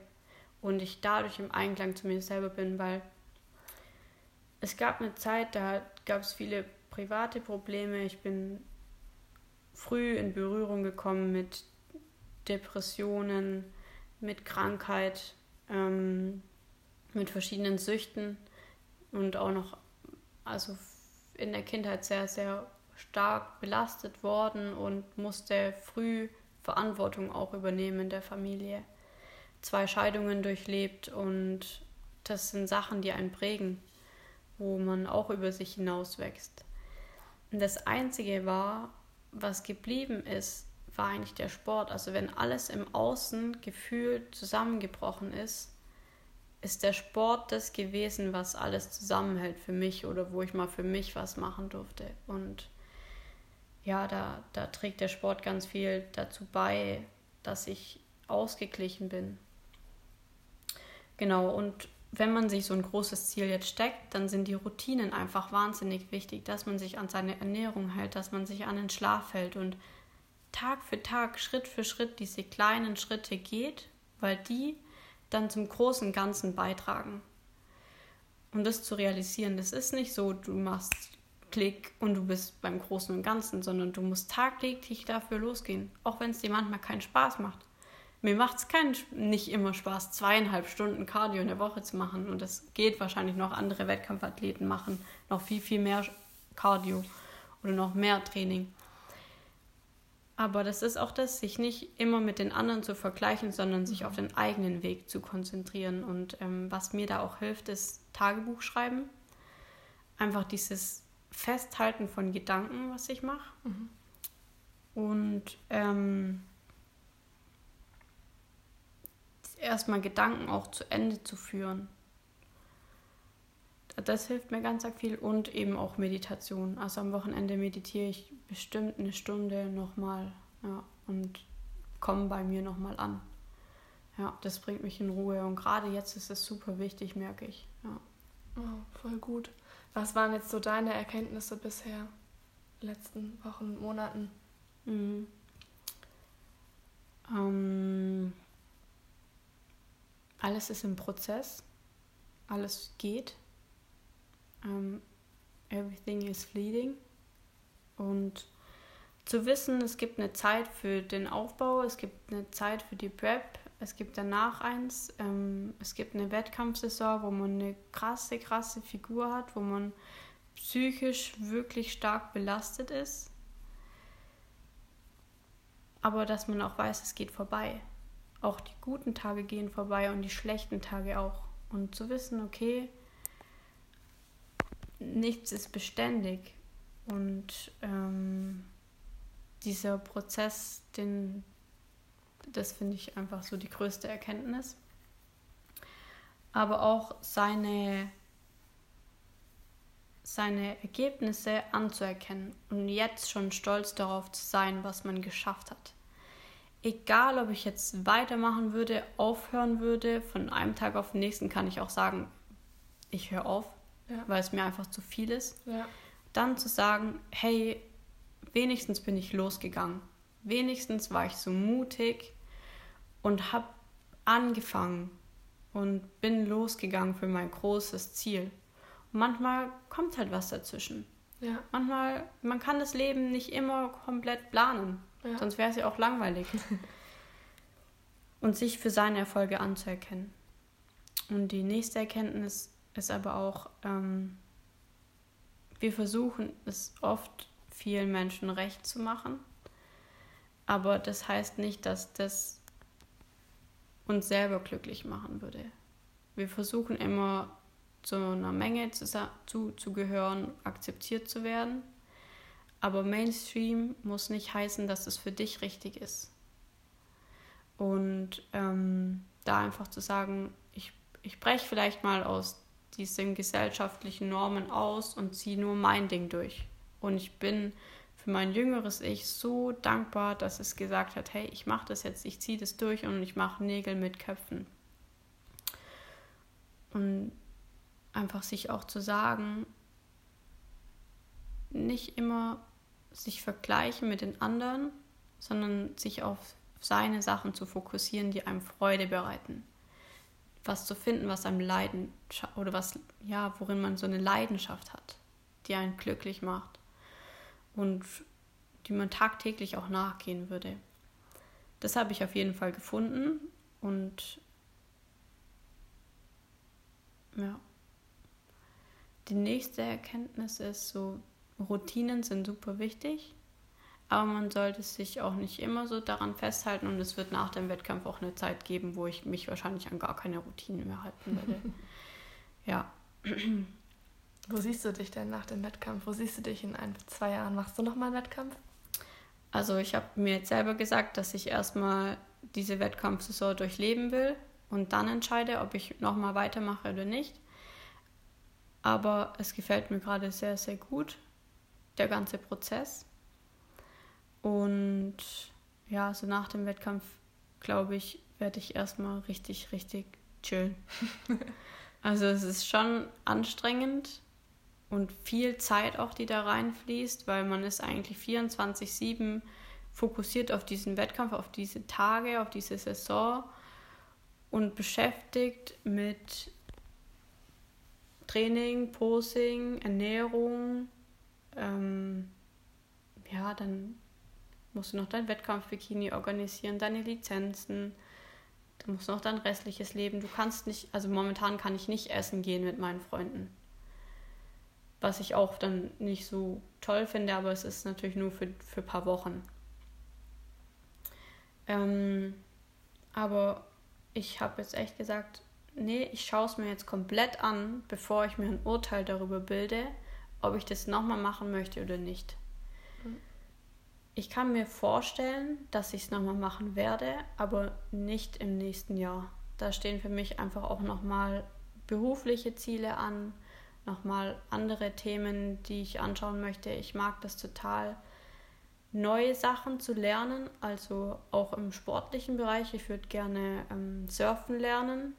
und 0.62 0.82
ich 0.82 1.02
dadurch 1.02 1.40
im 1.40 1.52
Einklang 1.52 1.96
zu 1.96 2.08
mir 2.08 2.22
selber 2.22 2.50
bin, 2.50 2.80
weil 2.80 3.02
es 4.62 4.78
gab 4.78 5.00
eine 5.00 5.16
Zeit, 5.16 5.56
da 5.56 5.82
gab 6.06 6.22
es 6.22 6.34
viele 6.34 6.66
private 6.90 7.40
Probleme. 7.40 8.04
Ich 8.04 8.20
bin 8.20 8.64
früh 9.80 10.18
in 10.18 10.34
Berührung 10.34 10.84
gekommen 10.84 11.32
mit 11.32 11.64
Depressionen, 12.50 13.64
mit 14.20 14.44
Krankheit, 14.44 15.36
ähm, 15.70 16.44
mit 17.14 17.30
verschiedenen 17.30 17.78
Süchten 17.78 18.38
und 19.14 19.38
auch 19.38 19.52
noch, 19.52 19.78
also 20.44 20.78
in 21.36 21.54
der 21.54 21.64
Kindheit 21.64 22.04
sehr, 22.04 22.28
sehr 22.28 22.70
stark 22.96 23.62
belastet 23.62 24.22
worden 24.22 24.74
und 24.74 25.18
musste 25.18 25.74
früh 25.82 26.28
Verantwortung 26.62 27.32
auch 27.32 27.54
übernehmen 27.54 28.02
in 28.02 28.10
der 28.10 28.22
Familie. 28.22 28.84
Zwei 29.62 29.88
Scheidungen 29.88 30.44
durchlebt 30.44 31.08
und 31.08 31.82
das 32.26 32.52
sind 32.52 32.68
Sachen, 32.68 33.02
die 33.02 33.14
einen 33.14 33.32
prägen, 33.32 33.82
wo 34.58 34.78
man 34.78 35.08
auch 35.08 35.30
über 35.30 35.54
sich 35.54 35.76
hinauswächst. 35.76 36.66
Das 37.52 37.88
Einzige 37.88 38.46
war, 38.46 38.94
was 39.32 39.64
geblieben 39.64 40.26
ist, 40.26 40.68
war 40.96 41.10
eigentlich 41.10 41.34
der 41.34 41.50
Sport. 41.50 41.92
Also 41.92 42.14
wenn 42.14 42.30
alles 42.30 42.70
im 42.70 42.94
Außen 42.94 43.62
gefühlt 43.62 44.36
zusammengebrochen 44.36 45.34
ist, 45.34 45.72
ist 46.62 46.84
der 46.84 46.94
Sport 46.94 47.52
das 47.52 47.72
gewesen, 47.72 48.34
was 48.34 48.56
alles 48.56 48.92
zusammenhält 48.92 49.58
für 49.60 49.72
mich 49.72 50.06
oder 50.06 50.32
wo 50.34 50.42
ich 50.42 50.54
mal 50.54 50.68
für 50.68 50.84
mich 50.84 51.16
was 51.16 51.38
machen 51.38 51.70
durfte. 51.70 52.06
Und 52.28 52.70
ja, 53.86 54.08
da, 54.08 54.44
da 54.54 54.68
trägt 54.68 55.00
der 55.00 55.08
Sport 55.08 55.42
ganz 55.42 55.66
viel 55.66 56.06
dazu 56.12 56.46
bei, 56.52 57.02
dass 57.44 57.68
ich 57.68 58.00
ausgeglichen 58.28 59.10
bin. 59.10 59.38
Genau, 61.18 61.50
und 61.50 61.88
wenn 62.12 62.34
man 62.34 62.50
sich 62.50 62.66
so 62.66 62.74
ein 62.74 62.82
großes 62.82 63.28
Ziel 63.28 63.46
jetzt 63.46 63.68
steckt, 63.68 64.14
dann 64.14 64.30
sind 64.30 64.48
die 64.48 64.56
Routinen 64.56 65.14
einfach 65.14 65.52
wahnsinnig 65.52 66.12
wichtig, 66.12 66.44
dass 66.46 66.66
man 66.66 66.80
sich 66.80 66.98
an 66.98 67.08
seine 67.08 67.40
Ernährung 67.40 67.90
hält, 67.90 68.16
dass 68.16 68.32
man 68.32 68.46
sich 68.46 68.66
an 68.66 68.78
den 68.78 68.90
Schlaf 68.90 69.34
hält 69.34 69.56
und 69.56 69.78
Tag 70.52 70.84
für 70.84 71.02
Tag, 71.04 71.40
Schritt 71.40 71.68
für 71.68 71.84
Schritt 71.84 72.20
diese 72.20 72.44
kleinen 72.44 72.98
Schritte 72.98 73.38
geht, 73.38 73.88
weil 74.20 74.38
die 74.38 74.76
dann 75.30 75.52
zum 75.52 75.70
großen 75.70 76.12
Ganzen 76.12 76.56
beitragen. 76.56 77.22
Um 78.52 78.64
das 78.64 78.82
zu 78.84 78.96
realisieren, 78.96 79.58
das 79.58 79.74
ist 79.74 79.94
nicht 79.94 80.14
so, 80.14 80.34
du 80.34 80.54
machst 80.54 81.12
Klick 81.52 81.94
und 82.00 82.16
du 82.16 82.26
bist 82.26 82.60
beim 82.62 82.80
Großen 82.80 83.16
und 83.16 83.22
Ganzen, 83.22 83.62
sondern 83.62 83.94
du 83.94 84.02
musst 84.02 84.32
tagtäglich 84.32 85.06
dafür 85.06 85.38
losgehen, 85.38 85.92
auch 86.04 86.20
wenn 86.20 86.32
es 86.32 86.40
dir 86.40 86.50
manchmal 86.50 86.80
keinen 86.80 87.02
Spaß 87.02 87.38
macht. 87.40 87.69
Mir 88.22 88.36
macht 88.36 88.58
es 88.58 88.68
nicht 89.12 89.50
immer 89.50 89.74
Spaß, 89.74 90.12
zweieinhalb 90.12 90.68
Stunden 90.68 91.06
Cardio 91.06 91.42
in 91.42 91.48
der 91.48 91.60
Woche 91.60 91.82
zu 91.82 91.96
machen 91.96 92.30
und 92.30 92.42
das 92.42 92.66
geht 92.74 93.00
wahrscheinlich 93.00 93.36
noch 93.36 93.52
andere 93.52 93.88
Wettkampfathleten 93.88 94.68
machen, 94.68 95.04
noch 95.30 95.42
viel, 95.42 95.62
viel 95.62 95.80
mehr 95.80 96.06
Cardio 96.56 97.04
oder 97.64 97.72
noch 97.72 97.94
mehr 97.94 98.22
Training. 98.24 98.74
Aber 100.40 100.64
das 100.64 100.84
ist 100.84 100.98
auch 100.98 101.12
das, 101.12 101.42
sich 101.42 101.60
nicht 101.60 102.00
immer 102.00 102.22
mit 102.22 102.40
den 102.40 102.54
anderen 102.54 102.82
zu 102.82 102.96
vergleichen, 102.96 103.52
sondern 103.52 103.86
sich 103.86 104.06
auf 104.06 104.16
den 104.16 104.38
eigenen 104.38 104.84
Weg 104.84 105.10
zu 105.10 105.20
konzentrieren. 105.20 106.02
Und 106.02 106.38
ähm, 106.40 106.72
was 106.72 106.94
mir 106.94 107.08
da 107.08 107.20
auch 107.20 107.40
hilft, 107.40 107.68
ist 107.68 108.02
Tagebuch 108.14 108.62
schreiben. 108.62 109.10
Einfach 110.18 110.46
dieses 110.46 111.04
Festhalten 111.30 112.08
von 112.08 112.32
Gedanken, 112.32 112.90
was 112.90 113.10
ich 113.10 113.22
mache. 113.22 113.52
Mhm. 113.66 113.90
Und 114.96 115.58
ähm, 115.70 116.44
erstmal 119.60 120.02
Gedanken 120.02 120.50
auch 120.50 120.68
zu 120.72 120.90
Ende 120.90 121.24
zu 121.24 121.36
führen 121.36 121.88
das 124.02 124.28
hilft 124.28 124.52
mir 124.52 124.62
ganz 124.62 124.86
viel 124.98 125.16
und 125.16 125.54
eben 125.54 125.78
auch 125.78 125.98
Meditation. 125.98 126.78
Also 126.78 127.02
am 127.02 127.12
Wochenende 127.12 127.58
meditiere 127.58 128.10
ich 128.10 128.32
bestimmt 128.48 129.00
eine 129.00 129.14
Stunde 129.14 129.66
nochmal 129.66 130.32
ja, 130.64 130.84
und 131.08 131.40
komme 132.00 132.28
bei 132.28 132.44
mir 132.44 132.62
nochmal 132.62 132.98
an. 132.98 133.22
Ja, 134.18 134.38
das 134.42 134.60
bringt 134.60 134.84
mich 134.84 135.00
in 135.00 135.10
Ruhe 135.10 135.46
und 135.46 135.56
gerade 135.56 135.88
jetzt 135.88 136.18
ist 136.18 136.30
es 136.30 136.46
super 136.46 136.78
wichtig, 136.80 137.16
merke 137.16 137.46
ich. 137.46 137.68
Ja. 137.84 138.00
Oh, 138.58 139.00
voll 139.02 139.18
gut. 139.18 139.50
Was 139.94 140.16
waren 140.16 140.34
jetzt 140.34 140.50
so 140.50 140.60
deine 140.60 140.94
Erkenntnisse 140.94 141.58
bisher, 141.58 142.08
letzten 142.82 143.40
Wochen, 143.44 143.80
Monaten? 143.80 144.30
Mhm. 144.86 145.28
Ähm, 147.32 148.34
alles 150.40 150.70
ist 150.70 150.84
im 150.84 150.96
Prozess, 150.96 151.64
alles 152.48 152.94
geht 152.98 153.36
um, 154.64 154.70
ähm, 154.70 155.02
Everything 155.70 156.22
is 156.24 156.46
fleeting. 156.46 156.96
Und 157.98 158.48
zu 159.26 159.46
wissen, 159.46 159.82
es 159.82 159.98
gibt 159.98 160.18
eine 160.18 160.34
Zeit 160.34 160.68
für 160.68 161.02
den 161.04 161.28
Aufbau, 161.28 161.84
es 161.84 161.98
gibt 161.98 162.32
eine 162.32 162.50
Zeit 162.50 162.82
für 162.82 162.96
die 162.96 163.10
Prep, 163.10 163.60
es 163.80 163.96
gibt 163.96 164.18
danach 164.18 164.62
eins, 164.62 165.14
ähm, 165.20 165.76
es 165.80 165.94
gibt 165.94 166.16
eine 166.16 166.32
Wettkampfsaison, 166.32 167.22
wo 167.22 167.30
man 167.30 167.52
eine 167.52 167.76
krasse, 167.92 168.40
krasse 168.40 168.82
Figur 168.82 169.34
hat, 169.34 169.56
wo 169.56 169.60
man 169.60 169.94
psychisch 170.56 171.34
wirklich 171.40 171.92
stark 171.92 172.34
belastet 172.34 172.90
ist. 172.90 173.32
Aber 176.02 176.26
dass 176.26 176.48
man 176.48 176.62
auch 176.62 176.78
weiß, 176.78 177.04
es 177.04 177.14
geht 177.14 177.30
vorbei. 177.30 177.80
Auch 178.42 178.60
die 178.60 178.74
guten 178.82 179.14
Tage 179.14 179.44
gehen 179.44 179.70
vorbei 179.70 180.12
und 180.12 180.22
die 180.22 180.30
schlechten 180.30 180.82
Tage 180.82 181.20
auch. 181.20 181.42
Und 181.70 181.96
zu 181.96 182.10
wissen, 182.10 182.44
okay, 182.44 182.90
nichts 185.00 185.52
ist 185.52 185.72
beständig. 185.72 186.54
Und 187.08 187.72
ähm, 187.82 188.66
dieser 189.64 189.98
Prozess, 189.98 190.82
den, 190.96 191.44
das 192.52 192.72
finde 192.72 192.96
ich 192.96 193.18
einfach 193.18 193.44
so 193.44 193.58
die 193.58 193.70
größte 193.70 194.08
Erkenntnis. 194.08 194.78
Aber 196.54 196.84
auch 196.84 197.16
seine 197.22 198.10
seine 200.30 200.80
Ergebnisse 200.84 201.64
anzuerkennen 201.72 202.56
und 202.70 202.88
jetzt 202.88 203.32
schon 203.32 203.52
stolz 203.52 203.96
darauf 203.96 204.32
zu 204.32 204.46
sein, 204.46 204.84
was 204.84 205.04
man 205.04 205.24
geschafft 205.24 205.72
hat. 205.72 205.94
Egal, 206.82 207.38
ob 207.40 207.50
ich 207.50 207.66
jetzt 207.66 208.06
weitermachen 208.06 208.74
würde, 208.74 209.04
aufhören 209.18 209.80
würde, 209.80 210.22
von 210.22 210.50
einem 210.50 210.76
Tag 210.76 210.96
auf 210.96 211.12
den 211.12 211.20
nächsten 211.20 211.50
kann 211.50 211.68
ich 211.68 211.82
auch 211.82 211.90
sagen, 211.90 212.32
ich 213.12 213.32
höre 213.32 213.46
auf, 213.46 213.66
ja. 214.08 214.24
weil 214.28 214.40
es 214.40 214.54
mir 214.54 214.64
einfach 214.64 214.88
zu 214.88 215.02
viel 215.02 215.32
ist. 215.32 215.62
Ja. 215.66 215.86
Dann 216.32 216.58
zu 216.58 216.70
sagen, 216.70 217.20
hey, 217.32 217.82
wenigstens 218.54 219.02
bin 219.02 219.18
ich 219.18 219.34
losgegangen. 219.34 220.02
Wenigstens 220.44 221.12
war 221.12 221.26
ich 221.26 221.36
so 221.36 221.52
mutig 221.52 222.34
und 223.22 223.52
habe 223.52 223.68
angefangen 224.26 225.12
und 225.74 226.22
bin 226.22 226.46
losgegangen 226.46 227.16
für 227.16 227.28
mein 227.28 227.52
großes 227.52 228.14
Ziel. 228.14 228.52
Und 229.12 229.20
manchmal 229.20 229.70
kommt 229.90 230.18
halt 230.18 230.32
was 230.32 230.50
dazwischen. 230.50 231.06
Ja. 231.42 231.60
Manchmal, 231.72 232.24
man 232.42 232.60
kann 232.60 232.80
das 232.80 232.94
Leben 232.94 233.32
nicht 233.32 233.50
immer 233.52 233.90
komplett 233.90 234.52
planen, 234.52 235.02
ja. 235.24 235.38
sonst 235.38 235.58
wäre 235.58 235.70
es 235.70 235.76
ja 235.76 235.88
auch 235.88 235.98
langweilig. 235.98 236.48
und 238.42 238.56
sich 238.56 238.80
für 238.80 238.90
seine 238.90 239.20
Erfolge 239.20 239.60
anzuerkennen. 239.60 240.34
Und 241.30 241.50
die 241.50 241.64
nächste 241.64 242.00
Erkenntnis 242.00 242.72
ist 242.96 243.12
aber 243.12 243.36
auch, 243.36 243.70
ähm, 243.84 244.38
wir 245.80 245.94
versuchen 245.94 246.54
es 246.66 246.94
oft 247.02 247.48
vielen 247.72 248.12
Menschen 248.12 248.50
recht 248.50 248.86
zu 248.86 249.00
machen, 249.00 249.40
aber 250.66 251.00
das 251.00 251.28
heißt 251.28 251.58
nicht, 251.58 251.86
dass 251.86 252.14
das 252.14 252.60
uns 254.06 254.28
selber 254.28 254.60
glücklich 254.60 255.06
machen 255.06 255.42
würde. 255.42 255.64
Wir 256.36 256.50
versuchen 256.50 256.96
immer 256.98 257.56
zu 258.02 258.16
einer 258.16 258.52
Menge 258.52 258.92
zu, 258.92 259.06
zu, 259.46 259.72
zu 259.72 259.94
gehören, 259.94 260.52
akzeptiert 260.64 261.30
zu 261.30 261.44
werden. 261.44 261.84
Aber 262.82 263.04
Mainstream 263.04 263.96
muss 264.04 264.30
nicht 264.30 264.54
heißen, 264.54 264.88
dass 264.88 265.08
es 265.08 265.18
für 265.18 265.32
dich 265.32 265.62
richtig 265.62 265.98
ist. 266.02 266.32
Und 267.78 268.44
ähm, 268.54 269.26
da 269.44 269.60
einfach 269.60 269.88
zu 269.88 270.02
sagen, 270.02 270.54
ich, 270.74 270.94
ich 271.22 271.40
breche 271.40 271.66
vielleicht 271.66 272.04
mal 272.04 272.24
aus 272.24 272.62
diesen 272.96 273.36
gesellschaftlichen 273.36 274.30
Normen 274.30 274.70
aus 274.72 275.16
und 275.16 275.36
ziehe 275.36 275.60
nur 275.60 275.76
mein 275.76 276.08
Ding 276.08 276.30
durch. 276.30 276.68
Und 277.00 277.18
ich 277.18 277.38
bin 277.38 277.74
für 278.16 278.32
mein 278.32 278.54
jüngeres 278.54 279.00
Ich 279.02 279.28
so 279.28 279.72
dankbar, 279.72 280.36
dass 280.36 280.60
es 280.60 280.76
gesagt 280.76 281.16
hat, 281.16 281.34
hey, 281.34 281.48
ich 281.54 281.66
mache 281.66 281.86
das 281.88 282.04
jetzt, 282.04 282.26
ich 282.26 282.42
ziehe 282.42 282.58
das 282.58 282.76
durch 282.76 283.06
und 283.06 283.24
ich 283.24 283.36
mache 283.36 283.64
Nägel 283.64 283.96
mit 283.96 284.20
Köpfen. 284.20 284.68
Und 286.92 287.32
einfach 288.12 288.44
sich 288.44 288.70
auch 288.70 288.84
zu 288.84 289.00
sagen, 289.00 289.66
nicht 291.70 292.18
immer 292.18 292.60
sich 293.20 293.42
vergleichen 293.42 294.08
mit 294.08 294.22
den 294.22 294.42
anderen, 294.42 294.92
sondern 295.40 295.98
sich 295.98 296.24
auf 296.24 296.38
seine 296.80 297.22
Sachen 297.22 297.54
zu 297.54 297.66
fokussieren, 297.66 298.32
die 298.32 298.48
einem 298.48 298.62
Freude 298.62 299.08
bereiten. 299.08 299.66
Was 300.64 300.86
zu 300.86 300.96
finden, 300.96 301.28
was 301.28 301.46
einem 301.46 301.60
Leiden 301.60 302.14
oder 302.56 302.72
was, 302.74 302.98
ja, 303.26 303.54
worin 303.60 303.82
man 303.82 303.98
so 303.98 304.06
eine 304.06 304.18
Leidenschaft 304.18 304.94
hat, 304.94 305.18
die 305.68 305.76
einen 305.76 305.98
glücklich 305.98 306.42
macht 306.42 306.80
und 307.76 308.06
die 308.86 308.94
man 308.94 309.10
tagtäglich 309.10 309.78
auch 309.78 309.90
nachgehen 309.90 310.50
würde. 310.50 310.78
Das 311.80 311.96
habe 311.96 312.12
ich 312.12 312.24
auf 312.24 312.36
jeden 312.36 312.54
Fall 312.54 312.72
gefunden 312.72 313.40
und 313.82 314.40
ja. 317.36 317.60
Die 319.28 319.36
nächste 319.36 319.82
Erkenntnis 319.84 320.60
ist 320.60 320.90
so, 320.90 321.20
Routinen 321.60 322.24
sind 322.24 322.48
super 322.48 322.80
wichtig, 322.80 323.36
aber 324.08 324.26
man 324.26 324.50
sollte 324.50 324.82
sich 324.82 325.22
auch 325.22 325.36
nicht 325.36 325.60
immer 325.60 325.88
so 325.88 326.00
daran 326.00 326.36
festhalten 326.36 326.88
und 326.88 327.00
es 327.00 327.18
wird 327.18 327.32
nach 327.32 327.50
dem 327.50 327.70
Wettkampf 327.70 328.06
auch 328.06 328.22
eine 328.22 328.34
Zeit 328.36 328.66
geben, 328.66 328.96
wo 328.96 329.08
ich 329.08 329.26
mich 329.26 329.48
wahrscheinlich 329.48 329.92
an 329.92 330.00
gar 330.00 330.16
keine 330.16 330.40
Routinen 330.40 330.88
mehr 330.88 331.04
halten 331.04 331.36
werde. 331.36 331.62
ja. 332.66 332.92
Wo 334.48 334.58
siehst 334.58 334.84
du 334.84 334.92
dich 334.92 335.12
denn 335.12 335.30
nach 335.30 335.46
dem 335.46 335.64
Wettkampf? 335.64 336.08
Wo 336.08 336.12
siehst 336.12 336.38
du 336.40 336.42
dich 336.42 336.64
in 336.64 336.76
ein, 336.76 336.96
zwei 337.06 337.32
Jahren? 337.32 337.54
Machst 337.54 337.78
du 337.78 337.84
nochmal 337.84 338.08
einen 338.08 338.18
Wettkampf? 338.18 338.56
Also 339.52 339.78
ich 339.78 339.94
habe 339.96 340.08
mir 340.16 340.38
jetzt 340.38 340.50
selber 340.50 340.74
gesagt, 340.74 341.18
dass 341.18 341.34
ich 341.34 341.48
erstmal 341.48 342.18
diese 342.56 342.80
Wettkampfsaison 342.80 343.58
durchleben 343.58 344.12
will 344.12 344.36
und 344.70 344.94
dann 344.94 345.08
entscheide, 345.08 345.60
ob 345.60 345.74
ich 345.74 346.00
nochmal 346.00 346.36
weitermache 346.36 346.92
oder 346.92 347.06
nicht. 347.06 347.40
Aber 348.82 349.34
es 349.38 349.54
gefällt 349.54 349.92
mir 349.92 350.00
gerade 350.00 350.32
sehr, 350.32 350.58
sehr 350.58 350.78
gut, 350.78 351.18
der 352.00 352.08
ganze 352.08 352.38
Prozess. 352.38 353.06
Und 354.42 355.18
ja, 355.88 356.14
so 356.14 356.28
nach 356.28 356.48
dem 356.48 356.66
Wettkampf, 356.66 357.04
glaube 357.60 357.96
ich, 357.96 358.22
werde 358.40 358.60
ich 358.60 358.76
erstmal 358.76 359.20
richtig, 359.22 359.72
richtig 359.72 360.06
chillen. 360.42 360.76
also 362.02 362.26
es 362.26 362.44
ist 362.44 362.68
schon 362.68 363.08
anstrengend 363.26 364.22
und 364.90 365.12
viel 365.12 365.58
Zeit 365.58 366.00
auch, 366.00 366.14
die 366.14 366.26
da 366.26 366.44
reinfließt, 366.44 367.28
weil 367.28 367.44
man 367.44 367.64
ist 367.64 367.82
eigentlich 367.82 368.18
24-7 368.18 369.42
fokussiert 369.92 370.52
auf 370.52 370.66
diesen 370.66 370.98
Wettkampf, 370.98 371.34
auf 371.34 371.52
diese 371.52 371.86
Tage, 371.86 372.42
auf 372.42 372.50
diese 372.50 372.78
Saison 372.78 373.44
und 374.52 374.76
beschäftigt 374.76 375.78
mit 375.84 376.52
Training, 378.28 378.92
Posing, 378.92 379.82
Ernährung. 379.82 380.88
Ähm, 381.56 382.30
ja, 383.32 383.54
dann 383.54 383.96
musst 384.74 384.94
du 384.94 384.98
noch 384.98 385.08
dein 385.08 385.28
Wettkampf-Bikini 385.28 386.12
organisieren, 386.14 386.80
deine 386.80 387.02
Lizenzen. 387.02 387.94
Du 388.80 388.92
musst 388.92 389.08
noch 389.08 389.22
dein 389.22 389.38
restliches 389.40 389.94
Leben. 389.94 390.22
Du 390.22 390.28
kannst 390.28 390.68
nicht, 390.68 390.88
also 390.94 391.10
momentan 391.10 391.58
kann 391.58 391.76
ich 391.76 391.88
nicht 391.88 392.12
essen 392.12 392.42
gehen 392.42 392.64
mit 392.64 392.80
meinen 392.80 393.02
Freunden. 393.02 393.56
Was 395.02 395.20
ich 395.20 395.36
auch 395.36 395.58
dann 395.58 395.92
nicht 396.00 396.28
so 396.28 396.62
toll 396.82 397.08
finde, 397.08 397.36
aber 397.36 397.52
es 397.52 397.64
ist 397.64 397.86
natürlich 397.86 398.16
nur 398.16 398.32
für, 398.32 398.48
für 398.66 398.82
ein 398.82 398.86
paar 398.86 399.06
Wochen. 399.06 399.44
Ähm, 401.68 402.34
aber 403.14 403.66
ich 404.14 404.42
habe 404.42 404.62
jetzt 404.62 404.76
echt 404.76 404.98
gesagt, 404.98 405.42
nee, 405.76 406.04
ich 406.12 406.26
schaue 406.26 406.46
es 406.46 406.58
mir 406.58 406.68
jetzt 406.68 406.86
komplett 406.86 407.44
an, 407.44 407.84
bevor 407.88 408.26
ich 408.26 408.38
mir 408.38 408.48
ein 408.48 408.60
Urteil 408.64 409.06
darüber 409.06 409.40
bilde, 409.40 409.88
ob 410.42 410.56
ich 410.56 410.66
das 410.66 410.88
nochmal 410.88 411.18
machen 411.18 411.52
möchte 411.52 411.82
oder 411.82 411.98
nicht. 411.98 412.38
Ich 414.16 414.30
kann 414.30 414.52
mir 414.52 414.66
vorstellen, 414.66 415.60
dass 415.72 415.94
ich 415.94 416.04
es 416.04 416.12
nochmal 416.12 416.34
machen 416.34 416.76
werde, 416.76 417.16
aber 417.38 417.72
nicht 417.92 418.38
im 418.38 418.58
nächsten 418.58 418.98
Jahr. 418.98 419.32
Da 419.58 419.72
stehen 419.72 420.02
für 420.02 420.10
mich 420.10 420.40
einfach 420.40 420.64
auch 420.64 420.82
nochmal 420.82 421.46
berufliche 421.88 422.54
Ziele 422.56 422.98
an, 422.98 423.34
nochmal 423.86 424.38
andere 424.50 424.92
Themen, 424.92 425.64
die 425.64 425.82
ich 425.82 426.02
anschauen 426.02 426.42
möchte. 426.42 426.70
Ich 426.70 426.96
mag 426.96 427.22
das 427.22 427.38
total, 427.38 427.96
neue 428.92 429.36
Sachen 429.36 429.80
zu 429.80 429.94
lernen, 429.94 430.50
also 430.60 431.20
auch 431.32 431.54
im 431.54 431.72
sportlichen 431.72 432.36
Bereich. 432.36 432.74
Ich 432.74 432.90
würde 432.90 433.08
gerne 433.08 433.66
ähm, 433.70 434.10
surfen 434.10 434.60
lernen, 434.60 435.16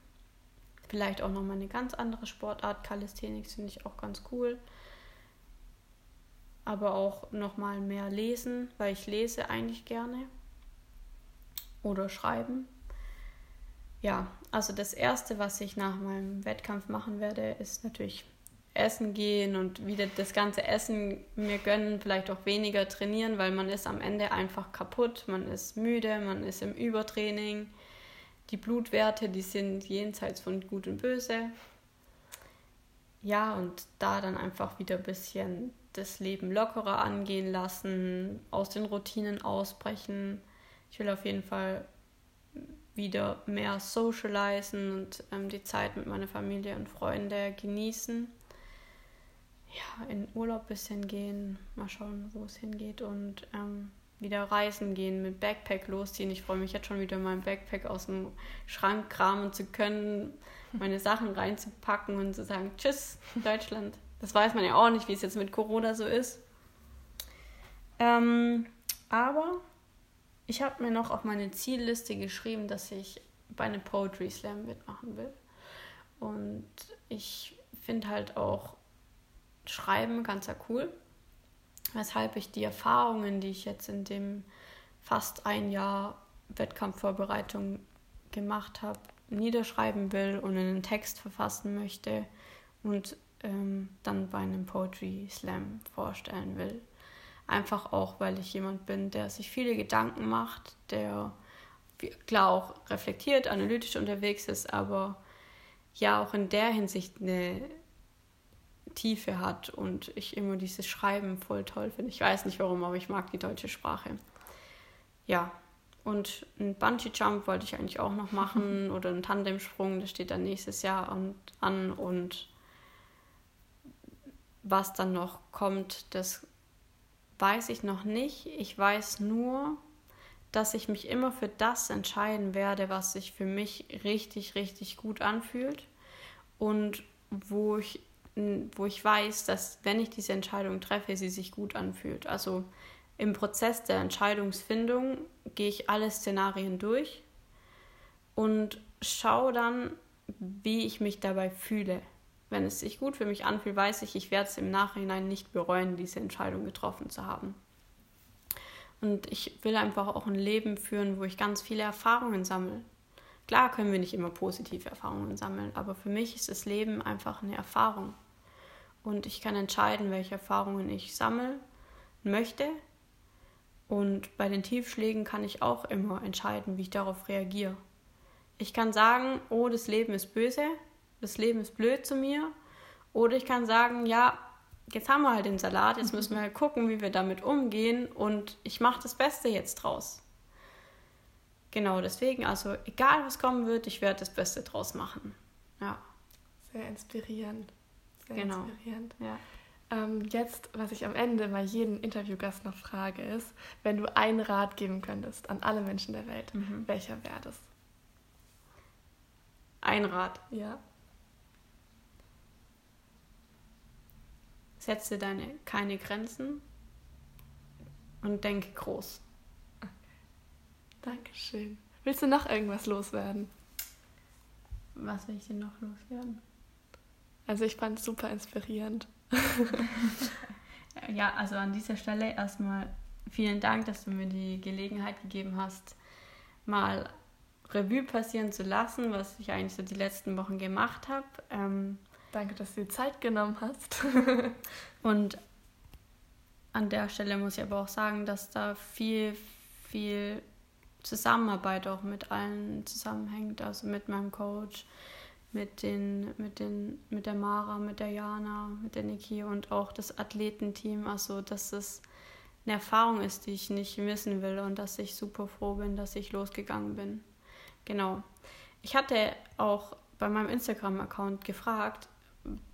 Vielleicht 0.90 1.22
auch 1.22 1.30
nochmal 1.30 1.54
eine 1.54 1.68
ganz 1.68 1.94
andere 1.94 2.26
Sportart. 2.26 2.82
Calisthenics 2.82 3.54
finde 3.54 3.68
ich 3.70 3.86
auch 3.86 3.96
ganz 3.96 4.24
cool. 4.32 4.58
Aber 6.70 6.94
auch 6.94 7.32
nochmal 7.32 7.80
mehr 7.80 8.10
lesen, 8.10 8.70
weil 8.78 8.92
ich 8.92 9.08
lese 9.08 9.50
eigentlich 9.50 9.86
gerne. 9.86 10.26
Oder 11.82 12.08
schreiben. 12.08 12.68
Ja, 14.02 14.28
also 14.52 14.72
das 14.72 14.94
Erste, 14.94 15.40
was 15.40 15.60
ich 15.60 15.76
nach 15.76 15.96
meinem 15.96 16.44
Wettkampf 16.44 16.88
machen 16.88 17.18
werde, 17.18 17.56
ist 17.58 17.82
natürlich 17.82 18.24
essen 18.72 19.14
gehen 19.14 19.56
und 19.56 19.84
wieder 19.84 20.06
das 20.14 20.32
ganze 20.32 20.62
Essen 20.62 21.24
mir 21.34 21.58
gönnen, 21.58 22.00
vielleicht 22.00 22.30
auch 22.30 22.46
weniger 22.46 22.86
trainieren, 22.88 23.36
weil 23.36 23.50
man 23.50 23.68
ist 23.68 23.88
am 23.88 24.00
Ende 24.00 24.30
einfach 24.30 24.70
kaputt, 24.70 25.24
man 25.26 25.48
ist 25.50 25.76
müde, 25.76 26.20
man 26.20 26.44
ist 26.44 26.62
im 26.62 26.74
Übertraining 26.74 27.66
die 28.50 28.56
Blutwerte, 28.56 29.28
die 29.28 29.42
sind 29.42 29.88
jenseits 29.88 30.38
von 30.38 30.64
Gut 30.68 30.86
und 30.86 31.02
Böse. 31.02 31.50
Ja, 33.22 33.54
und 33.56 33.86
da 33.98 34.20
dann 34.20 34.36
einfach 34.36 34.78
wieder 34.78 34.98
ein 34.98 35.02
bisschen 35.02 35.72
das 35.92 36.20
Leben 36.20 36.52
lockerer 36.52 37.02
angehen 37.02 37.50
lassen, 37.50 38.40
aus 38.50 38.70
den 38.70 38.84
Routinen 38.84 39.42
ausbrechen. 39.42 40.40
Ich 40.90 40.98
will 40.98 41.08
auf 41.08 41.24
jeden 41.24 41.42
Fall 41.42 41.84
wieder 42.94 43.42
mehr 43.46 43.80
socialisen 43.80 44.92
und 44.92 45.24
ähm, 45.32 45.48
die 45.48 45.62
Zeit 45.62 45.96
mit 45.96 46.06
meiner 46.06 46.28
Familie 46.28 46.76
und 46.76 46.88
Freunden 46.88 47.56
genießen. 47.56 48.28
Ja, 49.72 50.06
in 50.08 50.28
Urlaub 50.34 50.62
ein 50.62 50.66
bisschen 50.66 51.06
gehen, 51.06 51.58
mal 51.76 51.88
schauen, 51.88 52.28
wo 52.32 52.44
es 52.44 52.56
hingeht 52.56 53.02
und 53.02 53.46
ähm, 53.54 53.92
wieder 54.18 54.42
reisen 54.44 54.94
gehen, 54.94 55.22
mit 55.22 55.38
Backpack 55.38 55.86
losziehen. 55.88 56.30
Ich 56.30 56.42
freue 56.42 56.58
mich 56.58 56.72
jetzt 56.72 56.86
schon 56.86 57.00
wieder 57.00 57.18
mein 57.18 57.40
Backpack 57.40 57.86
aus 57.86 58.06
dem 58.06 58.32
Schrank 58.66 59.08
kramen 59.10 59.52
zu 59.52 59.64
können, 59.66 60.34
meine 60.72 60.98
Sachen 60.98 61.28
reinzupacken 61.30 62.16
und 62.16 62.34
zu 62.34 62.44
sagen, 62.44 62.72
tschüss, 62.76 63.18
Deutschland. 63.36 63.96
Das 64.20 64.34
weiß 64.34 64.54
man 64.54 64.64
ja 64.64 64.74
auch 64.74 64.90
nicht, 64.90 65.08
wie 65.08 65.14
es 65.14 65.22
jetzt 65.22 65.36
mit 65.36 65.52
Corona 65.52 65.94
so 65.94 66.04
ist. 66.04 66.40
Ähm, 67.98 68.66
aber 69.08 69.60
ich 70.46 70.62
habe 70.62 70.82
mir 70.82 70.90
noch 70.90 71.10
auf 71.10 71.24
meine 71.24 71.50
Zielliste 71.50 72.16
geschrieben, 72.16 72.68
dass 72.68 72.90
ich 72.90 73.20
bei 73.50 73.64
einem 73.64 73.82
Poetry 73.82 74.30
Slam 74.30 74.66
mitmachen 74.66 75.16
will. 75.16 75.32
Und 76.18 76.68
ich 77.08 77.58
finde 77.82 78.08
halt 78.08 78.36
auch 78.36 78.76
Schreiben 79.64 80.22
ganz 80.22 80.50
cool, 80.68 80.92
weshalb 81.94 82.36
ich 82.36 82.50
die 82.50 82.64
Erfahrungen, 82.64 83.40
die 83.40 83.50
ich 83.50 83.64
jetzt 83.64 83.88
in 83.88 84.04
dem 84.04 84.44
fast 85.02 85.46
ein 85.46 85.70
Jahr 85.70 86.20
Wettkampfvorbereitung 86.48 87.80
gemacht 88.32 88.82
habe, 88.82 88.98
niederschreiben 89.28 90.12
will 90.12 90.38
und 90.38 90.56
einen 90.56 90.82
Text 90.82 91.20
verfassen 91.20 91.74
möchte 91.74 92.26
und 92.82 93.16
ähm, 93.42 93.88
dann 94.02 94.28
bei 94.28 94.38
einem 94.38 94.66
Poetry 94.66 95.28
Slam 95.30 95.80
vorstellen 95.94 96.56
will. 96.56 96.80
Einfach 97.46 97.92
auch, 97.92 98.20
weil 98.20 98.38
ich 98.38 98.52
jemand 98.52 98.86
bin, 98.86 99.10
der 99.10 99.30
sich 99.30 99.50
viele 99.50 99.76
Gedanken 99.76 100.28
macht, 100.28 100.74
der 100.90 101.32
klar 102.26 102.48
auch 102.48 102.74
reflektiert, 102.88 103.48
analytisch 103.48 103.96
unterwegs 103.96 104.46
ist, 104.46 104.72
aber 104.72 105.16
ja 105.94 106.22
auch 106.22 106.34
in 106.34 106.48
der 106.48 106.68
Hinsicht 106.68 107.20
eine 107.20 107.60
Tiefe 108.94 109.38
hat 109.38 109.70
und 109.70 110.12
ich 110.16 110.36
immer 110.36 110.56
dieses 110.56 110.86
Schreiben 110.86 111.38
voll 111.38 111.64
toll 111.64 111.90
finde. 111.90 112.10
Ich 112.10 112.20
weiß 112.20 112.44
nicht 112.44 112.58
warum, 112.58 112.84
aber 112.84 112.96
ich 112.96 113.08
mag 113.08 113.30
die 113.30 113.38
deutsche 113.38 113.68
Sprache. 113.68 114.18
Ja, 115.26 115.52
und 116.04 116.46
einen 116.58 116.74
Bungee-Jump 116.74 117.46
wollte 117.46 117.64
ich 117.64 117.74
eigentlich 117.74 118.00
auch 118.00 118.12
noch 118.12 118.32
machen 118.32 118.90
oder 118.92 119.10
einen 119.10 119.22
Tandemsprung, 119.22 120.00
das 120.00 120.10
steht 120.10 120.30
dann 120.30 120.44
nächstes 120.44 120.82
Jahr 120.82 121.08
an. 121.60 121.92
Und 121.92 122.48
was 124.62 124.92
dann 124.92 125.12
noch 125.12 125.40
kommt, 125.52 126.14
das 126.14 126.46
weiß 127.38 127.70
ich 127.70 127.82
noch 127.82 128.04
nicht. 128.04 128.46
Ich 128.46 128.76
weiß 128.76 129.20
nur, 129.20 129.78
dass 130.52 130.74
ich 130.74 130.88
mich 130.88 131.08
immer 131.08 131.32
für 131.32 131.48
das 131.48 131.90
entscheiden 131.90 132.54
werde, 132.54 132.88
was 132.88 133.12
sich 133.12 133.32
für 133.32 133.46
mich 133.46 133.86
richtig, 134.04 134.54
richtig 134.54 134.96
gut 134.96 135.22
anfühlt 135.22 135.86
und 136.58 137.02
wo 137.30 137.78
ich, 137.78 138.00
wo 138.34 138.86
ich 138.86 139.04
weiß, 139.04 139.46
dass 139.46 139.78
wenn 139.82 140.00
ich 140.00 140.10
diese 140.10 140.32
Entscheidung 140.32 140.80
treffe, 140.80 141.16
sie 141.16 141.30
sich 141.30 141.52
gut 141.52 141.76
anfühlt. 141.76 142.26
Also 142.26 142.64
im 143.16 143.32
Prozess 143.32 143.84
der 143.84 144.00
Entscheidungsfindung 144.00 145.18
gehe 145.54 145.68
ich 145.68 145.88
alle 145.88 146.10
Szenarien 146.10 146.78
durch 146.78 147.22
und 148.34 148.80
schaue 149.02 149.52
dann, 149.52 149.92
wie 150.38 150.86
ich 150.86 151.00
mich 151.00 151.20
dabei 151.20 151.50
fühle. 151.50 152.02
Wenn 152.50 152.64
es 152.64 152.80
sich 152.80 152.98
gut 152.98 153.16
für 153.16 153.26
mich 153.26 153.44
anfühlt, 153.44 153.76
weiß 153.76 154.02
ich, 154.02 154.16
ich 154.16 154.30
werde 154.30 154.48
es 154.48 154.58
im 154.58 154.70
Nachhinein 154.70 155.28
nicht 155.28 155.52
bereuen, 155.52 155.96
diese 155.96 156.20
Entscheidung 156.20 156.64
getroffen 156.64 157.08
zu 157.08 157.24
haben. 157.24 157.54
Und 159.00 159.30
ich 159.32 159.58
will 159.62 159.76
einfach 159.76 160.08
auch 160.08 160.26
ein 160.26 160.34
Leben 160.34 160.76
führen, 160.76 161.18
wo 161.18 161.24
ich 161.24 161.38
ganz 161.38 161.62
viele 161.62 161.82
Erfahrungen 161.82 162.44
sammle. 162.44 162.82
Klar 163.46 163.70
können 163.70 163.92
wir 163.92 163.98
nicht 163.98 164.14
immer 164.14 164.30
positive 164.30 164.90
Erfahrungen 164.90 165.36
sammeln, 165.36 165.70
aber 165.74 165.94
für 165.94 166.10
mich 166.10 166.36
ist 166.36 166.48
das 166.48 166.66
Leben 166.66 167.00
einfach 167.00 167.42
eine 167.42 167.56
Erfahrung. 167.56 168.14
Und 169.02 169.24
ich 169.24 169.40
kann 169.40 169.56
entscheiden, 169.56 170.10
welche 170.10 170.32
Erfahrungen 170.34 170.90
ich 170.90 171.16
sammeln 171.16 171.58
möchte 172.22 172.68
und 173.90 174.36
bei 174.36 174.48
den 174.48 174.62
Tiefschlägen 174.62 175.24
kann 175.24 175.42
ich 175.42 175.62
auch 175.62 175.84
immer 175.86 176.22
entscheiden, 176.22 176.76
wie 176.76 176.82
ich 176.82 176.90
darauf 176.90 177.28
reagiere. 177.28 177.76
Ich 178.56 178.72
kann 178.72 178.92
sagen, 178.92 179.40
oh, 179.50 179.68
das 179.68 179.88
Leben 179.88 180.14
ist 180.14 180.32
böse, 180.32 180.62
das 181.20 181.38
Leben 181.38 181.60
ist 181.60 181.76
blöd 181.76 182.06
zu 182.06 182.14
mir. 182.14 182.50
Oder 183.12 183.36
ich 183.36 183.44
kann 183.44 183.66
sagen, 183.66 184.06
ja, 184.06 184.38
jetzt 184.92 185.08
haben 185.08 185.22
wir 185.22 185.34
halt 185.34 185.46
den 185.46 185.58
Salat, 185.58 185.96
jetzt 185.96 186.12
müssen 186.12 186.34
wir 186.34 186.42
halt 186.42 186.54
gucken, 186.54 186.88
wie 186.88 187.00
wir 187.00 187.10
damit 187.10 187.42
umgehen 187.42 188.06
und 188.06 188.58
ich 188.62 188.80
mache 188.80 189.02
das 189.02 189.14
Beste 189.14 189.48
jetzt 189.48 189.76
draus. 189.76 190.22
Genau, 191.70 192.00
deswegen, 192.00 192.44
also 192.44 192.74
egal 192.84 193.24
was 193.24 193.38
kommen 193.38 193.66
wird, 193.66 193.86
ich 193.86 194.00
werde 194.00 194.20
das 194.20 194.30
Beste 194.30 194.62
draus 194.62 194.94
machen. 194.94 195.34
Ja. 195.80 195.98
Sehr 196.72 196.86
inspirierend. 196.88 197.72
Sehr 198.26 198.36
genau. 198.36 198.64
inspirierend. 198.64 199.14
Ja. 199.20 199.38
Ähm, 199.90 200.24
jetzt, 200.30 200.68
was 200.72 200.92
ich 200.92 201.04
am 201.04 201.14
Ende 201.14 201.48
bei 201.48 201.62
jedem 201.62 202.00
Interviewgast 202.00 202.64
noch 202.64 202.76
frage, 202.76 203.22
ist, 203.22 203.52
wenn 203.82 203.96
du 203.96 204.16
einen 204.16 204.40
Rat 204.40 204.76
geben 204.76 205.00
könntest 205.00 205.50
an 205.50 205.62
alle 205.62 205.80
Menschen 205.80 206.12
der 206.12 206.26
Welt, 206.26 206.54
mhm. 206.54 206.86
welcher 206.86 207.22
wäre 207.24 207.40
das? 207.42 207.58
Ein 209.80 210.04
Rat? 210.04 210.40
Ja. 210.50 210.78
Setze 214.80 215.18
deine 215.18 215.46
keine 215.66 215.98
Grenzen 215.98 216.60
und 218.22 218.42
denke 218.42 218.72
groß. 218.72 219.20
Okay. 219.80 219.88
Dankeschön. 221.02 221.78
Willst 222.02 222.22
du 222.22 222.26
noch 222.26 222.48
irgendwas 222.48 222.86
loswerden? 222.86 223.48
Was 224.94 225.28
will 225.28 225.36
ich 225.36 225.46
denn 225.46 225.58
noch 225.58 225.80
loswerden? 225.80 226.40
Also 227.46 227.64
ich 227.64 227.76
fand 227.76 227.98
es 227.98 228.04
super 228.04 228.30
inspirierend. 228.30 229.06
ja, 231.12 231.34
also 231.34 231.56
an 231.56 231.72
dieser 231.72 231.96
Stelle 231.96 232.34
erstmal 232.34 232.88
vielen 233.30 233.60
Dank, 233.60 233.84
dass 233.84 234.04
du 234.04 234.10
mir 234.10 234.26
die 234.26 234.60
Gelegenheit 234.60 235.20
gegeben 235.20 235.56
hast, 235.56 235.94
mal 236.64 237.08
Revue 237.70 238.02
passieren 238.02 238.50
zu 238.50 238.62
lassen, 238.62 239.12
was 239.12 239.38
ich 239.38 239.52
eigentlich 239.52 239.74
so 239.74 239.82
die 239.82 239.94
letzten 239.94 240.36
Wochen 240.36 240.58
gemacht 240.58 241.08
habe. 241.08 241.26
Ähm, 241.50 241.98
Danke, 242.32 242.54
dass 242.54 242.74
du 242.74 242.84
dir 242.84 242.88
Zeit 242.88 243.20
genommen 243.20 243.56
hast. 243.60 244.04
und 245.02 245.38
an 246.72 246.88
der 246.88 247.08
Stelle 247.08 247.36
muss 247.36 247.58
ich 247.58 247.62
aber 247.64 247.80
auch 247.80 247.88
sagen, 247.88 248.24
dass 248.24 248.50
da 248.50 248.74
viel, 248.74 249.36
viel 249.88 250.40
Zusammenarbeit 251.02 251.88
auch 251.88 252.02
mit 252.02 252.30
allen 252.30 252.86
zusammenhängt, 252.86 253.62
also 253.62 253.86
mit 253.88 254.08
meinem 254.08 254.30
Coach, 254.30 254.86
mit, 255.52 255.82
den, 255.82 256.32
mit, 256.36 256.60
den, 256.60 257.00
mit 257.10 257.26
der 257.26 257.34
Mara, 257.34 257.78
mit 257.78 257.98
der 257.98 258.10
Jana, 258.10 258.68
mit 258.82 258.94
der 258.94 259.02
Niki 259.02 259.42
und 259.42 259.72
auch 259.72 259.90
das 259.90 260.16
Athletenteam. 260.16 261.08
Also, 261.08 261.40
dass 261.40 261.72
es 261.72 262.02
eine 262.64 262.74
Erfahrung 262.74 263.20
ist, 263.20 263.46
die 263.46 263.52
ich 263.52 263.70
nicht 263.70 263.98
missen 263.98 264.42
will 264.42 264.60
und 264.60 264.78
dass 264.78 265.00
ich 265.00 265.16
super 265.16 265.48
froh 265.48 265.74
bin, 265.74 265.96
dass 265.96 266.14
ich 266.14 266.30
losgegangen 266.30 266.94
bin. 266.94 267.24
Genau. 267.84 268.22
Ich 268.82 268.94
hatte 268.94 269.34
auch 269.56 269.96
bei 270.18 270.28
meinem 270.28 270.48
Instagram-Account 270.48 271.44
gefragt, 271.44 272.08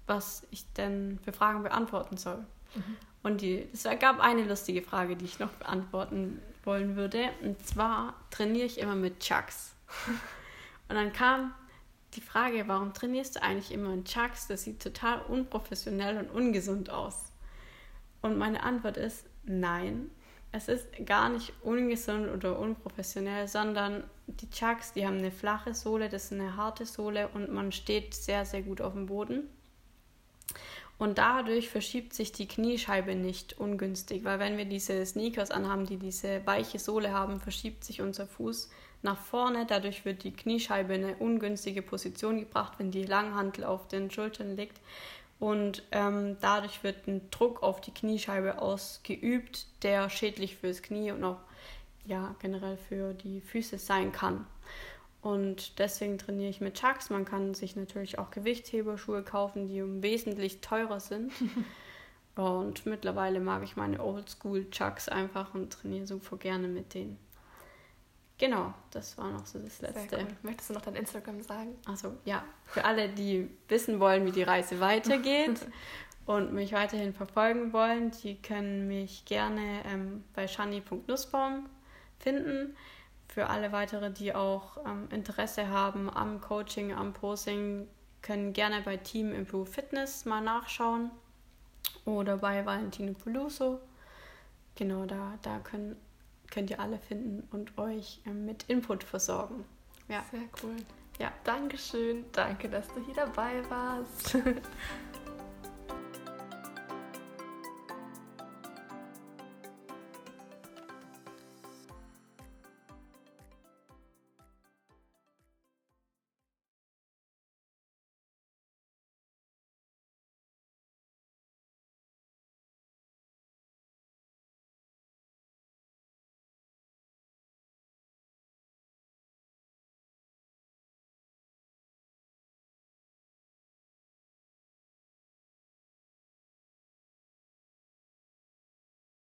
was 0.07 0.47
ich 0.51 0.65
denn 0.75 1.19
für 1.25 1.33
Fragen 1.33 1.63
beantworten 1.63 2.17
soll. 2.17 2.45
Mhm. 2.75 2.97
Und 3.23 3.41
die, 3.41 3.69
es 3.73 3.85
gab 3.99 4.21
eine 4.21 4.45
lustige 4.45 4.83
Frage, 4.83 5.17
die 5.17 5.25
ich 5.25 5.39
noch 5.39 5.51
beantworten 5.51 6.41
wollen 6.65 6.97
würde. 6.97 7.31
Und 7.43 7.65
zwar 7.67 8.15
trainiere 8.31 8.67
ich 8.67 8.79
immer 8.79 8.95
mit 8.95 9.21
Chucks. 9.21 9.75
Und 10.89 10.95
dann 10.95 11.13
kam 11.13 11.53
die 12.15 12.21
Frage, 12.21 12.69
warum 12.69 12.93
trainierst 12.93 13.37
du 13.37 13.43
eigentlich 13.43 13.73
immer 13.73 13.93
in 13.93 14.05
Chucks? 14.05 14.47
Das 14.47 14.63
sieht 14.63 14.83
total 14.83 15.21
unprofessionell 15.23 16.19
und 16.19 16.31
ungesund 16.31 16.91
aus. 16.91 17.33
Und 18.23 18.39
meine 18.39 18.63
Antwort 18.63 18.97
ist 18.97 19.27
nein. 19.45 20.11
Es 20.53 20.69
ist 20.69 20.87
gar 21.05 21.29
nicht 21.29 21.53
ungesund 21.63 22.31
oder 22.31 22.59
unprofessionell, 22.59 23.49
sondern 23.49 24.05
die 24.27 24.49
Chucks, 24.49 24.93
die 24.93 25.07
haben 25.07 25.19
eine 25.19 25.31
flache 25.31 25.75
Sohle, 25.75 26.09
das 26.09 26.27
ist 26.27 26.33
eine 26.33 26.57
harte 26.57 26.87
Sohle 26.87 27.29
und 27.29 27.53
man 27.53 27.73
steht 27.73 28.15
sehr, 28.15 28.45
sehr 28.45 28.63
gut 28.63 28.81
auf 28.81 28.95
dem 28.95 29.07
Boden. 29.07 29.49
Und 30.99 31.19
dadurch 31.19 31.69
verschiebt 31.69 32.15
sich 32.15 32.33
die 32.33 32.49
Kniescheibe 32.49 33.15
nicht 33.15 33.59
ungünstig, 33.59 34.25
weil 34.25 34.39
wenn 34.39 34.57
wir 34.57 34.65
diese 34.65 35.05
Sneakers 35.05 35.51
anhaben, 35.51 35.85
die 35.85 35.99
diese 35.99 36.47
weiche 36.47 36.79
Sohle 36.79 37.13
haben, 37.13 37.39
verschiebt 37.39 37.85
sich 37.85 38.01
unser 38.01 38.27
Fuß 38.27 38.71
nach 39.03 39.19
vorne. 39.19 39.67
Dadurch 39.67 40.07
wird 40.07 40.25
die 40.25 40.33
Kniescheibe 40.33 40.95
in 40.95 41.05
eine 41.05 41.17
ungünstige 41.17 41.83
Position 41.83 42.41
gebracht, 42.41 42.75
wenn 42.79 42.91
die 42.91 43.05
Langhantel 43.05 43.65
auf 43.65 43.89
den 43.89 44.11
Schultern 44.11 44.57
liegt. 44.57 44.81
Und 45.39 45.83
ähm, 45.93 46.39
dadurch 46.41 46.83
wird 46.83 47.07
ein 47.07 47.31
Druck 47.31 47.63
auf 47.63 47.83
die 47.83 47.93
Kniescheibe 47.93 48.59
ausgeübt, 48.63 49.67
der 49.83 50.09
schädlich 50.09 50.57
fürs 50.57 50.81
Knie 50.81 51.11
und 51.11 51.23
auch 51.25 51.41
ja, 52.07 52.35
generell 52.41 52.79
für 52.79 53.13
die 53.13 53.43
Füße 53.43 53.79
sein 53.79 54.13
kann. 54.13 54.47
Und 55.27 55.81
deswegen 55.81 56.19
trainiere 56.19 56.51
ich 56.51 56.61
mit 56.61 56.79
Chucks. 56.81 57.11
Man 57.11 57.25
kann 57.25 57.53
sich 57.53 57.75
natürlich 57.75 58.21
auch 58.21 58.31
Gewichtheberschuhe 58.31 59.25
kaufen, 59.25 59.67
die 59.67 59.83
wesentlich 60.01 60.61
teurer 60.61 61.01
sind. 61.01 61.33
und 62.37 62.87
mittlerweile 62.87 63.41
mag 63.41 63.65
ich 63.65 63.75
meine 63.75 64.01
Oldschool 64.01 64.71
Chucks 64.71 65.09
einfach 65.09 65.53
und 65.53 65.73
trainiere 65.73 66.07
super 66.07 66.37
gerne 66.37 66.69
mit 66.69 66.95
denen. 66.95 67.19
Genau, 68.39 68.73
das 68.93 69.19
war 69.19 69.33
noch 69.33 69.47
so 69.47 69.59
das 69.59 69.81
Letzte. 69.81 70.17
Cool. 70.17 70.27
Möchtest 70.43 70.71
du 70.71 70.75
noch 70.75 70.83
dein 70.83 70.95
Instagram 70.95 71.43
sagen? 71.43 71.75
Also 71.87 72.15
ja, 72.25 72.45
für 72.67 72.85
alle, 72.85 73.09
die 73.09 73.51
wissen 73.67 73.99
wollen, 73.99 74.27
wie 74.27 74.33
die 74.33 74.45
Reise 74.45 74.79
weitergeht 74.79 75.59
und 76.27 76.53
mich 76.53 76.73
weiterhin 76.73 77.13
verfolgen 77.13 77.73
wollen, 77.73 78.13
die 78.23 78.41
können 78.41 78.87
mich 78.87 79.25
gerne 79.25 79.83
ähm, 79.87 80.23
bei 80.37 80.47
shani.nussbaum 80.47 81.69
finden. 82.21 82.77
Für 83.37 83.51
alle 83.51 83.71
weitere, 83.71 84.11
die 84.11 84.35
auch 84.35 84.79
ähm, 84.87 85.09
Interesse 85.11 85.69
haben 85.69 86.09
am 86.09 86.41
Coaching, 86.41 86.95
am 86.95 87.13
Posing, 87.13 87.87
können 88.23 88.55
gerne 88.55 88.81
bei 88.81 88.97
Team 88.97 89.35
Improve 89.35 89.67
Fitness 89.67 90.25
mal 90.25 90.41
nachschauen. 90.41 91.11
oder 92.07 92.39
bei 92.39 92.65
Valentino 92.65 93.13
Peluso. 93.13 93.79
Genau, 94.75 95.05
da, 95.05 95.35
da 95.43 95.59
können, 95.59 95.97
könnt 96.51 96.71
ihr 96.71 96.81
alle 96.81 96.99
finden 96.99 97.47
und 97.51 97.77
euch 97.77 98.23
äh, 98.25 98.31
mit 98.31 98.63
Input 98.69 99.05
versorgen. 99.05 99.67
Ja. 100.09 100.25
Sehr 100.31 100.49
cool. 100.63 100.77
Ja. 101.19 101.31
Dankeschön. 101.45 102.25
Danke, 102.33 102.71
dass 102.71 102.89
du 102.89 103.05
hier 103.05 103.17
dabei 103.17 103.63
warst. 103.69 104.39